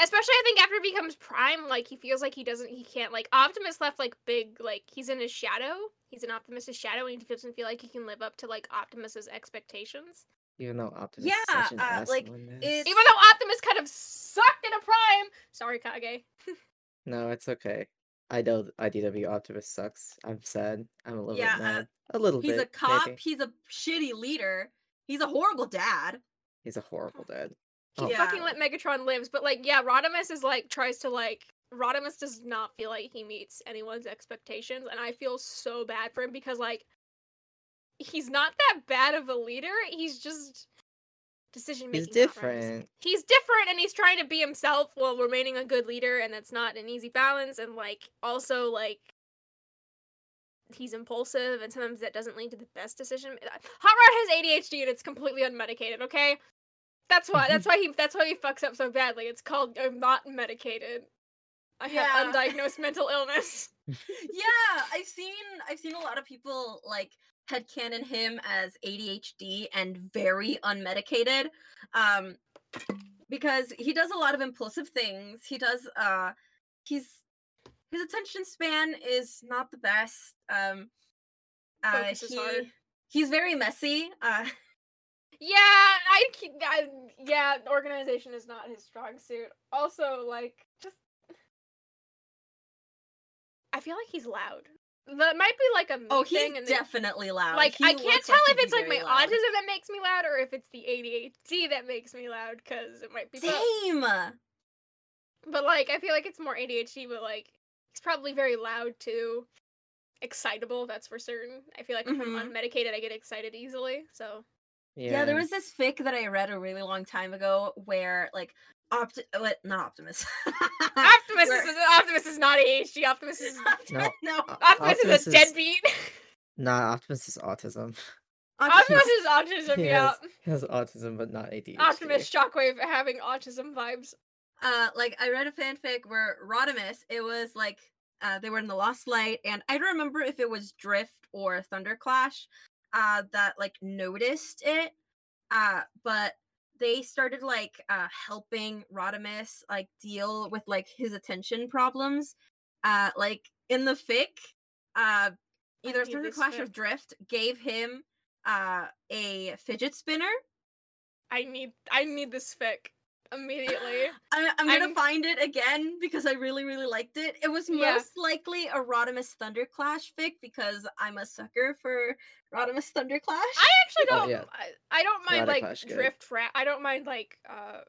Especially, 0.00 0.34
I 0.34 0.42
think 0.44 0.60
after 0.60 0.74
he 0.82 0.90
becomes 0.92 1.16
Prime, 1.16 1.68
like 1.68 1.86
he 1.88 1.96
feels 1.96 2.22
like 2.22 2.34
he 2.34 2.44
doesn't, 2.44 2.70
he 2.70 2.84
can't. 2.84 3.12
Like 3.12 3.28
Optimus 3.32 3.80
left 3.80 3.98
like 3.98 4.16
big, 4.26 4.60
like 4.60 4.84
he's 4.92 5.08
in 5.08 5.20
his 5.20 5.30
shadow. 5.30 5.76
He's 6.10 6.24
an 6.24 6.30
Optimus's 6.30 6.76
shadow, 6.76 7.06
and 7.06 7.20
he 7.20 7.26
doesn't 7.26 7.54
feel 7.56 7.66
like 7.66 7.80
he 7.80 7.88
can 7.88 8.06
live 8.06 8.22
up 8.22 8.36
to 8.38 8.46
like 8.46 8.68
Optimus's 8.72 9.28
expectations. 9.28 10.26
Even 10.58 10.76
though 10.76 10.92
Optimus 10.96 11.28
Yeah, 11.30 11.62
is 11.62 11.64
such 11.68 11.72
an 11.72 11.80
uh, 11.80 11.82
ass 11.82 12.08
like, 12.08 12.26
in 12.28 12.46
this. 12.46 12.86
Even 12.86 13.02
though 13.06 13.30
Optimus 13.32 13.60
kind 13.60 13.78
of 13.78 13.88
sucked 13.88 14.64
in 14.66 14.72
a 14.72 14.80
Prime. 14.84 15.30
Sorry, 15.52 15.78
Kage. 15.78 16.24
No, 17.04 17.30
it's 17.30 17.48
okay. 17.48 17.88
I 18.30 18.42
know 18.42 18.68
IDW 18.80 19.28
Optimus 19.28 19.68
sucks. 19.68 20.16
I'm 20.24 20.40
sad. 20.40 20.86
I'm 21.04 21.18
a 21.18 21.22
little 21.22 21.36
Yeah, 21.36 21.54
uh, 21.54 21.58
bit 21.58 21.62
mad. 21.64 21.88
a 22.14 22.18
little 22.20 22.40
He's 22.40 22.52
bit. 22.52 22.60
a 22.60 22.66
cop. 22.66 23.06
maybe. 23.06 23.18
He's 23.20 23.40
a 23.40 23.50
shitty 23.70 24.12
leader. 24.14 24.70
He's 25.08 25.20
a 25.20 25.26
horrible 25.26 25.66
dad. 25.66 26.20
He's 26.62 26.76
a 26.76 26.80
horrible 26.80 27.24
dad. 27.28 27.50
He 27.98 28.04
Oh. 28.04 28.08
fucking 28.08 28.40
let 28.42 28.56
Megatron 28.56 29.04
lives, 29.04 29.28
but 29.28 29.42
like, 29.42 29.66
yeah, 29.66 29.82
Rodimus 29.82 30.30
is 30.30 30.42
like 30.44 30.68
tries 30.70 30.98
to 30.98 31.10
like. 31.10 31.42
Rodimus 31.74 32.18
does 32.20 32.40
not 32.44 32.70
feel 32.76 32.90
like 32.90 33.10
he 33.12 33.24
meets 33.24 33.62
anyone's 33.66 34.06
expectations, 34.06 34.86
and 34.90 35.00
I 35.00 35.10
feel 35.12 35.38
so 35.38 35.84
bad 35.84 36.12
for 36.14 36.22
him 36.22 36.30
because 36.30 36.58
like, 36.58 36.84
he's 38.02 38.30
not 38.30 38.52
that 38.58 38.86
bad 38.86 39.14
of 39.14 39.28
a 39.28 39.34
leader. 39.34 39.72
He's 39.90 40.18
just 40.18 40.66
decision 41.52 41.90
making. 41.90 42.06
He's 42.06 42.14
different. 42.14 42.88
He's 43.00 43.22
different, 43.22 43.68
and 43.70 43.78
he's 43.78 43.92
trying 43.92 44.18
to 44.18 44.24
be 44.24 44.38
himself 44.38 44.92
while 44.94 45.16
remaining 45.16 45.56
a 45.56 45.64
good 45.64 45.86
leader, 45.86 46.18
and 46.18 46.32
that's 46.32 46.52
not 46.52 46.76
an 46.76 46.88
easy 46.88 47.08
balance. 47.08 47.58
And 47.58 47.74
like, 47.74 48.08
also 48.22 48.70
like. 48.70 49.00
He's 50.74 50.94
impulsive, 50.94 51.60
and 51.60 51.70
sometimes 51.70 52.00
that 52.00 52.14
doesn't 52.14 52.34
lead 52.34 52.50
to 52.52 52.56
the 52.56 52.66
best 52.74 52.96
decision. 52.96 53.32
Uh, 53.32 53.50
Hot 53.80 53.94
Rod 54.40 54.42
has 54.54 54.64
ADHD, 54.64 54.80
and 54.80 54.88
it's 54.88 55.02
completely 55.02 55.42
unmedicated. 55.42 56.00
Okay, 56.00 56.38
that's 57.10 57.28
why. 57.28 57.46
That's 57.48 57.66
why 57.68 57.76
he. 57.76 57.92
That's 57.94 58.14
why 58.14 58.26
he 58.26 58.34
fucks 58.36 58.64
up 58.64 58.74
so 58.74 58.90
badly. 58.90 59.24
It's 59.24 59.42
called 59.42 59.76
I'm 59.78 60.00
not 60.00 60.22
medicated. 60.26 61.02
I 61.78 61.88
have 61.88 62.32
Yeah. 62.32 62.32
undiagnosed 62.32 62.78
mental 62.78 63.08
illness. 63.08 63.68
yeah, 63.88 64.82
I've 64.94 65.06
seen 65.06 65.34
I've 65.68 65.80
seen 65.80 65.94
a 65.94 66.00
lot 66.00 66.16
of 66.16 66.24
people 66.24 66.80
like 66.88 67.10
headcanon 67.50 68.04
him 68.04 68.40
as 68.44 68.76
ADHD 68.84 69.66
and 69.74 69.96
very 70.12 70.58
unmedicated. 70.62 71.46
Um 71.94 72.36
because 73.28 73.72
he 73.78 73.92
does 73.92 74.10
a 74.10 74.18
lot 74.18 74.34
of 74.34 74.40
impulsive 74.40 74.88
things. 74.90 75.40
He 75.46 75.58
does 75.58 75.88
uh 75.96 76.32
he's 76.84 77.08
his 77.90 78.02
attention 78.02 78.44
span 78.44 78.94
is 79.06 79.40
not 79.42 79.70
the 79.70 79.78
best. 79.78 80.34
Um 80.48 80.90
uh 81.84 82.04
he, 82.28 82.70
he's 83.08 83.30
very 83.30 83.54
messy. 83.54 84.10
Uh 84.20 84.46
Yeah, 85.44 85.56
I 85.58 86.86
yeah, 87.18 87.56
organization 87.68 88.32
is 88.32 88.46
not 88.46 88.68
his 88.68 88.84
strong 88.84 89.18
suit. 89.18 89.48
Also, 89.72 90.24
like, 90.24 90.54
just 90.80 90.94
I 93.72 93.80
feel 93.80 93.96
like 93.96 94.06
he's 94.08 94.24
loud. 94.24 94.68
That 95.06 95.36
might 95.36 95.52
be 95.58 95.64
like 95.74 95.90
a 95.90 95.98
oh, 96.10 96.22
he's 96.22 96.38
thing, 96.38 96.56
and 96.56 96.66
then- 96.66 96.76
definitely 96.76 97.30
loud. 97.32 97.56
like 97.56 97.74
He 97.74 97.84
I 97.84 97.94
can't 97.94 98.24
tell 98.24 98.36
like 98.48 98.56
if 98.56 98.62
it's 98.64 98.72
like 98.72 98.88
my 98.88 99.02
loud. 99.02 99.28
autism 99.28 99.52
that 99.52 99.64
makes 99.66 99.88
me 99.90 99.98
loud 100.00 100.24
or 100.24 100.38
if 100.38 100.52
it's 100.52 100.68
the 100.72 100.84
ADHD 100.88 101.70
that 101.70 101.86
makes 101.86 102.14
me 102.14 102.28
loud 102.28 102.58
because 102.58 103.02
it 103.02 103.12
might 103.12 103.30
be 103.32 103.40
both. 103.40 103.50
Same. 103.82 104.00
But 105.50 105.64
like, 105.64 105.90
I 105.90 105.98
feel 105.98 106.12
like 106.12 106.26
it's 106.26 106.38
more 106.38 106.56
ADHD, 106.56 107.08
but 107.08 107.20
like, 107.22 107.52
he's 107.92 108.00
probably 108.00 108.32
very 108.32 108.54
loud 108.56 108.92
too. 109.00 109.46
Excitable, 110.20 110.86
that's 110.86 111.08
for 111.08 111.18
certain. 111.18 111.62
I 111.76 111.82
feel 111.82 111.96
like 111.96 112.06
if 112.06 112.12
I'm 112.12 112.20
Mhm. 112.28 112.52
unmedicated, 112.52 112.94
I 112.94 113.00
get 113.00 113.10
excited 113.10 113.56
easily. 113.56 114.04
So 114.12 114.44
Yeah. 114.94 115.24
there 115.24 115.34
was 115.34 115.50
this 115.50 115.74
fic 115.74 115.98
that 115.98 116.14
I 116.14 116.28
read 116.28 116.50
a 116.50 116.58
really 116.60 116.82
long 116.82 117.04
time 117.04 117.34
ago 117.34 117.72
where 117.74 118.30
like 118.32 118.54
Opt 118.92 119.18
what 119.38 119.58
not 119.64 119.80
Optimus. 119.86 120.24
Optimus 120.46 120.68
Where- 121.48 121.68
is 121.68 121.76
Optimus 121.98 122.26
is 122.26 122.38
not 122.38 122.58
ADHD. 122.58 123.04
Optimus 123.06 123.40
is 123.40 123.58
No. 123.90 124.08
no. 124.22 124.40
O- 124.48 124.56
Optimus, 124.62 125.22
is 125.22 125.26
a 125.26 125.30
deadbeat. 125.30 125.80
Nah, 126.58 126.92
Optimus 126.92 127.26
is 127.28 127.38
autism. 127.38 127.96
Optimus 128.60 129.04
is 129.06 129.26
autism. 129.26 129.76
He 129.76 129.86
Yeah. 129.86 130.08
has, 130.08 130.18
he 130.44 130.50
has 130.50 130.64
autism, 130.64 131.16
but 131.18 131.32
not 131.32 131.50
ADHD. 131.50 131.78
Optimus 131.80 132.30
Shockwave 132.30 132.78
having 132.78 133.18
autism 133.18 133.74
vibes. 133.74 134.14
uh 134.62 134.88
like 134.94 135.16
I 135.20 135.30
read 135.30 135.46
a 135.46 135.52
fanfic 135.52 136.00
where 136.06 136.36
Rodimus, 136.46 136.98
it 137.08 137.22
was 137.22 137.50
like 137.56 137.78
uh 138.20 138.38
they 138.38 138.50
were 138.50 138.58
in 138.58 138.68
the 138.68 138.74
Lost 138.76 139.08
Light, 139.08 139.40
and 139.44 139.62
I 139.68 139.78
don't 139.78 139.92
remember 139.92 140.20
if 140.20 140.38
it 140.38 140.48
was 140.50 140.72
Drift 140.72 141.26
or 141.32 141.64
Thunderclash 141.72 142.46
uh 142.92 143.22
that 143.32 143.54
like 143.58 143.76
noticed 143.82 144.62
it. 144.64 144.92
Uh 145.50 145.80
but 146.04 146.34
they 146.82 147.00
started 147.02 147.42
like 147.42 147.80
uh 147.88 148.08
helping 148.28 148.84
Rodimus 148.92 149.62
like 149.70 149.88
deal 150.02 150.50
with 150.50 150.64
like 150.66 150.88
his 150.96 151.12
attention 151.14 151.68
problems. 151.68 152.34
Uh 152.84 153.10
like 153.16 153.48
in 153.68 153.84
the 153.84 153.92
fic, 153.94 154.34
uh 154.96 155.30
either 155.84 156.04
need 156.04 156.22
this 156.24 156.34
Clash 156.34 156.58
or 156.58 156.66
fic. 156.66 156.72
Drift 156.72 157.14
gave 157.28 157.58
him 157.58 158.02
uh 158.44 158.86
a 159.10 159.54
fidget 159.66 159.94
spinner 159.94 160.34
I 161.30 161.44
need 161.44 161.70
I 161.90 162.04
need 162.04 162.30
this 162.32 162.54
fic 162.60 162.88
immediately. 163.32 164.10
I, 164.32 164.50
I'm 164.58 164.66
gonna 164.66 164.84
I'm- 164.86 164.94
find 164.94 165.24
it 165.24 165.42
again 165.42 165.98
because 166.00 166.26
I 166.26 166.32
really, 166.32 166.64
really 166.64 166.86
liked 166.86 167.16
it. 167.16 167.36
It 167.42 167.48
was 167.48 167.70
most 167.70 168.10
Yeah. 168.16 168.22
likely 168.22 168.66
a 168.66 168.80
Rodimus 168.82 169.30
Thunderclash 169.40 170.12
fic 170.18 170.32
because 170.42 170.86
I'm 170.98 171.16
a 171.18 171.24
sucker 171.24 171.76
for 171.80 172.16
Rodimus 172.54 172.92
Thunderclash. 172.92 173.28
I 173.28 173.68
actually 173.86 174.06
Oh, 174.10 174.18
don't. 174.20 174.30
yeah. 174.30 174.44
I, 174.52 174.98
I 175.00 175.02
don't 175.02 175.24
mind 175.30 175.46
like 175.48 175.64
Radiclash 175.64 175.86
good. 175.88 175.94
drift 175.94 176.30
rat. 176.30 176.50
I 176.54 176.64
don't 176.64 176.82
mind 176.82 177.06
like 177.06 177.38
uh. 177.48 177.80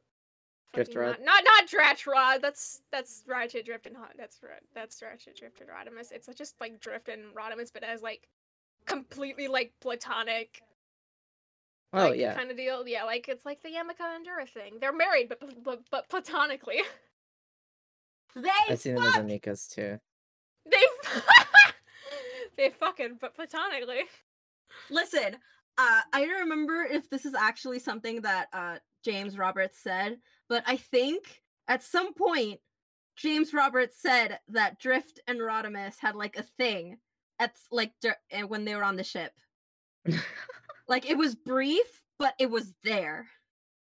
Drift 0.73 0.95
Rod? 0.95 1.17
Not 1.21 1.43
not, 1.43 1.43
not 1.45 1.67
Dratch 1.67 2.07
Rod. 2.07 2.41
That's 2.41 2.81
that's 2.91 3.23
Ratchet 3.27 3.63
Drift 3.63 3.85
and 3.85 3.95
Hot. 3.95 4.13
That's 4.17 4.39
that's 4.73 4.99
Ratchet 5.03 5.35
Drift 5.37 5.61
and 5.61 5.69
Rodimus. 5.69 6.11
It's 6.11 6.27
just 6.35 6.55
like 6.59 6.79
Drift 6.79 7.09
and 7.09 7.25
Rodimus, 7.35 7.71
but 7.71 7.83
as 7.83 8.01
like 8.01 8.27
completely 8.87 9.47
like 9.47 9.71
platonic. 9.81 10.63
Oh 11.93 12.09
like, 12.09 12.19
yeah. 12.19 12.33
Kind 12.33 12.49
of 12.49 12.57
deal. 12.57 12.87
Yeah, 12.87 13.03
like 13.03 13.29
it's 13.29 13.45
like 13.45 13.61
the 13.61 13.69
Yamaka 13.69 14.15
and 14.15 14.25
Dura 14.25 14.47
thing. 14.47 14.77
They're 14.81 14.91
married, 14.91 15.29
but 15.29 15.43
but, 15.63 15.81
but 15.91 16.09
platonically. 16.09 16.81
they 18.35 18.49
I've 18.67 18.79
seen 18.79 18.95
them 18.95 19.03
as 19.03 19.11
fuck- 19.13 19.21
amicus 19.21 19.67
too. 19.67 19.99
They 20.65 20.83
they 22.57 22.69
fucking 22.71 23.17
but 23.21 23.35
platonically. 23.35 24.05
Listen, 24.89 25.35
uh, 25.77 26.01
I 26.11 26.25
don't 26.25 26.41
remember 26.41 26.83
if 26.83 27.09
this 27.09 27.25
is 27.25 27.33
actually 27.33 27.79
something 27.79 28.21
that 28.21 28.47
uh, 28.53 28.77
James 29.03 29.37
Roberts 29.37 29.79
said, 29.81 30.17
but 30.49 30.63
I 30.67 30.77
think 30.77 31.41
at 31.67 31.83
some 31.83 32.13
point 32.13 32.59
James 33.15 33.53
Roberts 33.53 33.97
said 33.99 34.39
that 34.49 34.79
Drift 34.79 35.19
and 35.27 35.39
Rodimus 35.39 35.95
had 35.99 36.15
like 36.15 36.37
a 36.37 36.43
thing 36.43 36.97
at 37.39 37.55
like 37.71 37.91
eh, 38.31 38.43
when 38.43 38.65
they 38.65 38.75
were 38.75 38.83
on 38.83 38.95
the 38.95 39.03
ship. 39.03 39.33
like 40.87 41.09
it 41.09 41.17
was 41.17 41.35
brief, 41.35 42.03
but 42.19 42.33
it 42.39 42.49
was 42.49 42.73
there. 42.83 43.27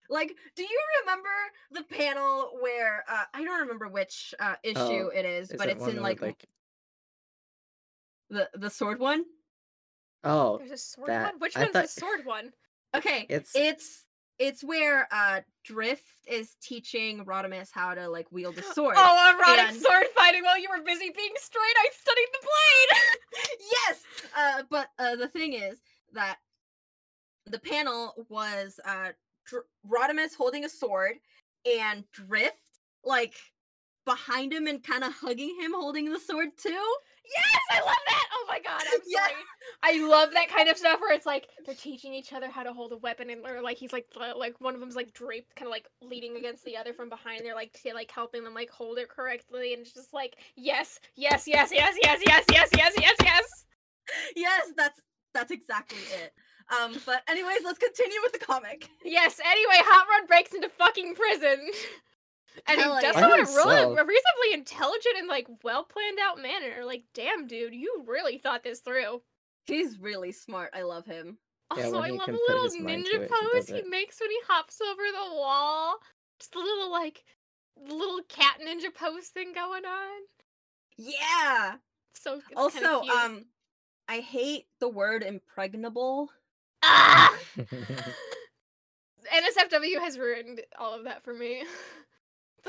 Like, 0.09 0.35
do 0.55 0.63
you 0.63 0.79
remember 1.01 1.29
the 1.71 1.83
panel 1.83 2.51
where 2.61 3.03
uh, 3.09 3.23
I 3.33 3.43
don't 3.43 3.61
remember 3.61 3.87
which 3.87 4.33
uh, 4.39 4.55
issue 4.61 4.77
Oh, 4.77 5.11
it 5.13 5.25
is, 5.25 5.51
Is 5.51 5.57
but 5.57 5.69
it's 5.69 5.85
in 5.87 6.01
like, 6.01 6.21
like 6.21 6.45
the 8.29 8.49
the 8.53 8.69
sword 8.69 8.99
one? 8.99 9.25
Oh 10.23 10.57
There's 10.59 10.71
a 10.71 10.77
sword 10.77 11.09
that- 11.09 11.33
one. 11.33 11.39
Which 11.39 11.57
I 11.57 11.61
one's 11.61 11.73
the 11.73 11.87
sword 11.87 12.25
one? 12.25 12.51
Okay, 12.95 13.25
It's- 13.29 13.51
it's 13.55 14.05
it's 14.39 14.63
where 14.63 15.07
uh 15.11 15.41
Drift 15.63 16.03
is 16.27 16.55
teaching 16.61 17.23
Rodimus 17.25 17.69
how 17.71 17.93
to 17.93 18.09
like 18.09 18.27
wield 18.31 18.57
a 18.57 18.63
sword. 18.73 18.95
Oh, 18.97 19.35
erotic 19.37 19.65
and- 19.73 19.81
sword 19.81 20.05
fighting 20.15 20.43
while 20.43 20.59
you 20.59 20.67
were 20.69 20.83
busy 20.83 21.11
being 21.15 21.31
straight. 21.37 21.75
I 21.77 21.87
studied 21.99 22.27
the 22.33 22.47
blade. 22.47 23.59
yes. 23.87 24.03
Uh, 24.37 24.63
but 24.69 24.89
uh, 24.99 25.15
the 25.15 25.27
thing 25.27 25.53
is 25.53 25.79
that 26.13 26.37
the 27.45 27.59
panel 27.59 28.13
was 28.29 28.79
uh 28.85 29.09
Dr- 29.45 29.65
Rodimus 29.87 30.35
holding 30.35 30.65
a 30.65 30.69
sword 30.69 31.15
and 31.79 32.03
Drift 32.11 32.57
like 33.03 33.35
behind 34.05 34.51
him 34.53 34.67
and 34.67 34.83
kind 34.83 35.03
of 35.03 35.13
hugging 35.13 35.55
him 35.59 35.73
holding 35.73 36.11
the 36.11 36.19
sword 36.19 36.49
too. 36.57 36.95
Yes, 37.25 37.61
I 37.71 37.79
love 37.79 38.03
that. 38.07 38.25
Oh 38.33 38.45
my 38.47 38.59
god, 38.59 38.81
I'm 38.93 38.99
Yeah. 39.05 39.19
sorry. 39.19 39.33
I 39.83 40.07
love 40.07 40.31
that 40.33 40.49
kind 40.49 40.69
of 40.69 40.77
stuff 40.77 40.99
where 41.01 41.13
it's 41.13 41.25
like 41.25 41.47
they're 41.65 41.75
teaching 41.75 42.13
each 42.13 42.33
other 42.33 42.49
how 42.49 42.63
to 42.63 42.73
hold 42.73 42.91
a 42.91 42.97
weapon, 42.97 43.29
and 43.29 43.45
or 43.45 43.61
like 43.61 43.77
he's 43.77 43.93
like 43.93 44.07
like 44.37 44.59
one 44.59 44.73
of 44.73 44.79
them's 44.79 44.95
like 44.95 45.13
draped, 45.13 45.55
kind 45.55 45.67
of 45.67 45.71
like 45.71 45.87
leaning 46.01 46.37
against 46.37 46.63
the 46.65 46.77
other 46.77 46.93
from 46.93 47.09
behind. 47.09 47.39
And 47.39 47.47
they're 47.47 47.55
like 47.55 47.73
t- 47.73 47.93
like 47.93 48.11
helping 48.11 48.43
them 48.43 48.53
like 48.53 48.69
hold 48.69 48.97
it 48.97 49.09
correctly, 49.09 49.73
and 49.73 49.81
it's 49.81 49.93
just 49.93 50.13
like 50.13 50.35
yes, 50.55 50.99
yes, 51.15 51.47
yes, 51.47 51.71
yes, 51.71 51.95
yes, 52.01 52.19
yes, 52.25 52.45
yes, 52.51 52.69
yes, 52.77 52.93
yes, 52.99 53.15
yes. 53.23 53.65
yes, 54.35 54.71
that's 54.77 54.99
that's 55.33 55.51
exactly 55.51 55.99
it. 56.23 56.33
Um, 56.81 56.95
but 57.05 57.23
anyways, 57.27 57.59
let's 57.65 57.79
continue 57.79 58.19
with 58.23 58.31
the 58.33 58.39
comic. 58.39 58.89
Yes. 59.03 59.39
Anyway, 59.45 59.75
Hot 59.77 60.07
Rod 60.09 60.27
breaks 60.27 60.53
into 60.53 60.69
fucking 60.69 61.15
prison. 61.15 61.69
And 62.67 62.79
Hell 62.79 62.95
he 62.95 63.01
does 63.01 63.15
yeah. 63.15 63.21
so 63.21 63.33
in 63.33 63.41
a 63.41 63.45
really 63.45 63.81
a 63.81 63.87
reasonably 63.87 64.53
intelligent 64.53 65.15
and 65.17 65.27
like 65.27 65.47
well 65.63 65.83
planned 65.83 66.19
out 66.21 66.41
manner. 66.41 66.85
Like, 66.85 67.03
damn, 67.13 67.47
dude, 67.47 67.73
you 67.73 68.03
really 68.05 68.37
thought 68.37 68.63
this 68.63 68.79
through. 68.79 69.21
He's 69.65 69.99
really 69.99 70.31
smart. 70.31 70.71
I 70.73 70.83
love 70.83 71.05
him. 71.05 71.37
Yeah, 71.75 71.85
Also, 71.85 71.99
when 71.99 72.11
I 72.11 72.13
love 72.13 72.25
can 72.25 72.33
the 72.35 72.41
little 72.47 72.63
his 72.65 72.79
mind 72.79 73.05
ninja 73.05 73.15
it, 73.15 73.21
he 73.21 73.27
pose 73.27 73.65
does 73.65 73.69
he 73.69 73.81
makes 73.89 74.19
when 74.19 74.29
he 74.29 74.37
hops 74.47 74.79
over 74.81 75.01
the 75.01 75.35
wall. 75.35 75.97
Just 76.39 76.55
a 76.55 76.59
little 76.59 76.91
like 76.91 77.23
little 77.89 78.21
cat 78.29 78.59
ninja 78.65 78.93
pose 78.93 79.27
thing 79.27 79.53
going 79.53 79.85
on. 79.85 80.21
Yeah. 80.97 81.75
So 82.13 82.35
it's 82.35 82.45
also, 82.55 83.01
cute. 83.01 83.15
um, 83.15 83.45
I 84.07 84.19
hate 84.19 84.65
the 84.79 84.89
word 84.89 85.23
impregnable. 85.23 86.29
ah! 86.83 87.35
NSFW 89.33 89.99
has 89.99 90.17
ruined 90.17 90.61
all 90.77 90.93
of 90.93 91.05
that 91.05 91.23
for 91.23 91.33
me. 91.33 91.63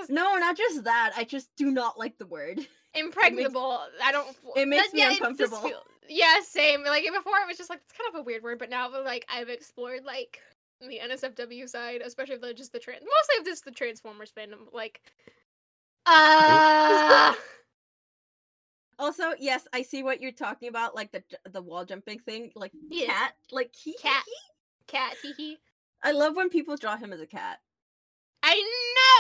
No, 0.09 0.37
not 0.37 0.57
just 0.57 0.85
that. 0.85 1.13
I 1.17 1.25
just 1.25 1.49
do 1.57 1.71
not 1.71 1.99
like 1.99 2.19
the 2.19 2.27
word. 2.27 2.61
impregnable. 2.95 3.81
I 4.03 4.13
don't. 4.13 4.37
it 4.57 4.69
makes 4.69 4.89
that- 4.89 4.95
me 4.95 5.01
yeah, 5.01 5.11
uncomfortable. 5.11 5.59
feel- 5.59 5.83
yeah, 6.09 6.41
same. 6.43 6.85
Like 6.85 7.05
before, 7.05 7.39
it 7.43 7.49
was 7.49 7.57
just 7.57 7.71
like 7.71 7.81
it's 7.89 7.97
kind 7.97 8.09
of 8.15 8.21
a 8.21 8.23
weird 8.23 8.43
word, 8.43 8.59
but 8.59 8.69
now 8.71 8.91
like 9.03 9.25
I've 9.33 9.49
explored 9.49 10.05
like 10.05 10.41
the 10.81 11.01
NSFW 11.03 11.69
side, 11.69 12.03
especially 12.05 12.37
the 12.37 12.53
just 12.53 12.73
the 12.73 12.79
trans, 12.79 13.01
mostly 13.03 13.41
of 13.41 13.47
just 13.47 13.65
the 13.65 13.71
Transformers 13.71 14.31
fandom. 14.37 14.73
Like, 14.73 15.01
uh 16.07 17.35
Also, 18.99 19.33
yes, 19.41 19.67
I 19.73 19.83
see 19.83 20.03
what 20.05 20.21
you're 20.21 20.31
talking 20.31 20.69
about, 20.69 20.95
like 20.95 21.11
the 21.11 21.23
the 21.51 21.63
wall 21.63 21.85
jumping 21.85 22.19
thing, 22.21 22.53
like 22.55 22.71
Yeah. 22.91 23.07
cat, 23.07 23.33
like 23.51 23.75
he, 23.75 23.95
cat, 23.95 24.23
cat, 24.87 25.17
hee 25.23 25.33
hee. 25.37 25.59
I 26.03 26.13
love 26.13 26.37
when 26.37 26.49
people 26.51 26.77
draw 26.77 26.97
him 26.97 27.13
as 27.13 27.21
a 27.21 27.27
cat. 27.27 27.61
I 28.43 28.55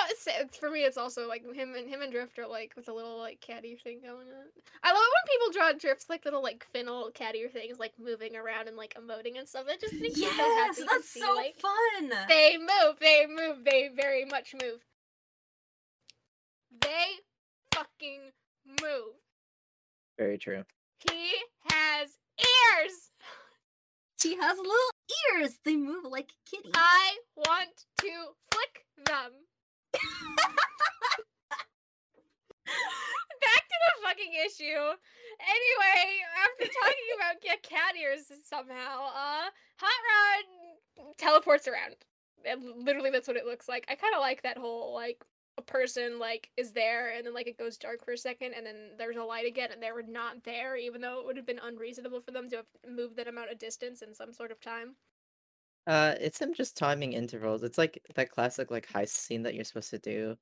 know. 0.04 0.10
It's, 0.10 0.26
it's- 0.26 0.56
for 0.56 0.70
me, 0.70 0.80
it's 0.84 0.96
also 0.96 1.26
like 1.28 1.42
him 1.54 1.74
and 1.74 1.88
him 1.88 2.02
and 2.02 2.12
Drift 2.12 2.38
are 2.38 2.46
like 2.46 2.72
with 2.76 2.88
a 2.88 2.92
little 2.92 3.18
like 3.18 3.40
catty 3.40 3.76
thing 3.76 4.00
going 4.02 4.28
on. 4.28 4.44
I 4.82 4.92
love 4.92 5.02
it 5.02 5.14
when 5.14 5.38
people 5.38 5.52
draw 5.52 5.72
Drift's 5.78 6.08
like 6.08 6.24
little 6.24 6.42
like 6.42 6.66
finial 6.72 7.10
catty 7.14 7.46
things 7.48 7.78
like 7.78 7.92
moving 7.98 8.36
around 8.36 8.68
and 8.68 8.76
like 8.76 8.94
emoting 8.94 9.38
and 9.38 9.48
stuff. 9.48 9.66
That 9.66 9.80
just 9.80 9.94
makes 9.94 10.16
me 10.16 10.22
so 10.24 10.30
Yes, 10.36 10.66
happy 10.76 10.80
to 10.82 10.86
that's 10.90 11.08
see, 11.08 11.20
so 11.20 11.34
like, 11.34 11.56
fun. 11.56 12.12
They 12.28 12.56
move. 12.58 12.98
They 13.00 13.26
move. 13.28 13.64
They 13.64 13.90
very 13.94 14.24
much 14.24 14.54
move. 14.62 14.80
They 16.80 17.06
fucking 17.74 18.30
move. 18.82 19.14
Very 20.18 20.38
true. 20.38 20.64
He 21.10 21.32
has 21.70 22.08
ears. 22.40 23.10
She 24.20 24.36
has 24.36 24.56
little 24.56 24.74
ears. 25.36 25.58
They 25.64 25.76
move 25.76 26.04
like 26.10 26.30
a 26.30 26.50
kitty. 26.50 26.70
I 26.74 27.16
want 27.36 27.70
to 28.00 28.10
flick 28.52 28.86
them. 29.06 29.32
Back 32.64 33.62
to 33.68 33.78
the 33.80 33.92
fucking 34.02 34.32
issue. 34.46 34.96
Anyway, 35.40 36.22
after 36.42 36.64
talking 36.64 37.10
about 37.16 37.36
yeah, 37.42 37.56
cat 37.62 37.96
ears 38.00 38.30
somehow, 38.44 39.08
uh, 39.14 39.50
Hot 39.78 40.00
Rod 40.08 40.44
teleports 41.18 41.68
around. 41.68 41.96
And 42.44 42.84
literally, 42.84 43.10
that's 43.10 43.28
what 43.28 43.36
it 43.36 43.46
looks 43.46 43.68
like. 43.68 43.86
I 43.88 43.94
kind 43.94 44.14
of 44.14 44.20
like 44.20 44.42
that 44.42 44.58
whole 44.58 44.94
like 44.94 45.24
a 45.56 45.62
person 45.62 46.18
like 46.18 46.50
is 46.56 46.72
there 46.72 47.12
and 47.16 47.24
then 47.24 47.32
like 47.32 47.46
it 47.46 47.58
goes 47.58 47.76
dark 47.76 48.04
for 48.04 48.12
a 48.12 48.18
second 48.18 48.54
and 48.54 48.66
then 48.66 48.90
there's 48.98 49.16
a 49.16 49.22
light 49.22 49.46
again 49.46 49.70
and 49.72 49.80
they 49.80 49.92
were 49.92 50.02
not 50.02 50.42
there 50.42 50.76
even 50.76 51.00
though 51.00 51.20
it 51.20 51.26
would 51.26 51.36
have 51.36 51.46
been 51.46 51.60
unreasonable 51.62 52.20
for 52.20 52.32
them 52.32 52.50
to 52.50 52.56
have 52.56 52.66
moved 52.88 53.16
that 53.16 53.28
amount 53.28 53.52
of 53.52 53.58
distance 53.58 54.02
in 54.02 54.12
some 54.12 54.32
sort 54.32 54.50
of 54.50 54.60
time. 54.60 54.96
Uh, 55.86 56.14
it's 56.20 56.40
him 56.40 56.54
just 56.54 56.76
timing 56.76 57.12
intervals. 57.12 57.62
It's 57.62 57.78
like 57.78 58.00
that 58.14 58.30
classic 58.30 58.70
like 58.70 58.88
heist 58.88 59.08
scene 59.10 59.42
that 59.42 59.54
you're 59.54 59.64
supposed 59.64 59.90
to 59.90 59.98
do, 59.98 60.36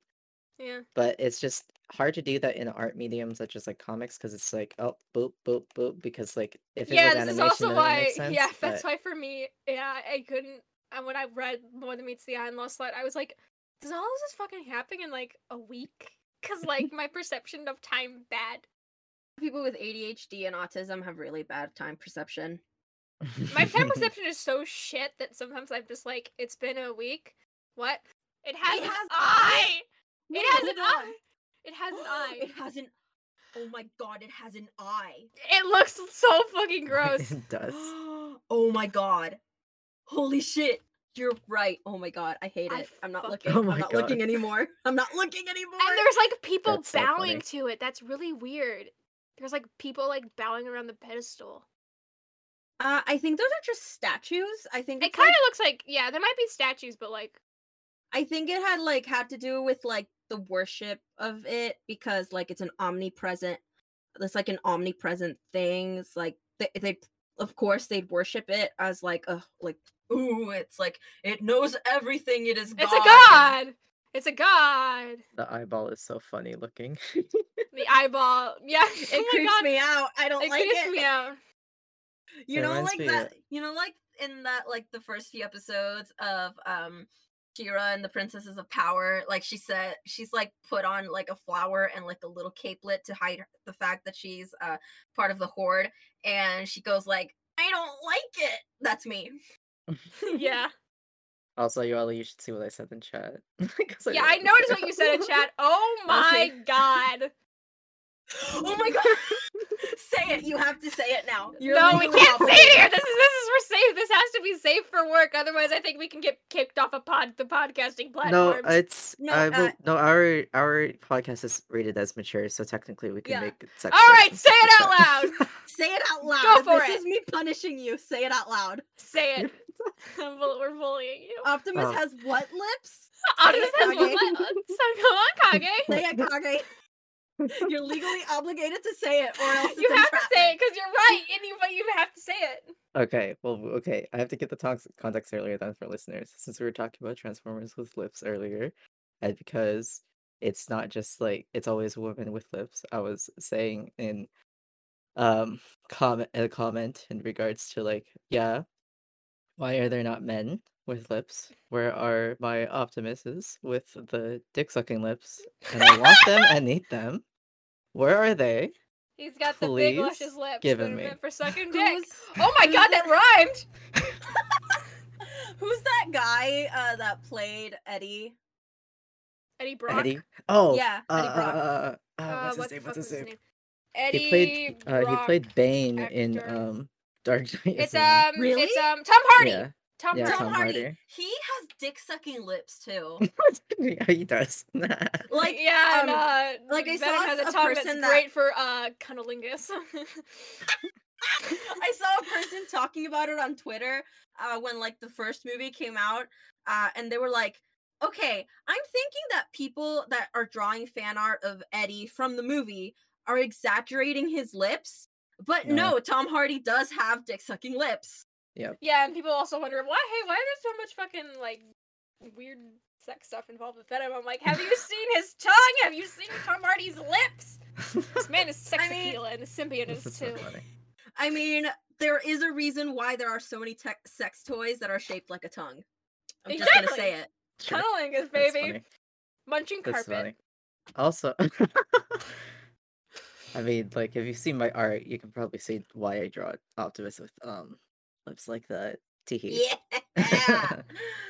Yeah. 0.57 0.81
but 0.95 1.15
it's 1.19 1.39
just 1.39 1.65
hard 1.91 2.13
to 2.15 2.21
do 2.21 2.39
that 2.39 2.55
in 2.55 2.69
art 2.69 2.95
medium 2.95 3.35
such 3.35 3.55
as 3.55 3.67
like 3.67 3.77
comics 3.77 4.17
because 4.17 4.33
it's 4.33 4.53
like 4.53 4.73
oh 4.79 4.95
boop 5.13 5.33
boop 5.45 5.63
boop 5.75 6.01
because 6.01 6.37
like 6.37 6.59
if 6.75 6.89
it 6.91 6.95
yeah, 6.95 7.05
was 7.07 7.13
this 7.13 7.21
animation 7.23 7.45
is 7.45 7.51
also 7.61 7.75
why. 7.75 8.11
sense, 8.15 8.33
yeah, 8.35 8.47
that's 8.61 8.83
why 8.83 8.97
for 8.97 9.13
me, 9.15 9.49
yeah, 9.67 9.95
I 10.11 10.23
couldn't. 10.27 10.61
And 10.95 11.05
when 11.05 11.15
I 11.17 11.25
read 11.33 11.59
More 11.75 11.95
Than 11.95 12.05
Meets 12.05 12.23
the 12.25 12.35
Eye 12.37 12.47
and 12.47 12.55
Lost 12.57 12.79
Light, 12.79 12.93
I 12.97 13.03
was 13.03 13.15
like, 13.15 13.35
does 13.81 13.91
all 13.91 13.97
of 13.97 14.09
this 14.25 14.35
fucking 14.37 14.63
happen 14.65 14.99
in 15.03 15.11
like 15.11 15.37
a 15.49 15.57
week? 15.57 16.11
Because 16.41 16.65
like 16.65 16.87
my 16.91 17.07
perception 17.07 17.69
of 17.69 17.79
time 17.81 18.25
bad. 18.29 18.59
People 19.39 19.63
with 19.63 19.75
ADHD 19.79 20.45
and 20.45 20.53
autism 20.55 21.01
have 21.05 21.17
really 21.17 21.43
bad 21.43 21.73
time 21.73 21.95
perception. 21.95 22.59
My 23.55 23.65
time 23.65 23.89
perception 23.93 24.23
is 24.27 24.37
so 24.39 24.63
shit 24.65 25.11
that 25.19 25.35
sometimes 25.35 25.71
I'm 25.71 25.83
just 25.87 26.05
like, 26.05 26.31
it's 26.37 26.55
been 26.55 26.77
a 26.77 26.93
week. 26.93 27.35
What? 27.75 27.99
It 28.43 28.55
has 28.55 28.79
It 28.79 28.83
an 28.83 28.89
has- 28.89 29.07
eye. 29.11 29.81
Wait, 30.29 30.39
it 30.39 30.51
has 30.53 30.69
an 30.69 30.79
on. 30.79 30.85
eye. 31.05 31.13
It 31.65 31.73
has 31.73 31.93
an 31.93 32.05
eye. 32.07 32.37
It 32.41 32.51
has 32.59 32.77
an. 32.77 32.87
Oh 33.55 33.67
my 33.71 33.85
god! 33.99 34.23
It 34.23 34.31
has 34.31 34.55
an 34.55 34.67
eye. 34.79 35.25
It 35.51 35.65
looks 35.67 35.99
so 36.11 36.41
fucking 36.53 36.85
gross. 36.89 37.29
it 37.31 37.47
does 37.49 37.73
oh 38.49 38.71
my 38.73 38.87
god! 38.87 39.37
Holy 40.05 40.41
shit! 40.41 40.81
You're 41.15 41.33
right. 41.47 41.77
Oh 41.85 41.99
my 41.99 42.09
god! 42.09 42.37
I 42.41 42.47
hate 42.47 42.71
it. 42.71 42.89
I'm 43.03 43.11
not 43.11 43.29
looking. 43.29 43.51
Oh 43.51 43.59
I'm 43.59 43.79
not 43.79 43.91
God. 43.91 43.93
looking 43.93 44.23
anymore. 44.23 44.67
I'm 44.85 44.95
not 44.95 45.13
looking 45.13 45.47
anymore. 45.47 45.79
And 45.87 45.97
there's 45.97 46.15
like 46.17 46.41
people 46.41 46.77
That's 46.77 46.91
bowing 46.91 47.41
funny. 47.41 47.41
to 47.41 47.67
it. 47.67 47.79
That's 47.79 48.01
really 48.01 48.33
weird. 48.33 48.85
There's 49.37 49.51
like 49.53 49.65
people 49.77 50.07
like 50.07 50.23
bowing 50.35 50.67
around 50.67 50.87
the 50.87 50.93
pedestal. 50.95 51.63
Uh, 52.79 53.01
I 53.07 53.17
think 53.17 53.37
those 53.37 53.47
are 53.47 53.65
just 53.65 53.93
statues. 53.93 54.67
I 54.73 54.81
think 54.81 55.03
It 55.03 55.07
it's 55.07 55.15
kind 55.15 55.27
like, 55.27 55.35
of 55.35 55.41
looks 55.45 55.59
like 55.59 55.83
yeah, 55.87 56.11
there 56.11 56.19
might 56.19 56.37
be 56.37 56.47
statues, 56.47 56.95
but 56.95 57.11
like 57.11 57.39
I 58.13 58.23
think 58.23 58.49
it 58.49 58.61
had 58.61 58.79
like 58.81 59.05
had 59.05 59.29
to 59.29 59.37
do 59.37 59.61
with 59.63 59.83
like 59.85 60.07
the 60.29 60.37
worship 60.41 60.99
of 61.17 61.45
it 61.45 61.77
because 61.87 62.31
like 62.31 62.51
it's 62.51 62.61
an 62.61 62.71
omnipresent. 62.79 63.59
It's 64.19 64.35
like 64.35 64.49
an 64.49 64.59
omnipresent 64.65 65.37
thing. 65.51 65.97
It's 65.97 66.15
like 66.15 66.37
they, 66.59 66.69
they 66.79 66.97
of 67.39 67.55
course 67.55 67.87
they'd 67.87 68.09
worship 68.11 68.49
it 68.49 68.71
as 68.79 69.01
like 69.01 69.25
a 69.27 69.43
like 69.61 69.77
ooh 70.11 70.51
it's 70.51 70.77
like 70.79 70.99
it 71.23 71.41
knows 71.41 71.75
everything. 71.89 72.45
It 72.47 72.57
is. 72.57 72.73
it's 72.77 72.93
a 72.93 72.97
god. 73.05 73.73
It's 74.13 74.27
a 74.27 74.31
god. 74.31 75.17
the 75.35 75.51
eyeball 75.51 75.87
is 75.87 75.99
so 76.01 76.19
funny 76.19 76.53
looking 76.55 76.97
The 77.15 77.87
eyeball. 77.91 78.55
Yeah. 78.63 78.83
It 78.95 79.09
oh 79.13 79.25
creeps 79.31 79.51
god. 79.51 79.63
me 79.63 79.77
out. 79.79 80.09
I 80.17 80.29
don't 80.29 80.43
It 80.43 80.49
like 80.51 80.61
creeps 80.61 80.77
it. 80.77 80.83
Creeps 80.89 80.97
me 80.97 81.03
out. 81.03 81.31
You 82.47 82.61
know 82.61 82.81
like 82.81 82.99
me 82.99 83.07
that 83.07 83.33
you 83.49 83.61
know 83.61 83.73
like 83.73 83.95
in 84.19 84.43
that 84.43 84.63
like 84.69 84.87
the 84.91 85.01
first 85.01 85.29
few 85.29 85.43
episodes 85.43 86.11
of 86.19 86.53
um 86.65 87.07
She-Ra 87.55 87.93
and 87.93 88.03
the 88.03 88.09
Princesses 88.09 88.57
of 88.57 88.67
Power, 88.69 89.21
like 89.29 89.43
she 89.43 89.57
said, 89.57 89.95
she's 90.07 90.33
like 90.33 90.53
put 90.67 90.85
on 90.85 91.07
like 91.07 91.29
a 91.29 91.35
flower 91.35 91.91
and 91.95 92.05
like 92.05 92.23
a 92.23 92.27
little 92.27 92.51
capelet 92.51 93.03
to 93.05 93.13
hide 93.13 93.45
the 93.65 93.73
fact 93.73 94.05
that 94.05 94.15
she's 94.15 94.53
uh 94.61 94.77
part 95.15 95.31
of 95.31 95.39
the 95.39 95.47
horde, 95.47 95.91
and 96.23 96.67
she 96.67 96.81
goes 96.81 97.05
like, 97.07 97.35
"I 97.59 97.69
don't 97.69 97.91
like 98.05 98.51
it." 98.51 98.59
That's 98.81 99.05
me. 99.05 99.31
Yeah. 100.37 100.69
also 101.57 101.81
Yoali, 101.81 102.17
you 102.17 102.23
should 102.23 102.41
see 102.41 102.51
what 102.51 102.61
i 102.63 102.69
said 102.69 102.87
in 102.91 103.01
chat 103.01 103.35
'Cause 103.59 104.07
Yeah, 104.11 104.23
I 104.25 104.37
noticed 104.37 104.71
what 104.71 104.81
you 104.81 104.93
said 104.93 105.13
in 105.15 105.21
chat. 105.27 105.51
Oh 105.59 106.03
my 106.07 106.51
god. 106.65 107.31
Oh 108.55 108.75
my 108.77 108.89
god! 108.89 109.03
say 109.97 110.33
it. 110.35 110.43
You 110.43 110.57
have 110.57 110.79
to 110.81 110.89
say 110.91 111.03
it 111.05 111.25
now. 111.27 111.51
You're 111.59 111.79
no, 111.79 111.97
we 111.97 112.07
can't 112.09 112.39
say 112.39 112.53
it 112.53 112.77
here. 112.77 112.89
This 112.89 112.99
is 113.03 113.15
this 113.15 113.33
is 113.33 113.49
for 113.49 113.75
safe. 113.75 113.95
This 113.95 114.09
has 114.11 114.31
to 114.35 114.41
be 114.43 114.57
safe 114.57 114.85
for 114.89 115.09
work. 115.09 115.33
Otherwise, 115.35 115.71
I 115.71 115.79
think 115.79 115.99
we 115.99 116.07
can 116.07 116.21
get 116.21 116.39
kicked 116.49 116.77
off 116.79 116.89
a 116.93 116.99
pod 116.99 117.33
the 117.37 117.45
podcasting 117.45 118.13
platform. 118.13 118.31
no 118.31 118.51
platform. 118.53 118.73
it's 118.73 119.15
No, 119.19 119.33
I 119.33 119.49
will, 119.49 119.65
uh, 119.65 119.71
no 119.85 119.97
our 119.97 120.43
our 120.53 120.87
podcast 121.09 121.43
is 121.43 121.61
rated 121.69 121.97
as 121.97 122.15
mature 122.17 122.49
so 122.49 122.63
technically 122.63 123.11
we 123.11 123.21
can 123.21 123.33
Yeah. 123.33 123.41
make 123.41 123.63
sex 123.77 123.95
All 123.95 123.99
jokes 124.07 124.19
right, 124.19 124.29
and 124.31 124.39
say 124.47 124.51
it 124.51 124.81
out 124.81 124.89
loud. 124.89 125.47
Say 125.65 125.85
it 125.93 126.01
out 126.11 126.25
loud. 126.25 126.63
for 126.63 126.79
this 126.79 126.89
it. 126.89 126.99
is 126.99 127.05
me 127.05 127.19
punishing 127.31 127.79
you. 127.79 127.97
Say 127.97 128.25
it 128.25 128.31
out 128.31 128.49
loud. 128.49 128.81
Say 128.97 129.35
it. 129.37 129.51
We're 130.17 130.75
bullying 130.75 131.23
you. 131.23 131.41
Optimus 131.45 131.85
Oh. 131.87 131.91
has 131.91 132.13
what 132.23 132.47
lips? 132.53 133.09
Optimus 133.39 133.69
say 133.79 133.85
it, 133.85 133.97
has 133.97 134.09
Kage. 134.09 134.39
what? 134.39 134.55
So 134.67 135.01
go 135.01 135.07
on, 135.15 135.51
Kage. 135.51 135.69
Say 135.89 136.03
it, 136.05 136.17
Kage. 136.17 136.63
You're 137.39 137.81
legally 137.81 138.21
obligated 138.31 138.83
to 138.83 138.95
say 138.95 139.23
it, 139.23 139.37
or 139.39 139.45
else 139.45 139.73
You 139.77 139.89
have 139.95 140.11
to 140.11 140.17
say 140.33 140.51
it 140.51 140.59
because 140.59 140.75
you're 140.77 140.85
right, 140.85 141.23
and 141.35 141.45
you 141.45 141.57
but 141.59 141.71
you 141.71 141.85
have 141.95 142.13
to 142.13 142.21
say 142.21 142.33
it. 142.33 142.75
Okay, 142.95 143.35
well, 143.41 143.55
okay. 143.77 144.07
I 144.13 144.17
have 144.17 144.27
to 144.29 144.35
get 144.35 144.49
the 144.49 144.55
tox- 144.55 144.87
context 144.97 145.33
earlier 145.33 145.57
then 145.57 145.73
for 145.73 145.87
listeners, 145.87 146.31
since 146.37 146.59
we 146.59 146.65
were 146.65 146.71
talking 146.71 146.99
about 147.01 147.17
Transformers 147.17 147.75
with 147.75 147.97
lips 147.97 148.23
earlier, 148.23 148.71
and 149.21 149.35
because 149.35 150.01
it's 150.41 150.69
not 150.69 150.89
just 150.89 151.21
like 151.21 151.47
it's 151.53 151.67
always 151.67 151.97
women 151.97 152.31
with 152.31 152.45
lips. 152.53 152.85
I 152.91 152.99
was 152.99 153.29
saying 153.39 153.91
in 153.97 154.27
um 155.15 155.59
comment 155.89 156.29
a 156.33 156.47
comment 156.49 157.05
in 157.09 157.19
regards 157.19 157.69
to 157.71 157.83
like, 157.83 158.07
yeah, 158.29 158.63
why 159.57 159.75
are 159.77 159.89
there 159.89 160.03
not 160.03 160.23
men 160.23 160.59
with 160.85 161.09
lips? 161.09 161.51
Where 161.69 161.93
are 161.95 162.35
my 162.39 162.65
Optimuses 162.65 163.57
with 163.61 163.91
the 163.93 164.41
dick 164.53 164.71
sucking 164.71 165.01
lips? 165.01 165.41
And 165.73 165.83
I 165.83 165.97
want 165.97 166.17
them 166.25 166.43
and 166.49 166.65
need 166.65 166.83
them. 166.89 167.23
Where 167.93 168.17
are 168.17 168.33
they? 168.35 168.71
He's 169.17 169.37
got 169.37 169.59
the 169.59 169.67
big 169.67 169.99
luscious 169.99 170.35
lips 170.35 170.59
give 170.61 170.79
that 170.79 170.91
are 170.91 170.95
me. 170.95 171.03
meant 171.03 171.19
for 171.21 171.29
sucking 171.29 171.71
dick. 171.71 172.03
Oh 172.39 172.53
my 172.59 172.65
god, 172.67 172.87
that 172.91 173.05
rhymed. 173.07 173.65
who's 175.59 175.81
that 175.81 176.07
guy 176.11 176.67
uh, 176.75 176.95
that 176.97 177.23
played 177.23 177.75
Eddie? 177.85 178.33
Eddie 179.59 179.75
Brock. 179.75 179.99
Eddie. 179.99 180.19
Oh, 180.49 180.75
Yeah, 180.75 181.01
uh, 181.09 181.15
Eddie 181.15 181.33
Brock. 181.35 181.55
uh, 181.55 182.21
uh, 182.21 182.53
what's 182.55 182.57
his 182.57 182.67
the 182.69 182.75
name? 182.75 182.83
What's 182.85 182.97
was 182.97 183.09
his 183.11 183.25
name? 183.25 183.35
Eddie 183.95 184.17
he 184.17 184.29
played 184.29 184.83
uh, 184.87 184.99
he 185.09 185.25
played 185.25 185.53
Bane 185.55 185.99
in 185.99 186.41
um 186.47 186.89
Dark 187.23 187.43
Knight. 187.65 187.75
It's 187.79 187.93
um 187.95 188.39
Really? 188.41 188.63
it's 188.63 188.77
um 188.77 189.03
Tom 189.03 189.21
Hardy. 189.25 189.51
yeah. 189.51 189.67
Tom 190.03 190.17
Yeah, 190.17 190.25
Hardy. 190.25 190.37
Tom, 190.37 190.45
Tom 190.47 190.53
Hardy. 190.53 190.81
Hardy. 190.83 190.97
He 191.07 191.23
has 191.29 191.67
dick 191.79 191.97
sucking 191.97 192.45
lips 192.45 192.77
too. 192.79 193.19
yeah, 193.79 194.03
he 194.05 194.23
does. 194.25 194.65
Like 195.31 195.55
yeah, 195.59 196.01
and 196.01 196.09
um, 196.09 196.15
uh, 196.19 196.73
like 196.75 196.87
I 196.87 196.97
Venom 196.97 197.15
saw 197.15 197.25
has 197.25 197.39
a 197.39 197.41
a 197.47 197.51
tongue 197.51 197.67
person 197.73 197.83
that's 197.85 198.01
that- 198.01 198.09
great 198.09 198.31
for 198.31 198.51
uh 198.55 198.89
cunnilingus. 198.99 199.69
I 201.81 201.91
saw 201.97 202.05
a 202.19 202.23
person 202.25 202.59
talking 202.69 203.05
about 203.07 203.29
it 203.29 203.39
on 203.39 203.55
Twitter 203.55 204.03
uh, 204.39 204.59
when 204.59 204.79
like 204.79 204.99
the 204.99 205.09
first 205.09 205.45
movie 205.45 205.69
came 205.71 205.95
out, 205.97 206.25
uh, 206.67 206.89
and 206.95 207.11
they 207.11 207.17
were 207.17 207.29
like, 207.29 207.61
"Okay, 208.03 208.45
I'm 208.67 208.75
thinking 208.91 209.21
that 209.31 209.45
people 209.53 210.05
that 210.09 210.27
are 210.35 210.45
drawing 210.45 210.85
fan 210.87 211.17
art 211.17 211.43
of 211.43 211.63
Eddie 211.71 212.07
from 212.07 212.35
the 212.35 212.43
movie 212.43 212.95
are 213.25 213.37
exaggerating 213.37 214.27
his 214.29 214.53
lips, 214.53 215.07
but 215.45 215.65
No. 215.67 215.91
no, 215.91 215.99
Tom 215.99 216.27
Hardy 216.27 216.59
does 216.59 216.91
have 216.91 217.25
dick 217.25 217.41
sucking 217.41 217.77
lips." 217.77 218.25
Yeah, 218.55 218.71
Yeah, 218.81 219.05
and 219.05 219.13
people 219.13 219.31
also 219.31 219.59
wonder 219.59 219.83
why 219.83 219.97
hey, 220.11 220.27
why 220.27 220.35
there's 220.35 220.63
so 220.63 220.71
much 220.81 220.95
fucking 220.95 221.39
like 221.41 221.61
weird 222.35 222.57
sex 223.05 223.27
stuff 223.27 223.49
involved 223.49 223.77
with 223.77 223.87
Venom. 223.89 224.11
I'm 224.15 224.25
like, 224.25 224.41
have 224.41 224.59
you 224.59 224.75
seen 224.77 225.07
his 225.15 225.33
tongue? 225.35 225.53
Have 225.83 225.93
you 225.93 226.05
seen 226.05 226.27
Tom 226.45 226.61
Hardy's 226.63 226.97
lips? 226.97 227.59
This 228.13 228.29
man 228.29 228.47
is 228.49 228.55
sex 228.71 228.83
I 228.85 228.89
mean- 228.89 229.09
appeal 229.09 229.25
and 229.25 229.41
the 229.41 229.45
symbiote 229.45 229.89
is 229.89 230.05
is 230.05 230.15
so 230.15 230.35
too. 230.35 230.41
I 231.17 231.29
mean, 231.29 231.65
there 231.99 232.19
is 232.25 232.41
a 232.41 232.51
reason 232.51 232.95
why 232.95 233.15
there 233.15 233.29
are 233.29 233.39
so 233.39 233.59
many 233.59 233.75
tech 233.75 233.97
sex 234.07 234.43
toys 234.43 234.79
that 234.79 234.89
are 234.89 234.99
shaped 234.99 235.29
like 235.29 235.43
a 235.43 235.49
tongue. 235.49 235.83
I'm 236.45 236.57
just 236.57 236.73
gonna 236.73 236.87
say 236.89 237.13
it. 237.13 237.27
Sure, 237.61 237.77
Cunnilingus, 237.79 238.31
that's 238.31 238.53
baby. 238.53 238.67
funny. 238.71 238.83
Munching 239.47 239.81
That's 239.83 240.05
carpet. 240.07 240.13
funny. 240.17 240.35
Also, 240.95 241.33
I 243.55 243.61
mean, 243.61 243.89
like 243.95 244.15
if 244.15 244.25
you 244.25 244.33
see 244.33 244.53
my 244.53 244.71
art, 244.71 245.03
you 245.05 245.19
can 245.19 245.31
probably 245.31 245.59
see 245.59 245.85
why 245.93 246.21
I 246.21 246.27
draw 246.27 246.53
Optimus 246.77 247.19
with 247.19 247.31
um 247.43 247.77
lips 248.25 248.47
like 248.47 248.67
that. 248.67 248.99
Teehee. 249.27 249.59
Yeah. 250.17 250.81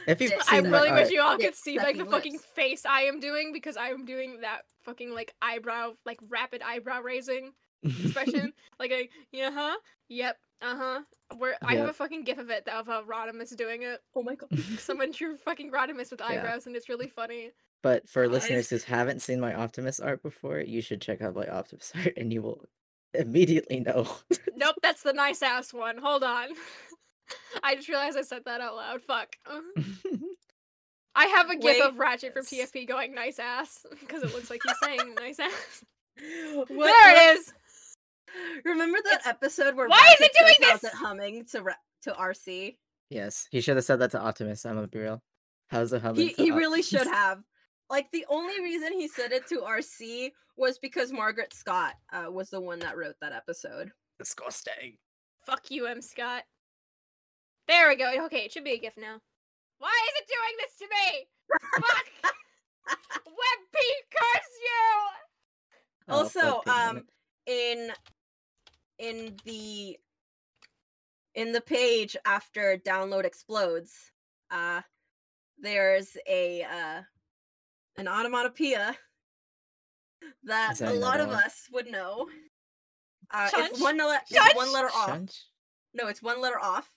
If 0.08 0.20
you've 0.20 0.34
I 0.50 0.60
seen 0.60 0.70
my 0.70 0.80
really 0.80 0.91
wish 0.91 1.02
art- 1.04 1.12
you 1.12 1.22
all 1.22 1.38
Dick 1.38 1.48
could 1.48 1.56
see 1.56 1.78
like 1.78 1.96
the 1.96 2.00
sucking 2.00 2.12
fucking 2.12 2.39
face 2.56 2.86
I 2.86 3.04
am 3.04 3.22
doing 3.22 3.54
because 3.54 3.78
I 3.78 3.89
am 3.89 4.04
doing 4.04 4.41
that 4.41 4.64
fucking 4.84 5.14
like 5.14 5.34
eyebrow, 5.41 5.94
like 6.06 6.20
rapid 6.28 6.62
eyebrow 6.62 7.02
raising 7.02 7.54
expression. 7.84 8.52
like 8.80 8.91
a 8.91 9.10
yeah, 9.32 9.52
huh? 9.52 9.78
Yep, 10.10 10.38
uh 10.62 10.76
huh. 10.76 11.02
Where 11.38 11.56
I 11.62 11.76
have 11.76 11.88
a 11.88 11.94
fucking 11.94 12.26
gif 12.26 12.38
of 12.38 12.50
it 12.50 12.68
of 12.68 12.89
uh, 12.89 13.04
Rodimus 13.08 13.56
doing 13.56 13.84
it. 13.84 14.02
oh 14.16 14.24
my 14.24 14.36
god. 14.36 14.50
Someone 14.78 15.12
drew 15.12 15.38
fucking 15.38 15.72
Rodimus 15.72 16.12
with 16.12 16.22
eyebrows, 16.22 16.68
and 16.68 16.76
it's 16.76 16.89
really 16.89 17.08
funny. 17.08 17.52
But 17.82 18.10
for 18.10 18.26
Guys. 18.26 18.34
listeners 18.34 18.70
who 18.70 18.94
haven't 18.94 19.22
seen 19.22 19.39
my 19.39 19.54
Optimus 19.54 20.00
art 20.00 20.22
before, 20.22 20.60
you 20.60 20.82
should 20.82 21.02
check 21.02 21.22
out 21.22 21.36
my 21.36 21.48
Optimus 21.48 21.94
art, 21.96 22.14
and 22.18 22.34
you 22.34 22.41
will 22.41 22.66
immediately 23.14 23.80
no. 23.82 24.07
Nope, 24.55 24.76
that's 24.82 25.01
the 25.03 25.14
nice 25.14 25.41
ass 25.41 25.74
one. 25.74 25.97
Hold 25.97 26.24
on. 26.24 26.49
I 27.64 27.76
just 27.76 27.89
realized 27.89 28.18
I 28.18 28.22
said 28.22 28.43
that 28.45 28.61
out 28.61 28.76
loud. 28.76 29.01
Fuck. 29.01 29.36
I 31.16 31.26
have 31.26 31.49
a 31.49 31.55
gif 31.55 31.64
Wait, 31.78 31.82
of 31.82 31.97
Ratchet 31.99 32.34
from 32.34 32.43
yes. 32.51 32.72
TFP 32.72 32.88
going 32.88 33.14
nice 33.14 33.39
ass 33.39 33.86
because 33.99 34.24
it 34.24 34.34
looks 34.34 34.49
like 34.49 34.61
he's 34.66 34.76
saying 34.84 35.16
nice 35.16 35.39
ass. 35.39 35.84
What- 36.53 36.68
there 36.68 36.78
what- 36.78 37.16
it 37.34 37.38
is. 37.39 37.53
Remember 38.66 38.97
that 39.03 39.14
It's- 39.20 39.28
episode 39.28 39.76
where 39.76 39.88
Why 39.88 40.16
is 40.20 40.22
it 40.26 40.32
doing 40.38 40.53
how's 40.72 40.82
this? 40.82 40.91
it 40.93 40.97
humming 40.97 41.45
to 41.51 41.61
Ra- 41.61 41.74
to 42.03 42.11
Arcee? 42.14 42.78
yes, 43.11 43.47
he 43.51 43.61
should 43.61 43.76
have 43.76 43.86
said 43.86 43.99
that 43.99 44.09
to 44.11 44.20
Optimus. 44.20 44.66
I'm 44.66 44.74
gonna 44.76 44.88
be 44.88 44.99
real. 44.99 45.22
How's 45.70 45.91
the 45.91 45.99
humming? 45.99 46.30
He 46.30 46.34
to 46.34 46.43
he 46.43 46.51
really 46.51 46.82
should 46.82 47.05
have. 47.07 47.43
like 47.91 48.09
the 48.11 48.26
only 48.30 48.59
reason 48.61 48.93
he 48.93 49.07
said 49.07 49.32
it 49.34 49.45
to 49.47 49.57
Arcee 49.61 50.32
was 50.56 50.78
because 50.80 51.12
Mairghread 51.12 51.54
Scott 51.54 51.95
uh, 52.12 52.32
was 52.32 52.49
the 52.49 52.62
one 52.62 52.80
that 52.80 52.97
wrote 52.97 53.16
that 53.22 53.34
episode. 53.34 53.91
Disgusting. 54.20 54.97
Fuck 55.45 55.72
you, 55.72 55.88
M. 55.88 56.01
Scott. 56.01 56.43
There 57.68 57.89
we 57.89 57.95
go. 57.95 58.26
Okay, 58.26 58.45
it 58.45 58.51
should 58.51 58.64
be 58.64 58.74
a 58.74 58.80
gift 58.80 58.97
now. 58.97 59.18
Why 59.80 60.08
is 60.08 60.22
it 60.22 60.28
doing 60.28 60.56
this 60.60 60.76
to 60.78 60.88
me? 60.89 61.28
Fuck! 61.88 62.34
Webp, 63.28 63.82
curse 64.12 64.54
you! 64.62 65.24
Oh, 66.10 66.18
also, 66.18 66.62
um, 66.70 67.04
in 67.45 67.91
in 68.99 69.36
the 69.45 69.97
in 71.36 71.51
the 71.51 71.62
page 71.62 72.16
after 72.26 72.78
download 72.86 73.26
explodes, 73.26 73.93
uh, 74.51 74.82
there's 75.58 76.18
a 76.28 76.64
uh, 76.64 77.01
an 77.97 78.08
onomatopoeia 78.08 78.95
that 80.45 80.74
Is 80.74 80.80
that 80.80 80.91
a 80.91 80.93
lot 80.95 81.19
of 81.19 81.28
one? 81.30 81.38
us 81.38 81.67
would 81.71 81.88
know. 81.88 82.28
Uh, 83.32 83.49
Chunch? 83.49 83.69
it's 83.71 83.82
one 83.82 83.97
le- 83.97 84.21
it's 84.30 84.55
one 84.55 84.71
letter 84.74 84.89
off. 84.89 85.09
Shunch? 85.09 85.36
No, 85.93 86.07
it's 86.07 86.21
one 86.21 86.41
letter 86.41 86.59
off. 86.59 86.89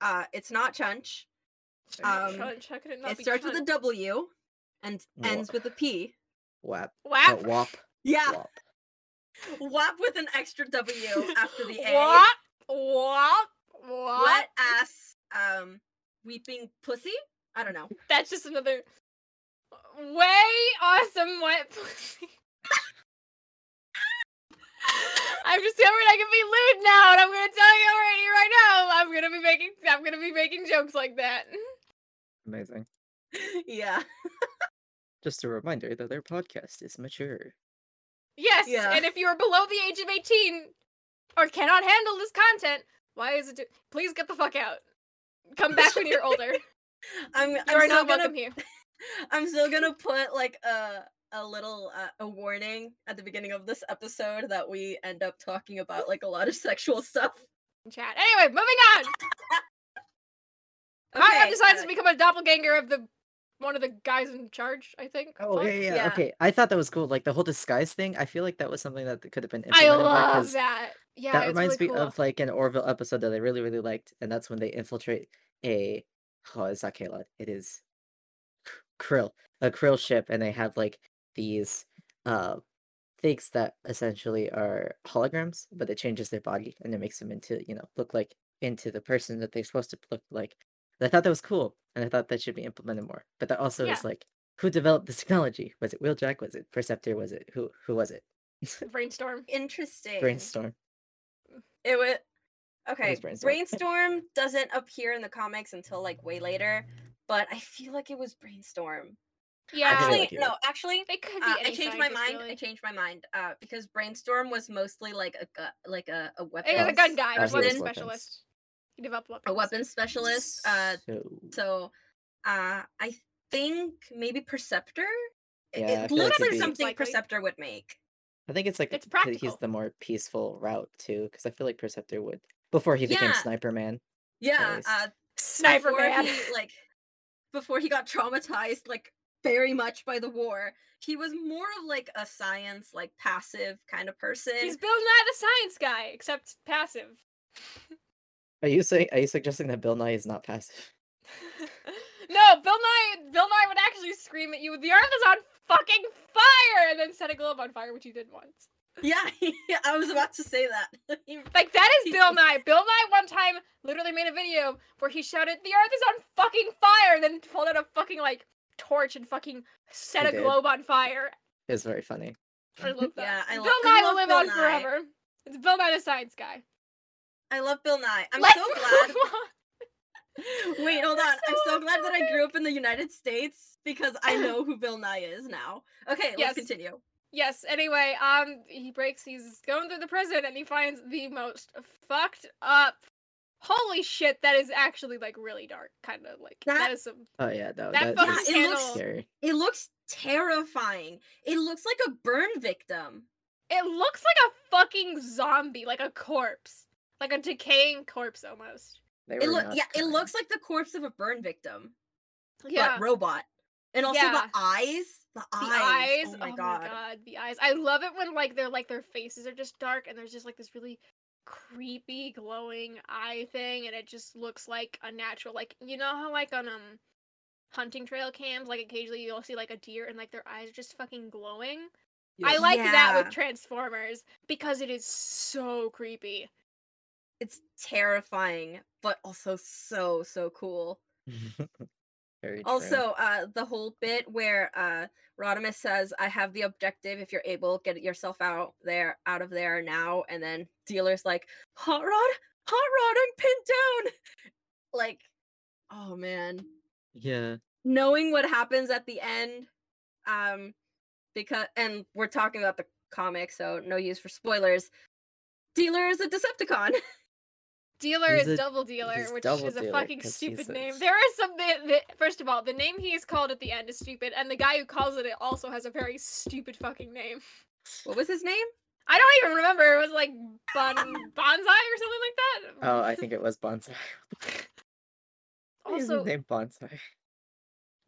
Uh, 0.00 0.24
it's 0.32 0.50
not 0.50 0.74
chunch. 0.74 1.26
Um, 2.02 2.34
Chunch, 2.34 2.68
how 2.68 2.78
could 2.78 2.92
it 2.92 3.00
not 3.02 3.12
It 3.12 3.18
be 3.18 3.24
starts 3.24 3.44
with 3.44 3.54
a 3.56 3.64
W 3.64 4.26
and 4.82 5.00
Wha- 5.16 5.28
ends 5.28 5.52
with 5.52 5.64
a 5.66 5.70
P. 5.70 6.14
Wap. 6.62 6.92
Wap. 7.04 7.40
Oh, 7.44 7.48
wop. 7.48 7.68
Yeah, 8.04 8.30
Wop. 8.32 8.50
wap 9.60 9.94
with 10.00 10.16
an 10.16 10.26
extra 10.34 10.66
W 10.68 11.06
after 11.36 11.64
the 11.64 11.80
A. 11.86 11.92
Wap. 11.94 12.28
Wap. 12.68 13.48
Wap. 13.88 14.22
Wet 14.24 14.48
ass, 14.58 15.16
um, 15.34 15.80
weeping 16.24 16.70
pussy. 16.82 17.12
I 17.54 17.64
don't 17.64 17.74
know. 17.74 17.88
That's 18.08 18.30
just 18.30 18.46
another 18.46 18.82
way 19.98 20.52
awesome 20.82 21.40
wet 21.42 21.70
pussy. 21.70 22.28
I've 25.44 25.62
discovered 25.62 26.06
I 26.08 26.16
can 26.16 26.26
be 26.30 26.42
lewd 26.44 26.84
now, 26.84 27.12
and 27.12 27.20
I'm 27.20 27.28
gonna 27.32 27.52
tell 27.54 27.78
you 27.78 27.86
already 27.94 28.26
right 28.28 28.50
now. 28.66 28.88
I'm 28.92 29.12
gonna 29.12 29.30
be 29.30 29.40
making 29.42 29.70
I'm 29.88 30.04
gonna 30.04 30.18
be 30.20 30.32
making 30.32 30.66
jokes 30.68 30.94
like 30.94 31.16
that. 31.16 31.44
Amazing. 32.46 32.86
yeah. 33.66 34.02
Just 35.24 35.44
a 35.44 35.48
reminder 35.48 35.94
that 35.94 36.08
their 36.08 36.22
podcast 36.22 36.82
is 36.82 36.98
mature. 36.98 37.54
Yes, 38.36 38.66
Yeah. 38.68 38.92
and 38.94 39.04
if 39.04 39.16
you 39.16 39.26
are 39.26 39.36
below 39.36 39.66
the 39.66 39.78
age 39.88 39.98
of 40.00 40.08
18 40.08 40.64
or 41.36 41.46
cannot 41.48 41.84
handle 41.84 42.16
this 42.18 42.30
content, 42.32 42.82
why 43.14 43.34
is 43.34 43.48
it? 43.48 43.56
Do- 43.56 43.64
Please 43.90 44.12
get 44.12 44.26
the 44.26 44.34
fuck 44.34 44.56
out. 44.56 44.78
Come 45.56 45.74
back 45.74 45.94
when 45.96 46.06
you're 46.06 46.24
older. 46.24 46.54
I'm. 47.34 47.50
You 47.50 47.58
I'm 47.68 47.76
are 47.76 47.84
still 47.84 47.88
not 47.88 48.08
gonna. 48.08 48.18
welcome 48.22 48.34
here. 48.36 48.50
I'm 49.30 49.46
still 49.48 49.70
gonna 49.70 49.94
put 49.94 50.34
like 50.34 50.56
a 50.64 51.04
a 51.32 51.44
little 51.46 51.90
uh, 51.96 52.08
a 52.20 52.28
warning 52.28 52.92
at 53.06 53.16
the 53.16 53.22
beginning 53.22 53.52
of 53.52 53.64
this 53.66 53.82
episode 53.88 54.48
that 54.50 54.68
we 54.68 54.98
end 55.02 55.22
up 55.22 55.38
talking 55.38 55.78
about 55.78 56.08
like 56.08 56.22
a 56.22 56.28
lot 56.28 56.48
of 56.48 56.54
sexual 56.54 57.02
stuff. 57.02 57.32
In 57.86 57.90
chat. 57.90 58.14
Anyway, 58.16 58.48
moving 58.48 58.76
on. 58.96 59.04
Conrad 61.14 61.50
decides 61.50 61.80
uh, 61.80 61.82
to 61.82 61.88
become 61.88 62.06
a 62.06 62.16
doppelganger 62.16 62.74
of 62.76 62.88
the 62.88 63.06
one 63.58 63.74
of 63.76 63.80
the 63.82 63.90
guys 64.04 64.30
in 64.30 64.50
charge. 64.50 64.94
I 64.98 65.08
think. 65.08 65.36
Oh 65.40 65.56
Fuck. 65.58 65.66
yeah, 65.66 65.72
yeah, 65.72 65.94
Yeah. 65.94 66.06
Okay, 66.08 66.32
I 66.40 66.50
thought 66.50 66.68
that 66.70 66.76
was 66.76 66.90
cool. 66.90 67.06
Like 67.06 67.24
the 67.24 67.32
whole 67.32 67.44
disguise 67.44 67.92
thing. 67.92 68.16
I 68.16 68.24
feel 68.24 68.44
like 68.44 68.58
that 68.58 68.70
was 68.70 68.80
something 68.82 69.04
that 69.06 69.20
could 69.32 69.42
have 69.42 69.50
been 69.50 69.64
I 69.72 69.84
implemented 69.84 69.98
more, 69.98 70.04
love 70.12 70.32
'cause 70.34 70.52
that. 70.54 70.90
Yeah, 71.16 71.32
that 71.32 71.48
reminds 71.48 71.78
really 71.78 71.92
me 71.92 71.98
cool. 71.98 72.06
of 72.08 72.18
like 72.18 72.40
an 72.40 72.50
Orville 72.50 72.88
episode 72.88 73.20
that 73.20 73.32
I 73.32 73.36
really, 73.36 73.60
really 73.60 73.80
liked, 73.80 74.14
and 74.20 74.30
that's 74.32 74.48
when 74.48 74.58
they 74.58 74.68
infiltrate 74.72 75.28
a. 75.64 76.04
Oh, 76.56 76.64
it's 76.64 76.82
not 76.82 76.94
Kaylon. 76.94 77.22
It 77.38 77.48
is 77.48 77.82
Krill, 79.02 79.30
a 79.60 79.70
Krill 79.70 79.98
ship, 79.98 80.26
and 80.30 80.42
they 80.42 80.52
have 80.52 80.76
like 80.76 80.98
these 81.34 81.86
uh 82.26 82.56
things 83.20 83.50
that 83.50 83.76
essentially 83.86 84.50
are 84.50 84.96
holograms, 85.06 85.66
but 85.72 85.90
it 85.90 85.98
changes 85.98 86.30
their 86.30 86.40
body 86.40 86.76
and 86.82 86.94
it 86.94 86.98
makes 87.00 87.18
them 87.20 87.32
into 87.32 87.62
you 87.68 87.74
know 87.74 87.88
look 87.96 88.14
like 88.14 88.34
into 88.60 88.90
the 88.92 89.00
person 89.00 89.40
that 89.40 89.52
they're 89.52 89.64
supposed 89.64 89.90
to 89.90 89.98
look 90.10 90.22
like. 90.30 90.56
And 91.00 91.06
I 91.06 91.10
thought 91.10 91.24
that 91.24 91.30
was 91.30 91.40
cool, 91.40 91.76
and 91.96 92.04
I 92.04 92.08
thought 92.08 92.28
that 92.28 92.42
should 92.42 92.54
be 92.54 92.62
implemented 92.64 93.06
more. 93.06 93.24
But 93.40 93.48
that 93.50 93.60
also 93.60 93.86
Yeah. 93.86 93.92
is 93.94 94.04
like, 94.04 94.26
who 94.60 94.70
developed 94.70 95.06
this 95.06 95.18
technology? 95.18 95.74
Was 95.80 95.92
it 95.94 96.02
Wheeljack? 96.02 96.40
Was 96.40 96.54
it 96.54 96.70
Perceptor? 96.72 97.16
Was 97.16 97.32
it 97.32 97.50
who? 97.54 97.70
Who 97.86 97.94
was 97.96 98.10
it? 98.12 98.22
Brainstorm. 98.92 99.44
interesting. 99.48 100.20
Brainstorm. 100.20 100.74
It 101.84 101.98
would. 101.98 102.18
Okay, 102.90 103.16
Brainstorm. 103.16 103.52
brainstorm 103.52 104.22
doesn't 104.34 104.70
appear 104.74 105.12
in 105.12 105.22
the 105.22 105.28
comics 105.28 105.72
until 105.72 106.02
like 106.02 106.22
way 106.24 106.40
later, 106.40 106.84
but 107.28 107.46
I 107.52 107.58
feel 107.58 107.92
like 107.92 108.10
it 108.10 108.18
was 108.18 108.34
brainstorm. 108.34 109.16
Yeah, 109.72 109.88
actually, 109.88 110.18
like 110.20 110.32
no, 110.32 110.54
actually, 110.64 111.04
it 111.08 111.22
could 111.22 111.40
be. 111.40 111.46
uh, 111.46 111.54
I 111.60 111.70
changed 111.70 111.96
my 111.98 112.08
scientist, 112.10 112.14
mind. 112.14 112.50
I 112.50 112.54
changed 112.54 112.82
my 112.82 112.92
mind. 112.92 113.24
Uh, 113.32 113.52
because 113.60 113.86
brainstorm 113.86 114.50
was 114.50 114.68
mostly 114.68 115.12
like 115.14 115.34
a 115.40 115.46
gu- 115.56 115.90
like 115.90 116.08
a 116.08 116.30
a 116.36 116.44
He 116.44 116.50
weapons 116.52 116.78
was 116.78 116.88
a 116.88 116.92
gun 116.92 117.16
guy. 117.16 117.34
He 117.34 117.38
was 117.40 117.50
he 117.52 117.56
a 117.56 117.58
was 117.58 117.64
weapons 117.64 117.80
weapons. 117.80 117.96
specialist. 117.96 118.42
He 118.96 119.02
developed 119.02 119.30
weapons. 119.30 119.44
a 119.46 119.54
weapons 119.54 119.90
specialist. 119.90 120.66
Uh, 120.66 120.96
So 121.06 121.22
so 121.52 121.92
uh, 122.44 122.82
I 123.00 123.14
think 123.50 123.94
maybe 124.14 124.40
Perceptor. 124.42 125.06
It- 125.72 125.80
Yeah, 125.80 125.86
I 125.86 126.04
it 126.04 126.08
feel 126.08 126.18
like 126.18 126.26
looks 126.38 126.40
like 126.40 126.54
something 126.60 126.86
Likely. 126.86 127.06
Perceptor 127.06 127.40
would 127.40 127.54
make. 127.58 127.96
I 128.48 128.52
think 128.52 128.66
it's 128.66 128.78
like 128.78 128.92
It's 128.92 129.06
p- 129.06 129.38
he's 129.38 129.56
the 129.56 129.68
more 129.68 129.94
peaceful 130.00 130.58
route 130.60 130.90
too, 130.98 131.28
because 131.30 131.46
I 131.46 131.50
feel 131.50 131.66
like 131.66 131.78
Perceptor 131.78 132.20
would 132.20 132.40
before 132.72 132.96
he 132.96 133.06
became 133.06 133.30
Yeah. 133.30 133.40
Sniper 133.40 133.72
Man. 133.72 134.00
Yeah, 134.40 134.80
uh, 134.86 135.06
Sniper 135.38 135.92
before 135.92 136.00
man. 136.00 136.26
he 136.26 136.32
like 136.52 136.72
before 137.52 137.78
he 137.80 137.88
got 137.88 138.06
traumatized 138.06 138.88
like 138.88 139.12
very 139.42 139.74
much 139.74 140.04
by 140.04 140.18
the 140.18 140.28
war 140.28 140.72
he 140.98 141.16
was 141.16 141.32
more 141.46 141.66
of 141.80 141.84
like 141.86 142.08
a 142.14 142.24
science 142.24 142.90
like 142.94 143.10
passive 143.18 143.78
kind 143.90 144.08
of 144.08 144.18
person 144.18 144.52
He's 144.60 144.76
Bill 144.76 144.90
Nye 144.90 145.24
the 145.26 145.36
Science 145.46 145.78
Guy, 145.80 146.04
except 146.14 146.56
passive. 146.64 147.20
Are 148.62 148.68
you 148.68 148.82
saying? 148.84 149.08
Are 149.10 149.18
you 149.18 149.26
suggesting 149.26 149.66
that 149.68 149.80
Bill 149.80 149.96
Nye 149.96 150.12
is 150.12 150.26
not 150.26 150.44
passive? 150.44 150.92
no, 152.30 152.60
Bill 152.62 152.78
Nye. 152.78 153.30
Bill 153.32 153.48
Nye 153.48 153.68
would 153.68 153.78
actually 153.84 154.12
scream 154.12 154.54
at 154.54 154.60
you, 154.60 154.78
"The 154.78 154.92
Earth 154.92 155.02
is 155.16 155.22
on 155.28 155.36
fucking 155.66 156.02
fire!" 156.32 156.90
and 156.90 157.00
then 157.00 157.12
set 157.12 157.32
a 157.32 157.34
globe 157.34 157.58
on 157.58 157.72
fire, 157.72 157.92
which 157.92 158.04
he 158.04 158.12
did 158.12 158.28
once. 158.32 158.68
yeah 159.02 159.16
i 159.86 159.96
was 159.96 160.10
about 160.10 160.34
to 160.34 160.42
say 160.42 160.68
that 160.68 161.18
Like 161.54 161.72
that 161.72 161.90
is 162.04 162.12
Bill 162.12 162.32
Nye. 162.34 162.58
Bill 162.64 162.76
Nye 162.84 163.10
one 163.10 163.26
time 163.26 163.54
literally 163.84 164.12
made 164.12 164.28
a 164.28 164.32
video 164.32 164.78
where 164.98 165.10
he 165.10 165.22
shouted, 165.22 165.58
"The 165.64 165.70
Earth 165.70 165.92
is 165.94 166.02
on 166.08 166.14
fucking 166.36 166.70
fire!" 166.80 167.14
and 167.14 167.22
then 167.24 167.40
pulled 167.40 167.68
out 167.68 167.76
a 167.76 167.84
fucking 167.94 168.20
like 168.20 168.46
torch 168.78 169.16
and 169.16 169.28
fucking 169.28 169.64
set 169.90 170.22
He 170.22 170.28
a 170.28 170.32
did. 170.32 170.42
globe 170.42 170.66
on 170.66 170.82
fire. 170.82 171.30
It 171.68 171.72
was 171.72 171.82
very 171.84 172.02
funny. 172.02 172.34
I 172.82 172.92
love 172.92 173.12
that. 173.16 173.22
Yeah, 173.22 173.42
I 173.48 173.54
Bill 173.56 173.64
lo- 173.64 173.70
I 173.84 174.00
Nye 174.00 174.08
will 174.08 174.14
live 174.16 174.28
Bill 174.28 174.36
on 174.38 174.46
Nye. 174.46 174.52
forever. 174.54 174.98
It's 175.46 175.56
Bill 175.58 175.76
Nye 175.76 175.92
the 175.94 176.00
Science 176.00 176.34
Guy. 176.36 176.62
i 177.50 177.60
love 177.60 177.82
bill 177.82 177.98
nye 177.98 178.26
i'm 178.32 178.40
Let's 178.40 178.54
so 178.54 178.64
glad 178.74 179.14
wait 180.78 181.04
hold 181.04 181.18
on 181.18 181.34
i'm 181.48 181.54
so 181.66 181.78
glad 181.80 182.00
that 182.02 182.12
i 182.14 182.30
grew 182.32 182.44
up 182.46 182.56
in 182.56 182.62
the 182.62 182.72
united 182.72 183.12
states 183.12 183.76
because 183.84 184.14
i 184.22 184.34
know 184.36 184.64
who 184.64 184.78
bill 184.78 184.96
nye 184.96 185.18
is 185.18 185.46
now 185.48 185.82
okay 186.10 186.34
Yes. 186.38 186.56
let's 186.56 186.68
continue 186.68 186.98
Yes. 187.34 187.64
Anyway, 187.66 188.14
um, 188.20 188.62
he 188.66 188.90
breaks. 188.90 189.24
He's 189.24 189.62
going 189.66 189.88
through 189.88 190.00
the 190.00 190.06
prison 190.06 190.42
and 190.46 190.54
he 190.54 190.64
finds 190.64 191.00
the 191.08 191.28
most 191.28 191.72
fucked 192.06 192.44
up. 192.60 192.96
Holy 193.64 194.02
shit! 194.02 194.40
That 194.42 194.56
is 194.56 194.70
actually 194.74 195.18
like 195.18 195.36
really 195.38 195.66
dark, 195.68 195.90
kind 196.02 196.26
of 196.26 196.40
like 196.40 196.56
that 196.66 196.78
That- 196.78 196.92
is 196.92 197.04
some. 197.04 197.26
Oh 197.38 197.48
yeah, 197.48 197.72
no, 197.76 197.92
That 197.92 198.16
that 198.16 198.16
fucking 198.16 198.56
it 198.62 198.68
looks- 198.70 198.90
scary. 198.92 199.28
it 199.40 199.54
looks 199.54 199.88
terrifying 200.08 201.18
it 201.44 201.56
looks 201.58 201.84
like 201.86 201.98
a 202.06 202.10
burn 202.22 202.48
victim 202.58 203.22
It 203.70 203.84
looks 203.86 204.22
like 204.24 204.36
a 204.50 204.54
fucking 204.70 205.20
zombie, 205.22 205.84
like 205.86 206.00
a 206.00 206.10
corpse, 206.10 206.86
like 207.20 207.32
a 207.32 207.38
decaying 207.38 208.04
corpse 208.04 208.44
almost. 208.44 209.00
It 209.28 209.40
were 209.40 209.52
look 209.52 209.64
not 209.64 209.76
yeah 209.76 209.84
it 209.94 210.04
looks 210.04 210.34
like 210.34 210.48
the 210.48 210.58
corpse 210.58 210.94
of 210.94 211.04
a 211.04 211.10
burn 211.10 211.40
victim 211.42 211.92
Yeah. 212.68 212.96
but 212.98 213.00
robot. 213.00 213.44
And 213.94 214.04
also 214.04 214.20
Yeah. 214.20 214.32
the 214.32 214.50
eyes. 214.58 215.20
The 215.34 215.40
the 215.50 215.56
eyes. 215.56 216.26
eyes. 216.26 216.34
Oh 216.34 216.36
my 216.38 216.50
oh 216.50 216.56
god. 216.56 217.18
the 217.24 217.38
eyes. 217.38 217.56
I 217.62 217.72
love 217.72 218.02
it 218.02 218.14
when 218.16 218.34
like 218.34 218.54
they're 218.56 218.68
like 218.68 218.88
their 218.88 219.02
faces 219.02 219.46
are 219.46 219.52
just 219.54 219.78
dark 219.78 220.06
and 220.08 220.18
there's 220.18 220.32
just 220.32 220.44
like 220.44 220.56
this 220.58 220.74
really 220.74 220.98
creepy 221.44 222.32
glowing 222.32 222.98
eye 223.08 223.46
thing 223.52 223.86
and 223.86 223.94
it 223.96 224.06
just 224.06 224.36
looks 224.36 224.68
like 224.68 224.98
a 225.02 225.10
natural 225.12 225.54
like 225.54 225.76
you 225.80 225.96
know 225.96 226.06
how 226.16 226.30
like 226.32 226.52
on 226.52 226.68
um 226.68 226.98
hunting 227.72 228.06
trail 228.06 228.30
cams 228.32 228.68
like 228.68 228.80
occasionally 228.80 229.22
you'll 229.24 229.42
see 229.42 229.56
like 229.56 229.70
a 229.70 229.76
deer 229.78 230.06
and 230.06 230.16
like 230.18 230.30
their 230.30 230.46
eyes 230.48 230.70
are 230.70 230.74
just 230.74 230.96
fucking 230.96 231.30
glowing. 231.30 231.88
I 232.42 232.58
Yes. 232.58 232.58
like 232.58 232.82
that 232.84 233.12
with 233.14 233.30
Transformers 233.30 234.24
because 234.48 234.80
it 234.80 234.90
is 234.90 235.04
so 235.06 235.90
creepy. 235.90 236.48
It's 237.40 237.60
terrifying, 237.76 238.80
but 239.02 239.18
also 239.24 239.56
so 239.56 240.22
so 240.22 240.50
cool. 240.50 241.00
Very. 242.42 242.62
Also, 242.64 243.14
uh 243.18 243.46
the 243.54 243.64
whole 243.64 243.96
bit 244.00 244.30
where 244.30 244.70
uh 244.76 245.06
Rodimus 245.40 245.74
says, 245.74 246.12
I 246.18 246.28
have 246.28 246.52
the 246.52 246.62
objective, 246.62 247.18
if 247.18 247.32
you're 247.32 247.42
able, 247.44 247.80
get 247.84 248.00
yourself 248.02 248.36
out 248.40 248.74
there 248.84 249.18
out 249.26 249.42
of 249.42 249.50
there 249.50 249.82
now, 249.82 250.24
and 250.28 250.42
then 250.42 250.66
dealer's 250.86 251.24
like, 251.24 251.46
Hot 251.74 252.02
Rod, 252.02 252.30
Hot 252.68 252.74
Rod, 252.76 253.16
I'm 253.22 253.34
pinned 253.36 253.66
down. 253.68 254.12
Like, 254.94 255.20
oh 255.90 256.16
man. 256.16 256.60
yeah, 257.14 257.56
Knowing 257.82 258.30
what 258.30 258.44
happens 258.44 258.90
at 258.90 259.06
the 259.06 259.22
end 259.22 259.66
Um, 260.26 260.74
because 261.34 261.66
and 261.76 262.04
we're 262.14 262.26
talking 262.26 262.60
about 262.60 262.76
the 262.76 262.84
comic, 263.10 263.52
so 263.52 263.80
no 263.82 263.96
use 263.96 264.18
for 264.18 264.28
spoilers. 264.28 264.90
Dealer 265.74 266.06
is 266.08 266.20
a 266.20 266.28
Decepticon. 266.28 266.92
Dealer 268.02 268.34
He's 268.36 268.46
is 268.48 268.54
a- 268.54 268.56
double 268.56 268.84
dealer, 268.84 269.26
which 269.32 269.42
double 269.44 269.66
is 269.66 269.76
a 269.76 269.80
dealer 269.82 269.92
fucking 269.92 270.20
'cause 270.20 270.38
he's 270.38 270.52
stupid 270.58 270.68
a- 270.68 270.72
name. 270.72 270.98
There 270.98 271.14
are 271.14 271.20
some. 271.36 271.56
The, 271.56 271.74
the, 271.86 272.02
first 272.16 272.40
of 272.40 272.48
all, 272.48 272.60
the 272.62 272.72
name 272.72 272.98
he 272.98 273.14
is 273.14 273.24
called 273.24 273.50
at 273.52 273.60
the 273.60 273.70
end 273.72 273.88
is 273.88 273.98
stupid, 273.98 274.32
and 274.36 274.50
the 274.50 274.56
guy 274.56 274.78
who 274.78 274.84
calls 274.84 275.16
it 275.16 275.24
it 275.24 275.34
also 275.40 275.70
has 275.70 275.84
a 275.86 275.90
very 275.90 276.18
stupid 276.18 276.76
fucking 276.76 277.12
name. 277.12 277.40
what 278.04 278.16
was 278.16 278.26
his 278.28 278.42
name? 278.42 278.66
I 279.08 279.18
don't 279.18 279.32
even 279.44 279.56
remember. 279.56 279.94
It 279.94 280.00
was 280.00 280.10
like 280.12 280.30
Bon 280.74 280.94
Bonsai 280.96 281.06
or 281.06 281.96
something 281.98 282.20
like 282.26 282.36
that. 282.36 282.60
Oh, 282.82 283.00
I 283.02 283.14
think 283.14 283.32
it 283.32 283.40
was 283.42 283.56
Bonsai. 283.56 283.94
Why 285.84 285.96
his 285.96 286.10
also 286.10 286.24
name 286.24 286.44
Bonsai? 286.48 286.98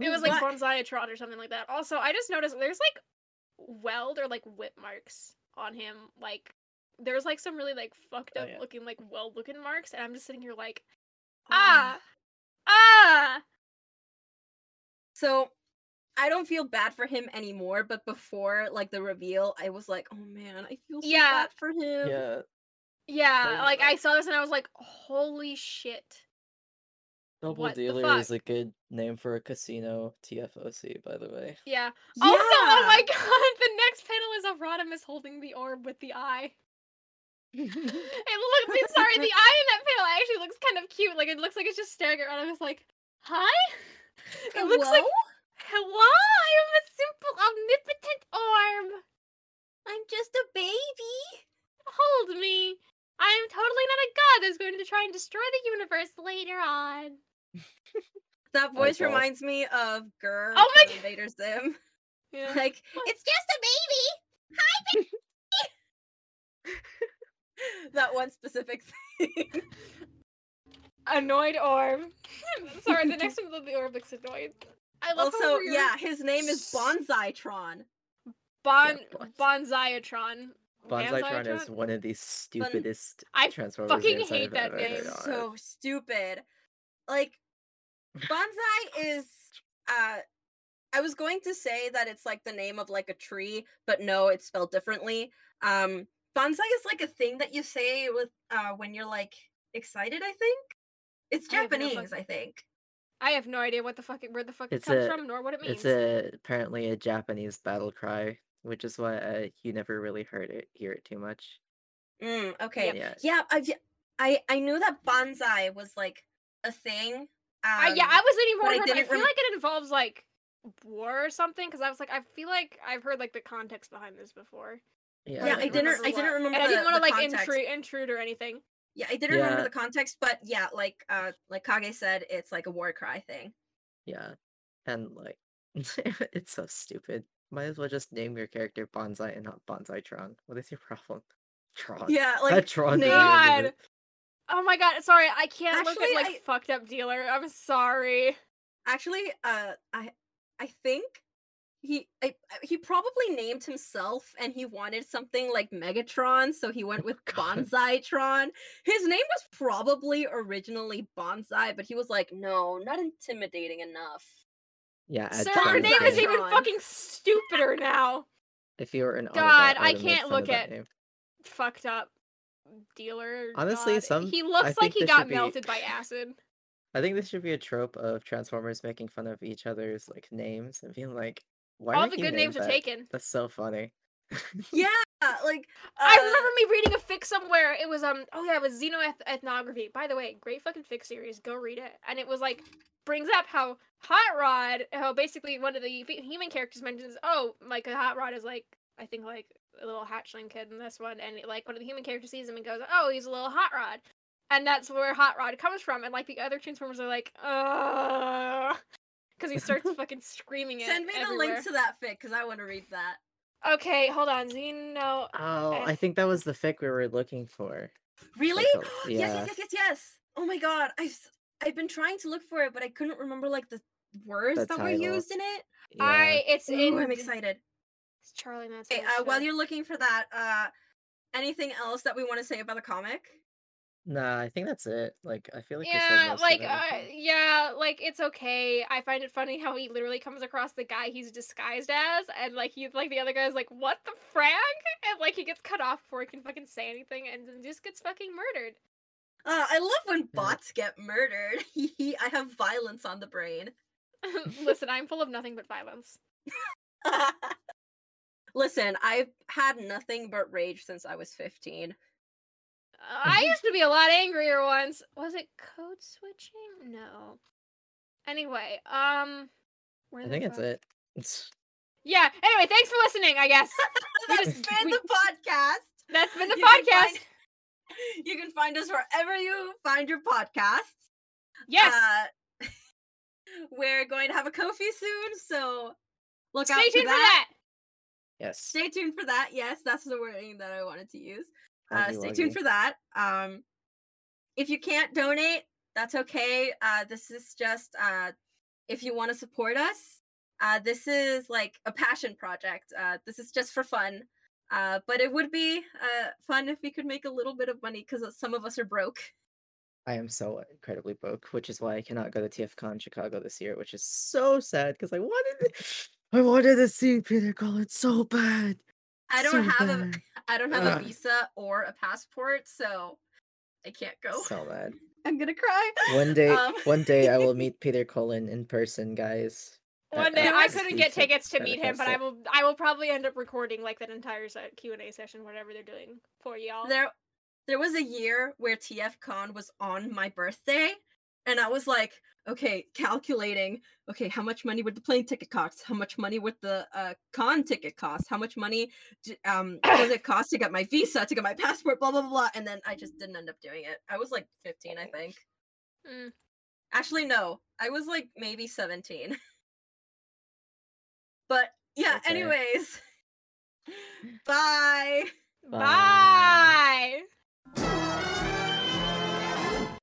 it 0.01 0.09
was 0.11 0.23
What? 0.23 0.31
like 0.31 0.43
Bonsaiatron 0.43 1.09
or 1.13 1.17
something 1.17 1.39
like 1.39 1.51
that. 1.51 1.69
Also, 1.69 1.97
I 1.97 2.13
just 2.13 2.31
noticed 2.31 2.57
there's 2.59 2.79
like 2.79 3.03
weld 3.59 4.19
or 4.19 4.29
like 4.29 4.43
whip 4.45 4.73
marks 4.81 5.35
on 5.57 5.75
him. 5.75 5.97
Like 6.21 6.55
there's 6.99 7.25
like 7.25 7.41
some 7.41 7.57
really 7.57 7.75
like 7.75 7.93
fucked 8.11 8.33
Oh, 8.37 8.43
up 8.43 8.49
yeah. 8.49 8.59
looking 8.61 8.85
like 8.85 8.99
well 9.11 9.33
looking 9.35 9.61
marks, 9.63 9.93
and 9.93 10.03
I'm 10.03 10.15
just 10.15 10.27
sitting 10.27 10.41
here 10.43 10.55
like 10.55 10.83
Ah. 11.51 11.99
ah 12.67 13.39
ah. 13.39 13.43
So 15.15 15.49
I 16.17 16.29
don't 16.29 16.47
feel 16.47 16.65
bad 16.65 16.95
for 16.95 17.07
him 17.07 17.29
anymore, 17.35 17.85
but 17.85 18.05
before 18.05 18.69
like 18.73 18.91
the 18.91 19.03
reveal, 19.03 19.55
I 19.61 19.71
was 19.71 19.89
like, 19.89 20.07
oh 20.13 20.17
man, 20.17 20.65
I 20.65 20.79
feel 20.89 21.03
so 21.03 21.09
Yeah. 21.09 21.31
bad 21.45 21.51
for 21.57 21.69
him. 21.71 22.09
Yeah, 22.09 22.41
Yeah, 23.07 23.63
Like- 23.63 23.81
like 23.81 23.81
I 23.83 23.97
saw 23.97 24.15
this 24.15 24.27
and 24.27 24.35
I 24.35 24.41
was 24.41 24.51
like, 24.51 24.69
holy 24.75 25.57
shit. 25.57 26.05
Double 27.43 27.57
What 27.57 27.75
Dealer 27.75 28.17
is 28.19 28.31
a 28.31 28.39
good 28.39 28.73
name 28.91 29.17
for 29.19 29.35
a 29.35 29.41
casino 29.41 30.15
TFOC, 30.23 31.03
by 31.05 31.19
the 31.19 31.29
way. 31.29 31.59
Yeah. 31.67 31.91
Also, 32.23 32.43
oh 32.43 32.85
my 32.87 33.03
god, 33.07 33.59
the 33.59 33.71
next 33.77 34.07
panel 34.09 34.33
is 34.39 34.45
Rodimus 34.61 35.05
holding 35.05 35.41
the 35.41 35.53
orb 35.55 35.85
with 35.85 35.99
the 36.01 36.15
eye. 36.15 36.53
It 37.63 38.39
looks 38.41 38.75
it's- 38.75 38.95
sorry, 38.95 39.15
the 39.15 39.31
eye 39.47 39.57
in 39.63 39.67
that 39.71 39.83
panel 39.87 40.07
actually 40.11 40.41
looks 40.43 40.59
kind 40.59 40.83
of 40.83 40.91
cute. 40.91 41.17
Like 41.17 41.29
it 41.29 41.39
looks 41.39 41.55
like 41.57 41.67
it's 41.67 41.77
just 41.77 41.93
staring 41.93 42.19
at 42.21 42.29
Rodimus 42.29 42.61
like, 42.61 42.85
hi? 43.21 43.53
It 44.57 44.67
looks 44.67 44.89
like 44.89 45.05
Hello, 45.69 46.11
I'm 46.11 46.71
a 46.75 46.83
simple 46.99 47.35
omnipotent 47.39 48.23
orb. 48.33 48.89
I'm 49.87 50.03
just 50.11 50.31
a 50.35 50.45
baby. 50.55 51.19
Hold 51.87 52.39
me. 52.41 52.77
I 53.21 53.31
am 53.31 53.47
totally 53.49 53.87
not 53.89 54.05
a 54.05 54.11
god 54.17 54.39
that's 54.43 54.59
going 54.59 54.79
to 54.79 54.85
try 54.85 55.03
and 55.05 55.13
destroy 55.13 55.41
the 55.41 55.71
universe 55.71 56.11
later 56.19 56.59
on. 56.59 57.19
That 58.53 58.75
voice 58.75 59.01
Eyeball. 59.01 59.15
reminds 59.15 59.43
me 59.43 59.65
of 59.67 60.05
GIR 60.21 60.55
Oh 60.57 60.73
my 60.77 60.85
from 60.87 60.97
Invader 60.97 61.29
Zim. 61.29 61.77
Yeah. 62.33 62.53
Like, 62.57 62.83
it's 63.07 63.23
just 63.23 63.49
a 63.51 63.59
baby. 63.63 64.05
Hi, 64.59 64.77
baby. 64.95 65.11
that 67.93 68.15
one 68.15 68.31
specific 68.31 68.83
thing. 69.19 69.63
Annoyed 71.07 71.57
orb. 71.57 72.01
Sorry, 72.83 73.09
the 73.09 73.17
next 73.17 73.39
one 73.51 73.65
the 73.65 73.75
orb 73.75 73.95
looks 73.95 74.13
annoyed. 74.13 74.53
I 75.03 75.13
love 75.13 75.35
how 75.41 75.53
also, 75.55 75.59
yeah, 75.61 75.97
his 75.99 76.21
name 76.21 76.45
is 76.49 76.71
Banzai-Tron. 76.73 77.85
Bon 78.63 78.99
Yeah, 78.99 79.27
Bonsaiatron. 79.39 80.49
Banzai-Tron 80.89 81.47
is 81.47 81.69
one 81.69 81.91
of 81.91 82.01
the 82.01 82.15
stupidest 82.15 83.25
I 83.35 83.49
Transformers 83.51 83.91
fucking 83.93 84.21
hate 84.27 84.51
that 84.53 84.73
ever 84.73 84.77
name. 84.77 84.97
heard 84.97 85.07
of. 85.07 85.19
So 85.21 85.55
stupid. 85.57 86.43
Like, 87.07 87.39
bonsai 88.17 89.05
is. 89.05 89.27
uh 89.89 90.19
I 90.95 91.01
was 91.01 91.15
going 91.15 91.41
to 91.43 91.55
say 91.55 91.91
that 91.91 92.07
it's 92.07 92.25
like 92.25 92.43
the 92.45 92.53
name 92.53 92.79
of 92.79 92.89
like 92.89 93.09
a 93.11 93.15
tree, 93.15 93.67
but 93.87 94.01
no, 94.01 94.29
it's 94.29 94.47
spelled 94.47 94.71
differently. 94.71 95.31
Um 95.63 96.07
bonsai 96.37 96.69
is 96.79 96.85
like 96.85 97.01
a 97.01 97.07
thing 97.07 97.39
that 97.39 97.55
you 97.55 97.63
say 97.63 98.09
with 98.11 98.31
uh 98.51 98.71
when 98.77 98.95
you're 98.95 99.07
like 99.07 99.35
excited, 99.73 100.23
I 100.23 100.33
think. 100.33 100.61
It's 101.31 101.49
I 101.53 101.57
no 101.57 101.63
Japanese, 101.69 102.13
I 102.13 102.23
think. 102.23 102.65
I 103.21 103.31
have 103.31 103.47
no 103.47 103.59
idea 103.59 103.83
what 103.83 103.97
the 103.97 104.03
fuck 104.03 104.23
it, 104.23 104.33
where 104.33 104.45
the 104.45 104.53
fuck 104.53 104.71
it 104.71 104.77
It's 104.77 104.85
comes 104.85 105.05
a- 105.05 105.09
from 105.09 105.27
nor 105.27 105.43
what 105.43 105.55
it 105.55 105.61
means. 105.61 105.77
It's 105.77 105.85
a 105.87 106.31
apparently 106.35 106.91
a 106.91 106.97
Japanese 106.97 107.59
battle 107.59 107.91
cry, 107.91 108.39
which 108.63 108.85
is 108.85 108.99
why 108.99 109.17
uh, 109.17 109.47
you 109.63 109.73
never 109.73 110.01
really 110.01 110.25
heard 110.25 110.51
it 110.51 110.69
hear 110.75 110.93
it 110.93 111.05
too 111.05 111.19
much. 111.19 111.61
Mm, 112.23 112.55
okay. 112.61 112.93
Yeah. 112.95 113.15
Yeah, 113.23 113.43
I've, 113.51 113.71
I 114.19 114.41
I 114.49 114.61
knew 114.61 114.79
that 114.79 115.05
bonsai 115.05 115.75
was 115.75 115.93
like 115.97 116.25
a 116.65 116.73
thing. 116.73 117.15
Um, 117.15 117.27
I, 117.65 117.95
yeah, 117.97 118.07
I 118.09 118.21
was 118.21 118.37
leaning 118.37 118.57
but 118.61 118.65
more 118.65 118.73
I 118.73 118.77
towards. 118.77 118.91
I, 118.93 119.03
feel 119.05 119.13
rem- 119.13 119.23
like 119.23 119.37
it 119.39 119.55
involves 119.55 119.91
like 119.91 120.25
war 120.85 121.25
or 121.25 121.31
something 121.31 121.69
because 121.69 121.81
I 121.81 121.91
was 121.91 121.99
like, 121.99 122.11
I 122.13 122.21
feel 122.35 122.49
like 122.49 122.79
I've 122.87 123.03
heard 123.03 123.19
like 123.19 123.33
the 123.33 123.41
context 123.41 123.91
behind 123.91 124.19
this 124.19 124.33
before. 124.33 124.81
Yeah, 125.27 125.47
yeah, 125.47 125.55
I 125.57 125.57
I 125.57 125.69
don't 125.69 125.73
didn't. 125.85 126.05
I 126.07 126.11
didn't 126.11 126.33
remember. 126.33 126.57
And 126.59 126.65
I 126.65 126.67
didn't 126.69 126.85
want 126.85 126.97
to 126.97 127.03
like 127.03 127.13
context. 127.15 127.49
intrude, 127.49 127.65
intrude 127.73 128.11
or 128.11 128.19
anything. 128.19 128.61
Yeah, 128.95 129.07
I 129.11 129.17
didn't 129.17 129.37
remember 129.37 129.63
the 129.65 129.71
context, 129.71 130.19
but 130.21 130.39
yeah, 130.43 130.67
like 130.75 130.97
uh, 131.09 131.33
like 131.51 131.65
Kage 131.65 131.95
said, 131.95 132.25
it's 132.31 132.53
like 132.53 132.67
a 132.67 132.71
war 132.71 132.93
cry 132.93 133.21
thing. 133.27 133.53
Yeah, 134.07 134.33
and 134.87 135.09
like 135.15 135.39
it's 135.75 136.53
so 136.53 136.67
stupid. 136.69 137.25
Might 137.51 137.65
as 137.65 137.79
well 137.79 137.89
just 137.89 138.13
name 138.13 138.37
your 138.37 138.47
character 138.47 138.87
Banzai 138.93 139.31
and 139.31 139.45
not 139.45 139.61
Banzai 139.67 140.01
Tron. 140.01 140.37
What 140.47 140.59
is 140.59 140.71
your 140.71 140.81
problem? 140.81 141.23
Tron. 141.77 142.05
Yeah, 142.09 142.35
Add 142.37 142.43
like 142.43 142.67
Tron. 142.67 142.93
to 142.93 142.99
name- 142.99 143.09
the 143.11 143.17
end 143.17 143.67
of 143.69 143.73
God. 143.73 143.75
Oh 144.51 144.63
my 144.63 144.77
god, 144.77 145.03
sorry, 145.03 145.27
I 145.35 145.47
can't 145.47 145.79
look 145.87 145.89
Actually, 145.97 146.17
at 146.17 146.23
like 146.23 146.27
I- 146.27 146.41
fucked 146.45 146.69
up 146.71 146.87
dealer. 146.87 147.25
I'm 147.31 147.49
sorry. 147.49 148.37
actually, 148.87 149.23
uh, 149.43 149.73
I 149.93 150.11
I 150.61 150.67
think 150.85 151.05
he 151.87 152.09
I, 152.23 152.35
he 152.63 152.77
probably 152.79 153.29
named 153.31 153.63
himself, 153.65 154.33
and 154.41 154.53
he 154.53 154.65
wanted 154.65 155.07
something 155.07 155.53
like 155.53 155.71
Megatron, 155.71 156.55
so 156.55 156.73
he 156.73 156.83
went 156.85 157.05
with. 157.09 157.19
Banzai-Tron. 157.37 158.51
His 158.85 159.07
name 159.07 159.19
was 159.19 159.49
probably 159.53 160.27
originally 160.33 161.07
Bonsai, 161.17 161.77
but 161.77 161.85
he 161.85 161.95
was 161.95 162.09
like, 162.09 162.31
no, 162.33 162.79
not 162.79 162.99
intimidating 162.99 163.81
enough. 163.81 164.25
Yeah, 165.09 165.31
Sir, 165.33 165.51
Tron 165.53 165.69
her 165.69 165.81
name 165.81 166.03
is 166.03 166.19
even 166.19 166.39
fucking 166.39 166.79
stupider 166.81 167.77
now. 167.77 168.25
If 168.79 168.95
you 168.95 169.05
were 169.05 169.17
an 169.17 169.29
God, 169.33 169.77
Autobot, 169.77 169.81
I 169.81 169.95
can't 169.95 170.31
look 170.31 170.49
at- 170.49 170.71
name. 170.71 170.87
Fucked 171.45 171.85
up 171.87 172.09
dealer. 172.97 173.49
Honestly, 173.55 173.95
god. 173.95 174.05
some- 174.05 174.27
he 174.27 174.41
I 174.43 174.47
looks 174.47 174.75
like 174.81 174.95
he 174.95 175.05
got 175.05 175.21
should 175.21 175.29
be- 175.29 175.35
melted 175.35 175.67
by 175.67 175.79
acid. 175.87 176.29
I 176.95 177.01
think 177.01 177.17
this 177.17 177.29
should 177.29 177.43
be 177.43 177.53
a 177.53 177.59
trope 177.59 177.97
of 177.97 178.25
Transformers 178.25 178.83
making 178.85 179.09
fun 179.09 179.27
of 179.27 179.43
each 179.43 179.67
other's 179.67 180.09
like 180.09 180.29
names 180.31 180.81
and 180.83 180.95
being 180.95 181.13
like, 181.15 181.43
"Why 181.79 181.95
All 181.95 182.09
the 182.09 182.17
good 182.17 182.35
names 182.35 182.57
named 182.57 182.67
are 182.67 182.71
taken. 182.71 183.07
That's 183.11 183.29
so 183.29 183.49
funny. 183.49 183.93
Yeah, 184.73 184.89
like 185.45 185.69
I 185.99 186.19
uh, 186.19 186.23
remember 186.23 186.49
me 186.57 186.67
reading 186.71 186.95
a 186.95 186.99
fic 186.99 187.25
somewhere. 187.25 187.77
It 187.81 187.89
was 187.89 188.03
um 188.03 188.25
oh 188.33 188.45
yeah, 188.45 188.57
it 188.57 188.63
was 188.63 188.81
Xenoeth 188.81 189.21
Ethnography. 189.27 189.91
By 189.93 190.07
the 190.07 190.17
way, 190.17 190.37
great 190.41 190.63
fucking 190.63 190.85
fic 190.91 191.05
series. 191.05 191.41
Go 191.41 191.55
read 191.55 191.79
it. 191.79 191.93
And 192.09 192.19
it 192.19 192.27
was 192.27 192.41
like 192.41 192.63
brings 193.05 193.29
up 193.35 193.47
how 193.47 193.77
Hot 194.01 194.39
Rod, 194.39 194.87
how 194.93 195.13
basically 195.13 195.59
one 195.59 195.77
of 195.77 195.83
the 195.83 196.05
human 196.09 196.51
characters 196.51 196.83
mentions, 196.83 197.17
oh, 197.23 197.55
like 197.67 197.87
a 197.87 197.95
Hot 197.95 198.17
Rod 198.17 198.35
is 198.35 198.45
like 198.45 198.65
I 198.99 199.07
think 199.07 199.25
like 199.25 199.47
a 199.83 199.87
little 199.87 200.05
hatchling 200.05 200.51
kid 200.51 200.71
in 200.71 200.79
this 200.79 200.99
one, 200.99 201.21
and 201.21 201.37
like 201.47 201.67
one 201.67 201.77
of 201.77 201.81
the 201.81 201.87
human 201.87 202.05
characters 202.05 202.31
sees 202.31 202.49
him 202.49 202.57
and 202.57 202.65
goes, 202.65 202.81
oh, 202.93 203.11
he's 203.11 203.27
a 203.27 203.31
little 203.31 203.51
Hot 203.51 203.73
Rod, 203.75 204.01
and 204.51 204.67
that's 204.67 204.91
where 204.91 205.15
Hot 205.15 205.37
Rod 205.39 205.57
comes 205.59 205.83
from. 205.83 206.05
And 206.05 206.13
like 206.13 206.27
the 206.27 206.41
other 206.41 206.59
Transformers 206.59 207.01
are 207.01 207.09
like, 207.09 207.33
uh, 207.43 208.75
because 209.45 209.53
he 209.53 209.65
starts 209.65 209.91
fucking 209.97 210.21
screaming 210.21 210.81
it. 210.81 210.87
Send 210.87 211.07
me 211.07 211.13
the 211.15 211.21
everywhere. 211.21 211.49
link 211.55 211.65
to 211.65 211.73
that 211.73 211.95
fic 212.03 212.11
because 212.21 212.33
I 212.33 212.45
want 212.45 212.59
to 212.59 212.65
read 212.65 212.85
that. 212.91 213.17
Okay, 213.75 214.09
hold 214.09 214.29
on, 214.29 214.49
Xeno. 214.51 215.29
Oh, 215.39 215.73
Eh. 215.73 215.85
I 215.87 215.95
think 215.95 216.17
that 216.17 216.27
was 216.27 216.45
the 216.45 216.53
fic 216.53 216.77
we 216.81 216.89
were 216.89 217.09
looking 217.09 217.47
for. 217.47 217.91
Really? 218.39 218.65
Like 218.77 218.87
a- 218.87 218.89
yes, 219.11 219.21
yeah. 219.21 219.35
yes, 219.35 219.47
yes, 219.47 219.57
yes, 219.59 219.69
yes. 219.73 220.17
Oh 220.37 220.47
my 220.47 220.59
god, 220.59 220.91
I've 220.99 221.07
s- 221.11 221.29
I've 221.65 221.75
been 221.77 221.89
trying 221.89 222.19
to 222.19 222.29
look 222.29 222.43
for 222.43 222.63
it, 222.65 222.73
but 222.75 222.83
I 222.83 222.89
couldn't 222.89 223.19
remember 223.19 223.49
like 223.49 223.69
the 223.69 223.81
words 224.25 224.59
The 224.61 224.67
that 224.67 224.79
were 224.81 224.91
used 224.91 225.31
in 225.31 225.39
it. 225.41 225.63
Yeah. 225.93 226.05
I 226.05 226.43
it's 226.47 226.69
Ooh, 226.69 226.75
in 226.75 226.99
I'm 226.99 227.11
excited. 227.11 227.57
It's 228.23 228.33
Charlie 228.33 228.69
Manson. 228.69 228.97
Okay, 228.99 229.05
uh, 229.19 229.25
while 229.25 229.41
you're 229.41 229.57
looking 229.57 229.85
for 229.85 229.97
that, 229.97 230.25
uh, 230.33 230.67
anything 231.35 231.73
else 231.73 232.03
that 232.03 232.17
we 232.17 232.25
want 232.25 232.39
to 232.39 232.45
say 232.45 232.61
about 232.61 232.77
the 232.77 232.83
comic? 232.83 233.23
Nah, 234.07 234.39
I 234.39 234.51
think 234.51 234.67
that's 234.67 234.87
it. 234.87 235.17
Like, 235.25 235.49
I 235.57 235.63
feel 235.63 235.79
like 235.79 235.87
we 235.87 235.93
said 235.93 236.01
yeah, 236.11 236.27
most 236.29 236.35
of 236.35 236.41
like 236.41 236.61
uh, 236.61 236.79
everything. 236.93 237.21
yeah, 237.25 237.73
like 237.77 238.01
it's 238.03 238.21
okay. 238.21 238.85
I 238.91 239.01
find 239.01 239.25
it 239.25 239.33
funny 239.33 239.59
how 239.59 239.77
he 239.77 239.89
literally 239.89 240.19
comes 240.19 240.43
across 240.43 240.73
the 240.73 240.85
guy 240.85 241.09
he's 241.09 241.33
disguised 241.33 241.91
as, 241.91 242.27
and 242.43 242.55
like 242.55 242.73
he's 242.73 242.93
like 242.93 243.09
the 243.09 243.19
other 243.19 243.33
guy's 243.33 243.55
like, 243.55 243.71
"What 243.71 243.99
the 244.05 244.13
frag?" 244.33 244.53
and 245.11 245.21
like 245.21 245.35
he 245.35 245.45
gets 245.45 245.61
cut 245.61 245.81
off 245.81 246.03
before 246.03 246.21
he 246.21 246.27
can 246.27 246.43
fucking 246.43 246.67
say 246.67 246.91
anything, 246.91 247.29
and 247.33 247.49
then 247.49 247.63
just 247.63 247.83
gets 247.83 248.01
fucking 248.01 248.31
murdered. 248.35 248.75
Uh, 249.47 249.67
I 249.71 249.79
love 249.79 249.91
when 250.07 250.29
bots 250.35 250.73
get 250.73 250.99
murdered. 250.99 251.65
I 251.77 252.29
have 252.31 252.57
violence 252.57 253.05
on 253.05 253.21
the 253.21 253.27
brain. 253.27 253.71
Listen, 254.65 254.89
I'm 254.89 255.07
full 255.07 255.23
of 255.23 255.29
nothing 255.29 255.55
but 255.55 255.67
violence. 255.67 256.19
Listen, 258.55 258.97
I've 259.03 259.29
had 259.49 259.79
nothing 259.79 260.29
but 260.31 260.53
rage 260.53 260.85
since 260.85 261.05
I 261.05 261.17
was 261.17 261.33
15. 261.33 261.95
I 263.11 263.43
used 263.49 263.63
to 263.63 263.73
be 263.73 263.81
a 263.83 263.89
lot 263.89 264.11
angrier 264.11 264.63
once. 264.65 265.03
Was 265.17 265.35
it 265.35 265.49
code 265.59 265.97
switching? 266.01 266.93
No. 266.93 267.39
Anyway, 268.27 268.81
um, 268.91 269.49
where 270.11 270.25
I 270.25 270.29
think 270.29 270.45
that's 270.45 270.57
fuck- 270.57 270.65
it. 270.65 270.81
It's 271.17 271.51
Yeah. 272.05 272.29
Anyway, 272.43 272.67
thanks 272.69 272.89
for 272.91 272.97
listening. 273.05 273.37
I 273.39 273.49
guess 273.49 273.71
We 274.29 274.37
That's 274.37 274.47
just- 274.59 274.69
been 274.69 274.87
we- 274.87 274.93
the 274.93 275.01
podcast. 275.09 275.85
that's 276.11 276.37
been 276.37 276.49
the 276.49 276.57
You 276.59 276.65
can 276.67 276.85
podcast. 276.85 277.01
find- 277.09 277.19
you 278.25 278.37
can 278.39 278.51
find 278.53 278.77
us 278.79 278.89
wherever 278.91 279.37
you 279.37 279.73
find 279.85 280.09
your 280.09 280.21
podcasts. 280.21 281.09
yes. 281.69 281.93
Uh, 281.93 282.67
we're 283.71 284.05
going 284.07 284.29
to 284.29 284.35
have 284.35 284.47
a 284.47 284.51
Ko-fi 284.51 284.91
soon, 284.99 285.39
so 285.47 285.93
look 286.55 286.69
out 286.71 286.81
Stay 286.81 286.89
for 286.91 286.93
tuned 286.99 287.09
for 287.09 287.15
that. 287.15 287.45
that. 288.41 288.47
Yes. 288.47 288.59
Stay 288.61 288.89
tuned 288.89 289.15
for 289.19 289.25
that. 289.27 289.51
Yes, 289.53 289.79
that's 289.85 290.05
the 290.05 290.19
wording 290.19 290.59
that 290.59 290.73
I 290.73 290.83
wanted 290.83 291.09
to 291.11 291.19
use. 291.19 291.47
Uh, 291.95 292.13
stay 292.13 292.33
tuned 292.33 292.53
for 292.53 292.63
that. 292.63 292.95
Um, 293.17 293.63
if 294.57 294.69
you 294.69 294.79
can't 294.79 295.15
donate, 295.15 295.63
that's 295.95 296.15
okay. 296.15 296.73
Uh, 296.83 297.05
this 297.09 297.31
is 297.31 297.55
just 297.55 297.95
uh, 298.03 298.33
if 298.89 299.03
you 299.03 299.15
want 299.15 299.31
to 299.31 299.37
support 299.37 299.77
us. 299.77 300.21
Uh, 300.61 300.79
this 300.79 301.09
is 301.09 301.51
like 301.51 301.75
a 301.85 301.93
passion 301.93 302.37
project. 302.39 302.93
Uh, 302.99 303.19
this 303.27 303.39
is 303.39 303.51
just 303.51 303.73
for 303.73 303.85
fun. 303.85 304.23
Uh, 304.71 305.01
but 305.07 305.21
it 305.21 305.33
would 305.33 305.51
be 305.51 305.79
uh, 305.79 306.29
fun 306.47 306.69
if 306.69 306.79
we 306.83 306.91
could 306.91 307.05
make 307.05 307.25
a 307.25 307.31
little 307.31 307.55
bit 307.55 307.69
of 307.69 307.83
money 307.83 308.05
because 308.09 308.37
some 308.37 308.55
of 308.55 308.65
us 308.65 308.79
are 308.79 308.85
broke. 308.85 309.19
I 310.07 310.15
am 310.15 310.29
so 310.29 310.63
incredibly 310.71 311.15
broke, 311.15 311.49
which 311.53 311.71
is 311.71 311.81
why 311.81 311.97
I 311.97 312.03
cannot 312.03 312.31
go 312.31 312.47
to 312.47 312.49
TFCon 312.49 313.01
Chicago 313.01 313.41
this 313.41 313.61
year, 313.61 313.77
which 313.77 313.95
is 313.95 314.03
so 314.03 314.61
sad 314.61 314.95
because 314.95 315.13
I 315.13 315.19
wanted 315.19 315.73
I 316.33 316.43
wanted 316.43 316.77
to 316.77 316.89
see 316.89 317.21
Peter 317.21 317.53
Cullen 317.53 317.89
so 317.89 318.25
bad. 318.25 318.77
I 319.31 319.43
don't 319.43 319.53
so 319.53 319.63
have 319.63 319.89
a 319.89 320.05
bad. 320.05 320.23
I 320.49 320.59
don't 320.59 320.73
have 320.73 321.01
a 321.01 321.03
visa 321.03 321.49
or 321.57 321.83
a 321.83 321.93
passport, 321.93 322.63
so 322.69 323.19
I 323.87 323.91
can't 323.91 324.17
go. 324.23 324.43
So 324.43 324.65
bad. 324.69 324.93
I'm 325.27 325.39
gonna 325.39 325.55
cry. 325.55 325.91
One 326.15 326.35
day, 326.35 326.49
Um, 326.51 326.75
one 326.85 327.03
day 327.03 327.29
I 327.29 327.39
will 327.39 327.55
meet 327.63 327.81
Peter 327.81 328.05
Cullen 328.05 328.49
in 328.49 328.67
person, 328.67 329.15
guys. 329.15 329.79
One 330.11 330.33
day 330.35 330.47
at 330.47 330.55
I 330.55 330.69
couldn't 330.69 330.97
get 330.97 331.13
tickets 331.13 331.49
to 331.51 331.61
meet 331.61 331.81
him, 331.81 331.97
but 331.97 332.07
I 332.07 332.17
will. 332.19 332.37
I 332.53 332.63
will 332.63 332.75
probably 332.75 333.09
end 333.11 333.27
up 333.27 333.37
recording 333.37 333.83
like 333.83 333.99
that 333.99 334.11
entire 334.11 334.47
Q 334.77 334.93
and 334.93 335.03
A 335.03 335.11
session, 335.11 335.45
whatever 335.45 335.73
they're 335.73 335.83
doing 335.83 336.21
for 336.41 336.57
y'all. 336.57 336.87
there 336.87 337.11
there 337.67 337.79
was 337.79 337.95
a 337.95 338.03
year 338.03 338.53
where 338.59 338.77
TF 338.77 339.19
Con 339.21 339.55
was 339.55 339.71
on 339.81 340.13
my 340.15 340.29
birthday, 340.29 340.93
and 341.47 341.59
I 341.59 341.69
was 341.69 341.87
like, 341.87 342.13
okay, 342.49 342.87
calculating, 342.95 343.81
okay, 344.11 344.29
how 344.29 344.43
much 344.43 344.65
money 344.65 344.83
would 344.83 344.95
the 344.95 345.01
plane 345.01 345.25
ticket 345.25 345.51
cost? 345.51 345.83
How 345.87 345.95
much 345.95 346.19
money 346.19 346.39
would 346.39 346.55
the 346.61 346.87
uh, 346.95 347.15
con 347.33 347.65
ticket 347.65 347.97
cost? 347.97 348.29
How 348.29 348.37
much 348.39 348.57
money 348.57 348.91
d- 349.23 349.37
um 349.45 349.79
does 349.83 350.11
it 350.11 350.23
cost 350.23 350.51
to 350.51 350.59
get 350.59 350.73
my 350.73 350.85
visa, 350.85 351.25
to 351.25 351.35
get 351.35 351.45
my 351.45 351.55
passport, 351.55 352.01
blah 352.01 352.11
blah 352.11 352.21
blah, 352.23 352.31
blah. 352.31 352.49
And 352.55 352.67
then 352.67 352.81
I 352.87 352.95
just 352.95 353.19
didn't 353.19 353.37
end 353.37 353.49
up 353.49 353.61
doing 353.63 353.85
it. 353.85 353.99
I 354.09 354.19
was 354.19 354.31
like 354.31 354.47
15, 354.65 354.99
I 354.99 355.07
think. 355.07 355.37
Mm. 356.11 356.33
Actually, 356.93 357.25
no, 357.25 357.61
I 357.81 357.89
was 357.91 358.07
like 358.07 358.29
maybe 358.37 358.67
17. 358.67 359.37
but 361.49 361.71
yeah, 361.97 362.19
Okay. 362.25 362.31
anyways. 362.31 363.01
Bye. 364.47 365.25
Bye. 365.71 367.21
Bye. 367.75 368.61